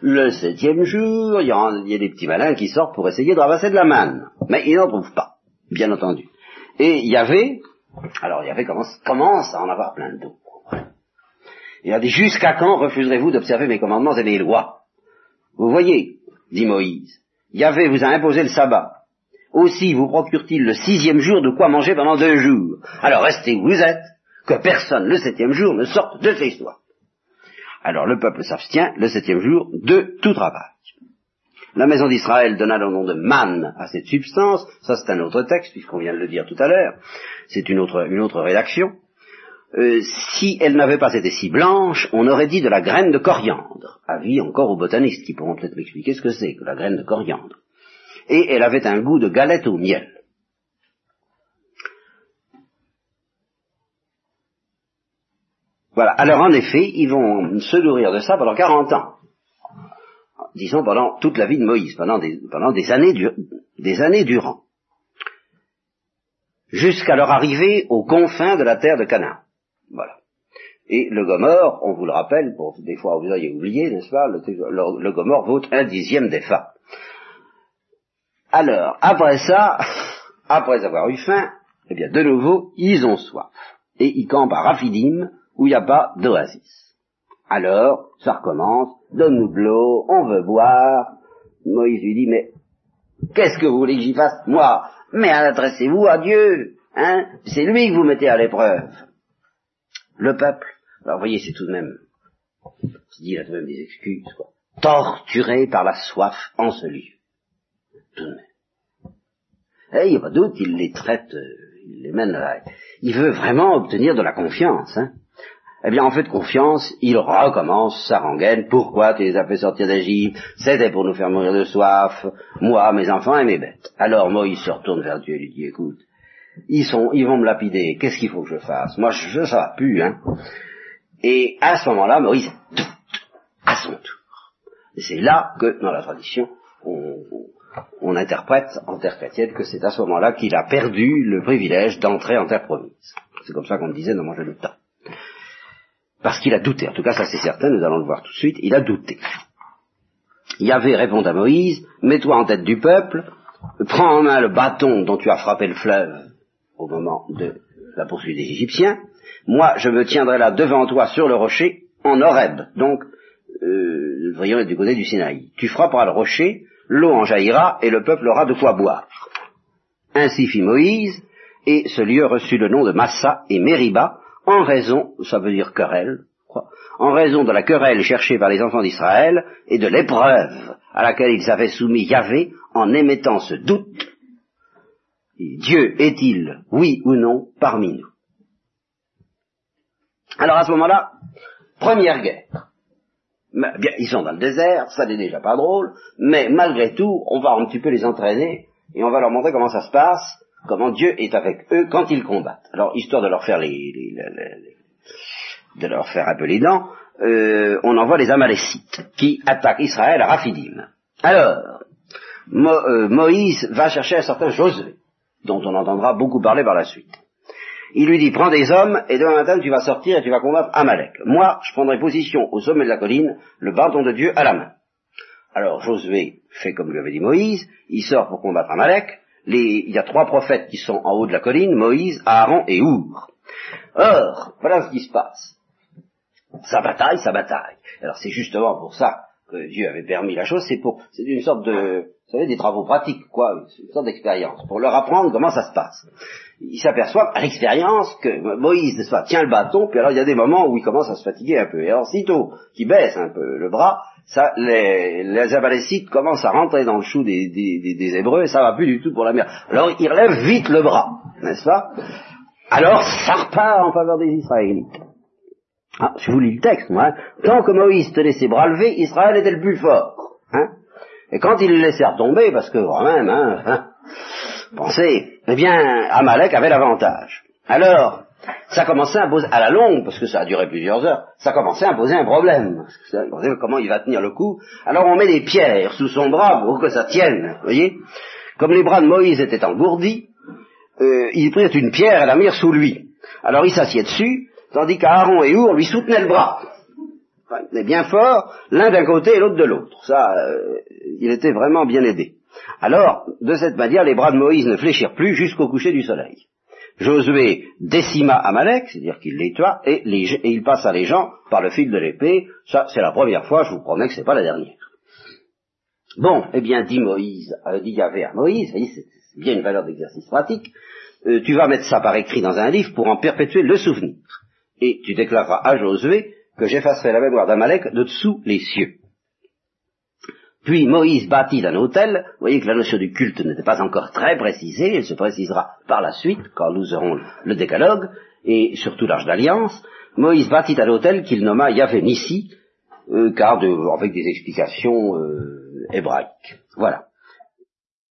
le 0.00 0.30
septième 0.30 0.84
jour, 0.84 1.40
il 1.40 1.48
y, 1.48 1.52
a, 1.52 1.98
des 1.98 2.10
petits 2.10 2.26
malins 2.26 2.54
qui 2.54 2.68
sortent 2.68 2.94
pour 2.94 3.08
essayer 3.08 3.34
de 3.34 3.40
ramasser 3.40 3.70
de 3.70 3.74
la 3.74 3.84
manne. 3.84 4.30
Mais 4.48 4.62
ils 4.66 4.76
n'en 4.76 4.88
trouvent 4.88 5.14
pas, 5.14 5.36
bien 5.70 5.90
entendu. 5.90 6.28
Et 6.78 6.98
il 6.98 7.10
y 7.10 7.16
avait, 7.16 7.60
alors 8.22 8.42
il 8.44 8.48
y 8.48 8.50
avait 8.50 8.64
commence, 8.64 9.54
à 9.54 9.62
en 9.62 9.68
avoir 9.68 9.94
plein 9.94 10.12
de. 10.12 10.26
Il 11.84 11.92
a 11.92 12.00
dit, 12.00 12.08
jusqu'à 12.08 12.54
quand 12.54 12.78
refuserez-vous 12.78 13.30
d'observer 13.30 13.66
mes 13.66 13.78
commandements 13.78 14.16
et 14.16 14.24
mes 14.24 14.38
lois? 14.38 14.80
Vous 15.56 15.70
voyez, 15.70 16.16
dit 16.52 16.66
Moïse, 16.66 17.20
Yahvé 17.52 17.88
vous 17.88 18.04
a 18.04 18.08
imposé 18.08 18.42
le 18.42 18.48
sabbat. 18.48 18.90
Aussi 19.52 19.94
vous 19.94 20.08
procure-t-il 20.08 20.64
le 20.64 20.74
sixième 20.74 21.18
jour 21.18 21.40
de 21.40 21.56
quoi 21.56 21.68
manger 21.68 21.94
pendant 21.94 22.16
deux 22.16 22.36
jours. 22.36 22.78
Alors 23.00 23.22
restez 23.22 23.54
où 23.54 23.62
vous 23.62 23.80
êtes, 23.80 24.02
que 24.46 24.54
personne 24.62 25.06
le 25.06 25.16
septième 25.16 25.52
jour 25.52 25.74
ne 25.74 25.84
sorte 25.84 26.22
de 26.22 26.34
chez 26.34 26.50
soi. 26.50 26.78
Alors 27.82 28.06
le 28.06 28.18
peuple 28.18 28.42
s'abstient 28.42 28.92
le 28.96 29.08
septième 29.08 29.40
jour 29.40 29.70
de 29.72 30.16
tout 30.22 30.34
travail. 30.34 30.70
La 31.76 31.86
maison 31.86 32.08
d'Israël 32.08 32.56
donna 32.56 32.78
le 32.78 32.90
nom 32.90 33.04
de 33.04 33.12
man 33.12 33.74
à 33.78 33.86
cette 33.86 34.06
substance, 34.06 34.66
ça 34.80 34.96
c'est 34.96 35.12
un 35.12 35.20
autre 35.20 35.42
texte, 35.42 35.72
puisqu'on 35.72 35.98
vient 35.98 36.14
de 36.14 36.18
le 36.18 36.28
dire 36.28 36.46
tout 36.46 36.56
à 36.58 36.68
l'heure, 36.68 36.94
c'est 37.48 37.68
une 37.68 37.78
autre, 37.78 38.06
une 38.10 38.20
autre 38.20 38.40
rédaction. 38.40 38.92
Euh, 39.76 40.00
si 40.38 40.56
elle 40.62 40.74
n'avait 40.76 40.96
pas 40.96 41.12
été 41.12 41.30
si 41.30 41.50
blanche, 41.50 42.08
on 42.12 42.28
aurait 42.28 42.46
dit 42.46 42.62
de 42.62 42.68
la 42.70 42.80
graine 42.80 43.10
de 43.10 43.18
coriandre. 43.18 44.00
Avis 44.08 44.40
encore 44.40 44.70
aux 44.70 44.78
botanistes 44.78 45.26
qui 45.26 45.34
pourront 45.34 45.54
peut-être 45.54 45.76
m'expliquer 45.76 46.14
ce 46.14 46.22
que 46.22 46.30
c'est 46.30 46.54
que 46.54 46.64
la 46.64 46.76
graine 46.76 46.96
de 46.96 47.02
coriandre. 47.02 47.56
Et 48.30 48.46
elle 48.50 48.62
avait 48.62 48.86
un 48.86 49.00
goût 49.00 49.18
de 49.18 49.28
galette 49.28 49.66
au 49.66 49.76
miel. 49.76 50.15
Voilà. 55.96 56.12
Alors 56.12 56.42
en 56.42 56.52
effet, 56.52 56.90
ils 56.94 57.08
vont 57.08 57.58
se 57.58 57.78
nourrir 57.78 58.12
de 58.12 58.20
ça 58.20 58.36
pendant 58.36 58.54
40 58.54 58.92
ans. 58.92 59.14
Disons 60.54 60.84
pendant 60.84 61.18
toute 61.20 61.38
la 61.38 61.46
vie 61.46 61.58
de 61.58 61.64
Moïse, 61.64 61.96
pendant 61.96 62.18
des, 62.18 62.92
années, 62.92 64.24
durant. 64.24 64.60
Jusqu'à 66.68 67.16
leur 67.16 67.30
arrivée 67.30 67.86
aux 67.88 68.04
confins 68.04 68.56
de 68.56 68.62
la 68.62 68.76
terre 68.76 68.98
de 68.98 69.04
Canaan. 69.04 69.38
Voilà. 69.90 70.16
Et 70.88 71.08
le 71.10 71.24
Gomorre, 71.24 71.80
on 71.82 71.94
vous 71.94 72.04
le 72.04 72.12
rappelle, 72.12 72.54
pour 72.56 72.76
des 72.78 72.96
fois 72.96 73.18
vous 73.18 73.28
auriez 73.28 73.54
oublié, 73.54 73.90
n'est-ce 73.90 74.10
pas, 74.10 74.28
le, 74.28 75.12
Gomorre 75.12 75.46
vaut 75.46 75.62
un 75.72 75.84
dixième 75.84 76.28
des 76.28 76.42
femmes. 76.42 76.66
Alors, 78.52 78.98
après 79.00 79.38
ça, 79.38 79.78
après 80.48 80.84
avoir 80.84 81.08
eu 81.08 81.16
faim, 81.16 81.50
eh 81.88 81.94
bien, 81.94 82.10
de 82.10 82.22
nouveau, 82.22 82.72
ils 82.76 83.04
ont 83.06 83.16
soif. 83.16 83.46
Et 83.98 84.06
ils 84.06 84.26
campent 84.26 84.52
à 84.52 84.62
Raphidim, 84.62 85.30
où 85.56 85.66
il 85.66 85.70
n'y 85.70 85.74
a 85.74 85.82
pas 85.82 86.12
d'oasis. 86.16 86.96
Alors, 87.48 88.10
ça 88.20 88.34
recommence, 88.34 88.92
donne-nous 89.12 89.52
de 89.52 89.60
l'eau, 89.60 90.06
on 90.08 90.26
veut 90.28 90.42
boire. 90.42 91.16
Moïse 91.64 92.02
lui 92.02 92.14
dit, 92.14 92.26
mais 92.26 92.50
qu'est-ce 93.34 93.58
que 93.58 93.66
vous 93.66 93.78
voulez 93.78 93.96
que 93.96 94.02
j'y 94.02 94.14
fasse, 94.14 94.46
moi? 94.46 94.90
Mais 95.12 95.30
adressez-vous 95.30 96.06
à 96.06 96.18
Dieu, 96.18 96.76
hein? 96.94 97.26
C'est 97.44 97.64
lui 97.64 97.88
que 97.88 97.94
vous 97.94 98.04
mettez 98.04 98.28
à 98.28 98.36
l'épreuve. 98.36 98.90
Le 100.18 100.36
peuple, 100.36 100.66
alors 101.04 101.18
vous 101.18 101.22
voyez, 101.22 101.38
c'est 101.38 101.52
tout 101.52 101.66
de 101.66 101.72
même, 101.72 101.98
dis 103.20 103.36
là 103.36 103.44
tout 103.44 103.52
de 103.52 103.58
même 103.58 103.66
des 103.66 103.80
excuses, 103.82 104.32
quoi. 104.36 104.46
Torturé 104.82 105.66
par 105.68 105.84
la 105.84 105.94
soif 105.94 106.34
en 106.58 106.70
ce 106.70 106.86
lieu. 106.86 107.14
Tout 108.16 108.24
de 108.24 108.30
même. 108.30 109.12
Eh, 109.92 110.06
il 110.08 110.10
n'y 110.10 110.16
a 110.16 110.20
pas 110.20 110.30
de 110.30 110.34
doute, 110.34 110.56
il 110.58 110.76
les 110.76 110.92
traite, 110.92 111.32
euh, 111.32 111.80
il 111.86 112.02
les 112.02 112.12
mène 112.12 112.32
là. 112.32 112.60
Il 113.02 113.16
veut 113.16 113.30
vraiment 113.30 113.74
obtenir 113.76 114.14
de 114.14 114.22
la 114.22 114.32
confiance, 114.32 114.96
hein 114.96 115.12
eh 115.84 115.90
bien, 115.90 116.02
en 116.02 116.10
fait 116.10 116.28
confiance, 116.28 116.94
il 117.00 117.16
recommence 117.16 118.06
sa 118.08 118.18
rengaine. 118.18 118.66
Pourquoi 118.68 119.14
tu 119.14 119.22
les 119.22 119.36
as 119.36 119.46
fait 119.46 119.56
sortir 119.56 119.86
d'Égypte? 119.86 120.38
C'était 120.56 120.90
pour 120.90 121.04
nous 121.04 121.14
faire 121.14 121.30
mourir 121.30 121.52
de 121.52 121.64
soif, 121.64 122.26
moi, 122.60 122.92
mes 122.92 123.10
enfants 123.10 123.38
et 123.38 123.44
mes 123.44 123.58
bêtes. 123.58 123.92
Alors 123.98 124.30
Moïse 124.30 124.58
se 124.60 124.70
retourne 124.70 125.02
vers 125.02 125.20
Dieu 125.20 125.34
et 125.34 125.38
lui 125.38 125.50
dit, 125.50 125.66
écoute, 125.66 125.98
ils 126.68 126.84
sont, 126.84 127.10
ils 127.12 127.26
vont 127.26 127.36
me 127.36 127.44
lapider, 127.44 127.98
qu'est-ce 128.00 128.18
qu'il 128.18 128.30
faut 128.30 128.42
que 128.42 128.48
je 128.48 128.58
fasse? 128.58 128.96
Moi, 128.96 129.10
je, 129.10 129.44
ça 129.44 129.56
va 129.56 129.74
plus, 129.76 130.02
hein. 130.02 130.18
Et 131.22 131.56
à 131.60 131.76
ce 131.76 131.88
moment-là, 131.90 132.20
Moïse 132.20 132.50
doute, 132.70 132.86
à 133.64 133.76
son 133.76 133.92
tour. 133.92 134.54
Et 134.96 135.02
c'est 135.02 135.20
là 135.20 135.52
que, 135.60 135.80
dans 135.80 135.92
la 135.92 136.02
tradition, 136.02 136.48
on, 136.84 137.16
on 138.00 138.16
interprète 138.16 138.70
en 138.86 138.98
terre 138.98 139.18
chrétienne 139.18 139.52
que 139.52 139.64
c'est 139.64 139.84
à 139.84 139.90
ce 139.90 140.00
moment-là 140.02 140.32
qu'il 140.32 140.54
a 140.54 140.64
perdu 140.64 141.22
le 141.24 141.42
privilège 141.42 141.98
d'entrer 142.00 142.38
en 142.38 142.46
terre 142.46 142.64
promise. 142.64 143.14
C'est 143.46 143.52
comme 143.52 143.66
ça 143.66 143.76
qu'on 143.76 143.90
disait 143.90 144.14
dans 144.14 144.24
Manger 144.24 144.44
le 144.44 144.56
temps. 144.56 144.75
Parce 146.26 146.40
qu'il 146.40 146.54
a 146.54 146.58
douté. 146.58 146.88
En 146.88 146.92
tout 146.92 147.04
cas, 147.04 147.12
ça 147.12 147.24
c'est 147.24 147.36
certain, 147.36 147.70
nous 147.70 147.84
allons 147.84 147.98
le 147.98 148.04
voir 148.04 148.20
tout 148.20 148.32
de 148.32 148.36
suite. 148.36 148.56
Il 148.60 148.74
a 148.74 148.80
douté. 148.80 149.16
Yahvé 150.58 150.96
répond 150.96 151.22
à 151.22 151.32
Moïse, 151.32 151.86
mets-toi 152.02 152.36
en 152.36 152.44
tête 152.44 152.64
du 152.64 152.80
peuple, 152.80 153.30
prends 153.86 154.18
en 154.18 154.22
main 154.24 154.40
le 154.40 154.48
bâton 154.48 155.02
dont 155.02 155.18
tu 155.18 155.30
as 155.30 155.36
frappé 155.36 155.68
le 155.68 155.74
fleuve 155.74 156.24
au 156.78 156.88
moment 156.88 157.26
de 157.28 157.60
la 157.96 158.06
poursuite 158.06 158.36
des 158.36 158.42
Égyptiens. 158.42 158.98
Moi, 159.46 159.74
je 159.76 159.88
me 159.88 160.04
tiendrai 160.04 160.38
là 160.38 160.50
devant 160.50 160.88
toi 160.88 161.06
sur 161.06 161.28
le 161.28 161.36
rocher, 161.36 161.82
en 162.02 162.20
Horeb. 162.20 162.62
Donc, 162.74 163.04
euh, 163.62 164.32
voyons 164.34 164.64
du 164.64 164.76
côté 164.76 164.96
du 164.96 165.04
Sinaï. 165.04 165.52
Tu 165.56 165.68
frapperas 165.68 166.06
le 166.06 166.10
rocher, 166.10 166.64
l'eau 166.88 167.12
en 167.12 167.22
jaillira, 167.22 167.78
et 167.82 167.90
le 167.90 168.02
peuple 168.02 168.26
aura 168.26 168.46
de 168.46 168.54
quoi 168.54 168.72
boire. 168.72 169.06
Ainsi 170.12 170.48
fit 170.48 170.62
Moïse, 170.62 171.22
et 171.66 171.86
ce 171.86 172.02
lieu 172.02 172.26
reçut 172.26 172.58
le 172.58 172.68
nom 172.68 172.84
de 172.84 172.90
Massa 172.90 173.42
et 173.48 173.60
Mériba, 173.60 174.18
en 174.46 174.64
raison, 174.64 175.14
ça 175.24 175.38
veut 175.38 175.52
dire 175.52 175.74
querelle, 175.74 176.20
en 176.98 177.12
raison 177.12 177.44
de 177.44 177.52
la 177.52 177.62
querelle 177.62 178.02
cherchée 178.02 178.38
par 178.38 178.48
les 178.48 178.62
enfants 178.62 178.82
d'Israël 178.82 179.44
et 179.66 179.78
de 179.78 179.88
l'épreuve 179.88 180.76
à 180.92 181.02
laquelle 181.02 181.32
ils 181.32 181.50
avaient 181.50 181.68
soumis 181.68 182.04
Yahvé 182.04 182.52
en 182.72 182.92
émettant 182.94 183.40
ce 183.40 183.54
doute. 183.54 184.08
Dieu 185.38 186.00
est-il, 186.00 186.64
oui 186.72 187.02
ou 187.04 187.14
non, 187.14 187.48
parmi 187.60 187.98
nous? 187.98 188.08
Alors 190.38 190.56
à 190.56 190.62
ce 190.62 190.70
moment-là, 190.70 191.12
première 191.78 192.22
guerre. 192.22 192.70
Ils 193.98 194.08
sont 194.08 194.22
dans 194.22 194.32
le 194.32 194.38
désert, 194.38 194.90
ça 194.90 195.06
n'est 195.06 195.16
déjà 195.16 195.40
pas 195.40 195.56
drôle, 195.56 195.92
mais 196.18 196.48
malgré 196.48 196.94
tout, 196.94 197.24
on 197.26 197.40
va 197.40 197.52
un 197.52 197.66
petit 197.66 197.80
peu 197.80 197.88
les 197.88 198.04
entraîner 198.04 198.68
et 198.94 199.02
on 199.02 199.10
va 199.10 199.20
leur 199.20 199.30
montrer 199.30 199.52
comment 199.52 199.68
ça 199.68 199.80
se 199.80 199.90
passe, 199.90 200.42
comment 200.66 200.90
Dieu 200.90 201.14
est 201.18 201.34
avec 201.34 201.66
eux 201.72 201.86
quand 201.90 202.10
ils 202.10 202.24
combattent. 202.24 202.68
Alors, 202.72 202.96
histoire 202.96 203.22
de 203.22 203.28
leur 203.28 203.44
faire 203.44 203.58
les, 203.58 203.92
de 205.76 205.86
leur 205.86 206.08
faire 206.08 206.28
un 206.28 206.36
peu 206.36 206.46
les 206.46 206.58
dents, 206.58 206.88
euh, 207.20 207.78
on 207.82 207.96
envoie 207.96 208.18
les 208.18 208.30
Amalécites 208.30 209.08
qui 209.16 209.40
attaquent 209.46 209.80
Israël 209.80 210.20
à 210.20 210.26
Raphidim. 210.26 210.86
Alors, 211.22 211.80
euh, 212.52 213.08
Moïse 213.08 213.68
va 213.72 213.88
chercher 213.88 214.16
un 214.16 214.22
certain 214.22 214.50
Josué, 214.50 214.94
dont 215.44 215.60
on 215.64 215.74
entendra 215.74 216.12
beaucoup 216.14 216.40
parler 216.40 216.64
par 216.64 216.74
la 216.74 216.84
suite. 216.84 217.12
Il 217.94 218.08
lui 218.08 218.18
dit, 218.18 218.30
prends 218.30 218.50
des 218.50 218.70
hommes, 218.70 219.02
et 219.08 219.18
demain 219.18 219.36
matin 219.36 219.58
tu 219.58 219.70
vas 219.70 219.80
sortir 219.80 220.18
et 220.18 220.22
tu 220.22 220.30
vas 220.30 220.40
combattre 220.40 220.70
Amalek. 220.72 221.12
Moi, 221.24 221.60
je 221.62 221.72
prendrai 221.72 221.98
position 221.98 222.52
au 222.52 222.60
sommet 222.60 222.84
de 222.84 222.90
la 222.90 222.98
colline, 222.98 223.38
le 223.58 223.72
bâton 223.72 224.02
de 224.02 224.12
Dieu 224.12 224.32
à 224.36 224.44
la 224.44 224.52
main. 224.52 224.72
Alors 225.54 225.80
Josué 225.80 226.42
fait 226.50 226.74
comme 226.74 226.92
lui 226.92 226.98
avait 226.98 227.12
dit 227.12 227.20
Moïse, 227.20 227.66
il 227.88 228.02
sort 228.02 228.28
pour 228.28 228.42
combattre 228.42 228.70
Amalek. 228.70 229.20
Il 229.46 229.90
y 229.90 229.98
a 229.98 230.02
trois 230.02 230.26
prophètes 230.26 230.68
qui 230.68 230.76
sont 230.76 231.00
en 231.04 231.12
haut 231.12 231.26
de 231.26 231.32
la 231.32 231.40
colline, 231.40 231.74
Moïse, 231.74 232.22
Aaron 232.26 232.64
et 232.66 232.80
Our. 232.80 233.30
Or, 233.94 234.52
voilà 234.60 234.82
ce 234.82 234.90
qui 234.90 235.00
se 235.00 235.12
passe. 235.12 235.56
Ça 236.64 236.80
bataille, 236.80 237.18
ça 237.18 237.32
bataille. 237.32 237.76
Alors 238.02 238.16
c'est 238.16 238.30
justement 238.30 238.78
pour 238.78 238.94
ça 238.94 239.26
que 239.48 239.68
Dieu 239.68 239.88
avait 239.88 240.04
permis 240.04 240.34
la 240.34 240.44
chose, 240.44 240.64
c'est 240.66 240.78
pour, 240.78 241.00
c'est 241.12 241.22
une 241.22 241.42
sorte 241.42 241.64
de, 241.64 242.00
vous 242.00 242.32
savez, 242.32 242.46
des 242.46 242.56
travaux 242.56 242.84
pratiques, 242.84 243.28
quoi, 243.30 243.52
une 243.78 243.92
sorte 243.92 244.06
d'expérience, 244.06 244.66
pour 244.66 244.80
leur 244.80 244.92
apprendre 244.94 245.30
comment 245.30 245.50
ça 245.50 245.68
se 245.68 245.72
passe. 245.72 246.06
Ils 246.60 246.80
s'aperçoivent 246.80 247.30
à 247.34 247.40
l'expérience 247.40 248.12
que 248.22 248.56
Moïse, 248.56 248.96
n'est-ce 248.96 249.28
tient 249.28 249.42
le 249.42 249.50
bâton, 249.50 249.86
puis 249.88 250.00
alors 250.00 250.10
il 250.10 250.16
y 250.16 250.20
a 250.20 250.24
des 250.24 250.34
moments 250.34 250.66
où 250.66 250.76
il 250.76 250.82
commence 250.82 251.08
à 251.08 251.14
se 251.14 251.22
fatiguer 251.22 251.58
un 251.58 251.66
peu. 251.66 251.82
Et 251.82 251.90
alors, 251.90 252.06
sitôt 252.06 252.54
qu'il 252.74 252.88
baisse 252.88 253.16
un 253.16 253.28
peu 253.28 253.56
le 253.56 253.70
bras, 253.70 254.02
les, 254.56 255.22
les 255.24 255.54
Amalécites 255.54 256.10
commencent 256.10 256.44
à 256.44 256.50
rentrer 256.50 256.84
dans 256.84 256.96
le 256.96 257.02
chou 257.02 257.22
des, 257.22 257.48
des, 257.48 258.16
Hébreux, 258.16 258.42
et 258.42 258.46
ça 258.46 258.60
va 258.60 258.74
plus 258.74 258.86
du 258.86 259.02
tout 259.02 259.12
pour 259.12 259.24
la 259.24 259.32
mer. 259.32 259.46
Alors, 259.70 259.90
ils 259.98 260.08
relèvent 260.08 260.44
vite 260.44 260.68
le 260.68 260.82
bras, 260.82 261.08
n'est-ce 261.42 261.64
pas? 261.64 261.90
Alors, 262.70 263.02
ça 263.02 263.44
repart 263.44 263.84
en 263.84 263.92
faveur 263.92 264.18
des 264.18 264.32
Israélites. 264.32 265.00
Ah, 266.00 266.12
je 266.18 266.30
vous 266.30 266.40
lis 266.40 266.56
le 266.56 266.60
texte, 266.60 266.90
moi. 266.90 267.06
Hein. 267.06 267.14
Tant 267.42 267.62
que 267.62 267.72
Moïse 267.72 268.12
tenait 268.12 268.32
ses 268.32 268.48
bras 268.48 268.66
levés, 268.66 269.00
Israël 269.00 269.36
était 269.36 269.52
le 269.52 269.60
plus 269.60 269.76
fort. 269.76 270.40
Hein 270.52 270.68
et 271.32 271.38
quand 271.38 271.60
il 271.60 271.70
le 271.70 271.78
laissait 271.78 272.04
tomber, 272.16 272.52
parce 272.52 272.70
que 272.70 272.78
quand 272.78 273.04
même, 273.04 273.28
hein, 273.28 273.62
hein, 273.64 273.86
pensez, 274.76 275.40
eh 275.46 275.54
bien, 275.54 276.06
Amalek 276.10 276.54
avait 276.54 276.68
l'avantage. 276.68 277.44
Alors, 277.66 278.25
ça 278.68 278.84
commençait 278.84 279.18
à 279.18 279.28
poser, 279.28 279.46
à 279.50 279.60
la 279.60 279.70
longue, 279.70 280.04
parce 280.04 280.18
que 280.18 280.26
ça 280.26 280.40
a 280.40 280.44
duré 280.44 280.68
plusieurs 280.68 281.04
heures, 281.04 281.24
ça 281.38 281.52
commençait 281.52 281.86
à 281.86 281.94
poser 281.94 282.14
un 282.14 282.24
problème. 282.24 282.84
comment 283.60 283.78
il 283.78 283.88
va 283.88 284.00
tenir 284.00 284.20
le 284.20 284.30
coup 284.30 284.60
Alors 284.84 285.06
on 285.06 285.16
met 285.16 285.26
des 285.26 285.42
pierres 285.42 285.92
sous 285.92 286.08
son 286.08 286.28
bras 286.28 286.62
pour 286.64 286.80
que 286.80 286.88
ça 286.88 287.04
tienne, 287.04 287.58
voyez 287.62 287.96
Comme 288.58 288.72
les 288.72 288.82
bras 288.82 289.00
de 289.00 289.06
Moïse 289.06 289.40
étaient 289.40 289.64
engourdis, 289.64 290.28
euh, 291.00 291.30
il 291.32 291.50
prit 291.50 291.66
une 291.78 291.90
pierre 291.90 292.22
et 292.22 292.26
la 292.26 292.36
mit 292.36 292.50
sous 292.52 292.72
lui. 292.72 293.10
Alors 293.42 293.64
il 293.64 293.72
s'assied 293.72 294.02
dessus, 294.02 294.48
tandis 294.72 294.98
qu'Aaron 294.98 295.42
et 295.42 295.54
Our 295.54 295.74
lui 295.74 295.84
soutenaient 295.84 296.20
le 296.20 296.28
bras. 296.28 296.60
il 297.72 297.78
est 297.78 297.84
bien 297.84 298.04
fort, 298.04 298.52
l'un 298.70 298.90
d'un 298.90 299.04
côté 299.04 299.36
et 299.36 299.38
l'autre 299.38 299.56
de 299.56 299.64
l'autre. 299.64 299.96
Ça, 300.04 300.34
euh, 300.34 300.78
il 301.20 301.30
était 301.30 301.52
vraiment 301.52 301.86
bien 301.86 302.02
aidé. 302.02 302.34
Alors, 302.80 303.26
de 303.40 303.54
cette 303.54 303.76
manière, 303.76 304.04
les 304.04 304.14
bras 304.14 304.32
de 304.32 304.38
Moïse 304.38 304.66
ne 304.66 304.76
fléchirent 304.76 305.14
plus 305.14 305.34
jusqu'au 305.34 305.68
coucher 305.68 305.92
du 305.92 306.02
soleil. 306.02 306.46
Josué 306.98 307.68
décima 307.80 308.34
Amalek, 308.34 308.88
c'est-à-dire 308.88 309.18
qu'il 309.18 309.36
les 309.36 309.52
tua, 309.52 309.80
et, 309.84 310.02
il 310.06 310.62
passa 310.62 310.92
les 310.92 311.04
gens 311.04 311.30
par 311.50 311.60
le 311.60 311.70
fil 311.70 311.90
de 311.90 311.98
l'épée. 311.98 312.46
Ça, 312.66 312.86
c'est 312.92 313.02
la 313.02 313.12
première 313.12 313.46
fois, 313.46 313.64
je 313.64 313.74
vous 313.74 313.82
promets 313.82 314.08
que 314.08 314.14
c'est 314.14 314.24
pas 314.24 314.34
la 314.34 314.42
dernière. 314.42 314.74
Bon, 316.16 316.44
eh 316.54 316.60
bien, 316.62 316.84
dit 316.84 317.00
Moïse, 317.00 317.54
euh, 317.66 317.80
dit 317.80 317.90
Yahvé 317.90 318.24
à 318.24 318.32
Moïse, 318.32 318.72
c'est 318.72 319.40
bien 319.40 319.54
une 319.54 319.62
valeur 319.62 319.84
d'exercice 319.84 320.26
pratique, 320.26 320.72
euh, 321.26 321.42
tu 321.42 321.54
vas 321.54 321.68
mettre 321.68 321.84
ça 321.84 322.00
par 322.00 322.16
écrit 322.16 322.40
dans 322.40 322.56
un 322.56 322.70
livre 322.70 322.94
pour 322.94 323.06
en 323.08 323.18
perpétuer 323.18 323.62
le 323.62 323.76
souvenir. 323.76 324.16
Et 324.80 325.00
tu 325.04 325.14
déclareras 325.14 325.60
à 325.62 325.76
Josué 325.76 326.34
que 326.56 326.66
j'effacerai 326.66 327.12
la 327.12 327.20
mémoire 327.20 327.46
d'Amalek 327.46 327.92
de 327.92 328.04
dessous 328.04 328.40
les 328.46 328.60
cieux. 328.60 328.94
Puis 330.66 330.88
Moïse 330.88 331.28
bâtit 331.28 331.64
un 331.64 331.76
autel. 331.76 332.24
Vous 332.24 332.40
voyez 332.40 332.60
que 332.60 332.66
la 332.66 332.74
notion 332.74 332.98
du 332.98 333.12
culte 333.12 333.40
n'était 333.40 333.62
pas 333.62 333.80
encore 333.80 334.10
très 334.10 334.36
précisée. 334.36 334.96
Elle 334.96 335.04
se 335.04 335.14
précisera 335.14 335.76
par 335.86 336.02
la 336.02 336.10
suite, 336.10 336.40
quand 336.56 336.72
nous 336.72 336.92
aurons 336.92 337.20
le 337.44 337.54
décalogue, 337.54 338.10
et 338.44 338.74
surtout 338.74 339.06
l'âge 339.06 339.24
d'alliance. 339.24 339.80
Moïse 340.16 340.48
bâtit 340.48 340.80
un 340.80 340.88
autel 340.88 341.22
qu'il 341.22 341.44
nomma 341.44 341.70
Yahvé 341.70 342.02
euh, 343.12 343.32
car 343.34 343.62
avec 343.96 344.12
des 344.12 344.26
explications 344.26 345.16
euh, 345.16 345.86
hébraïques. 345.92 346.58
Voilà. 346.76 347.05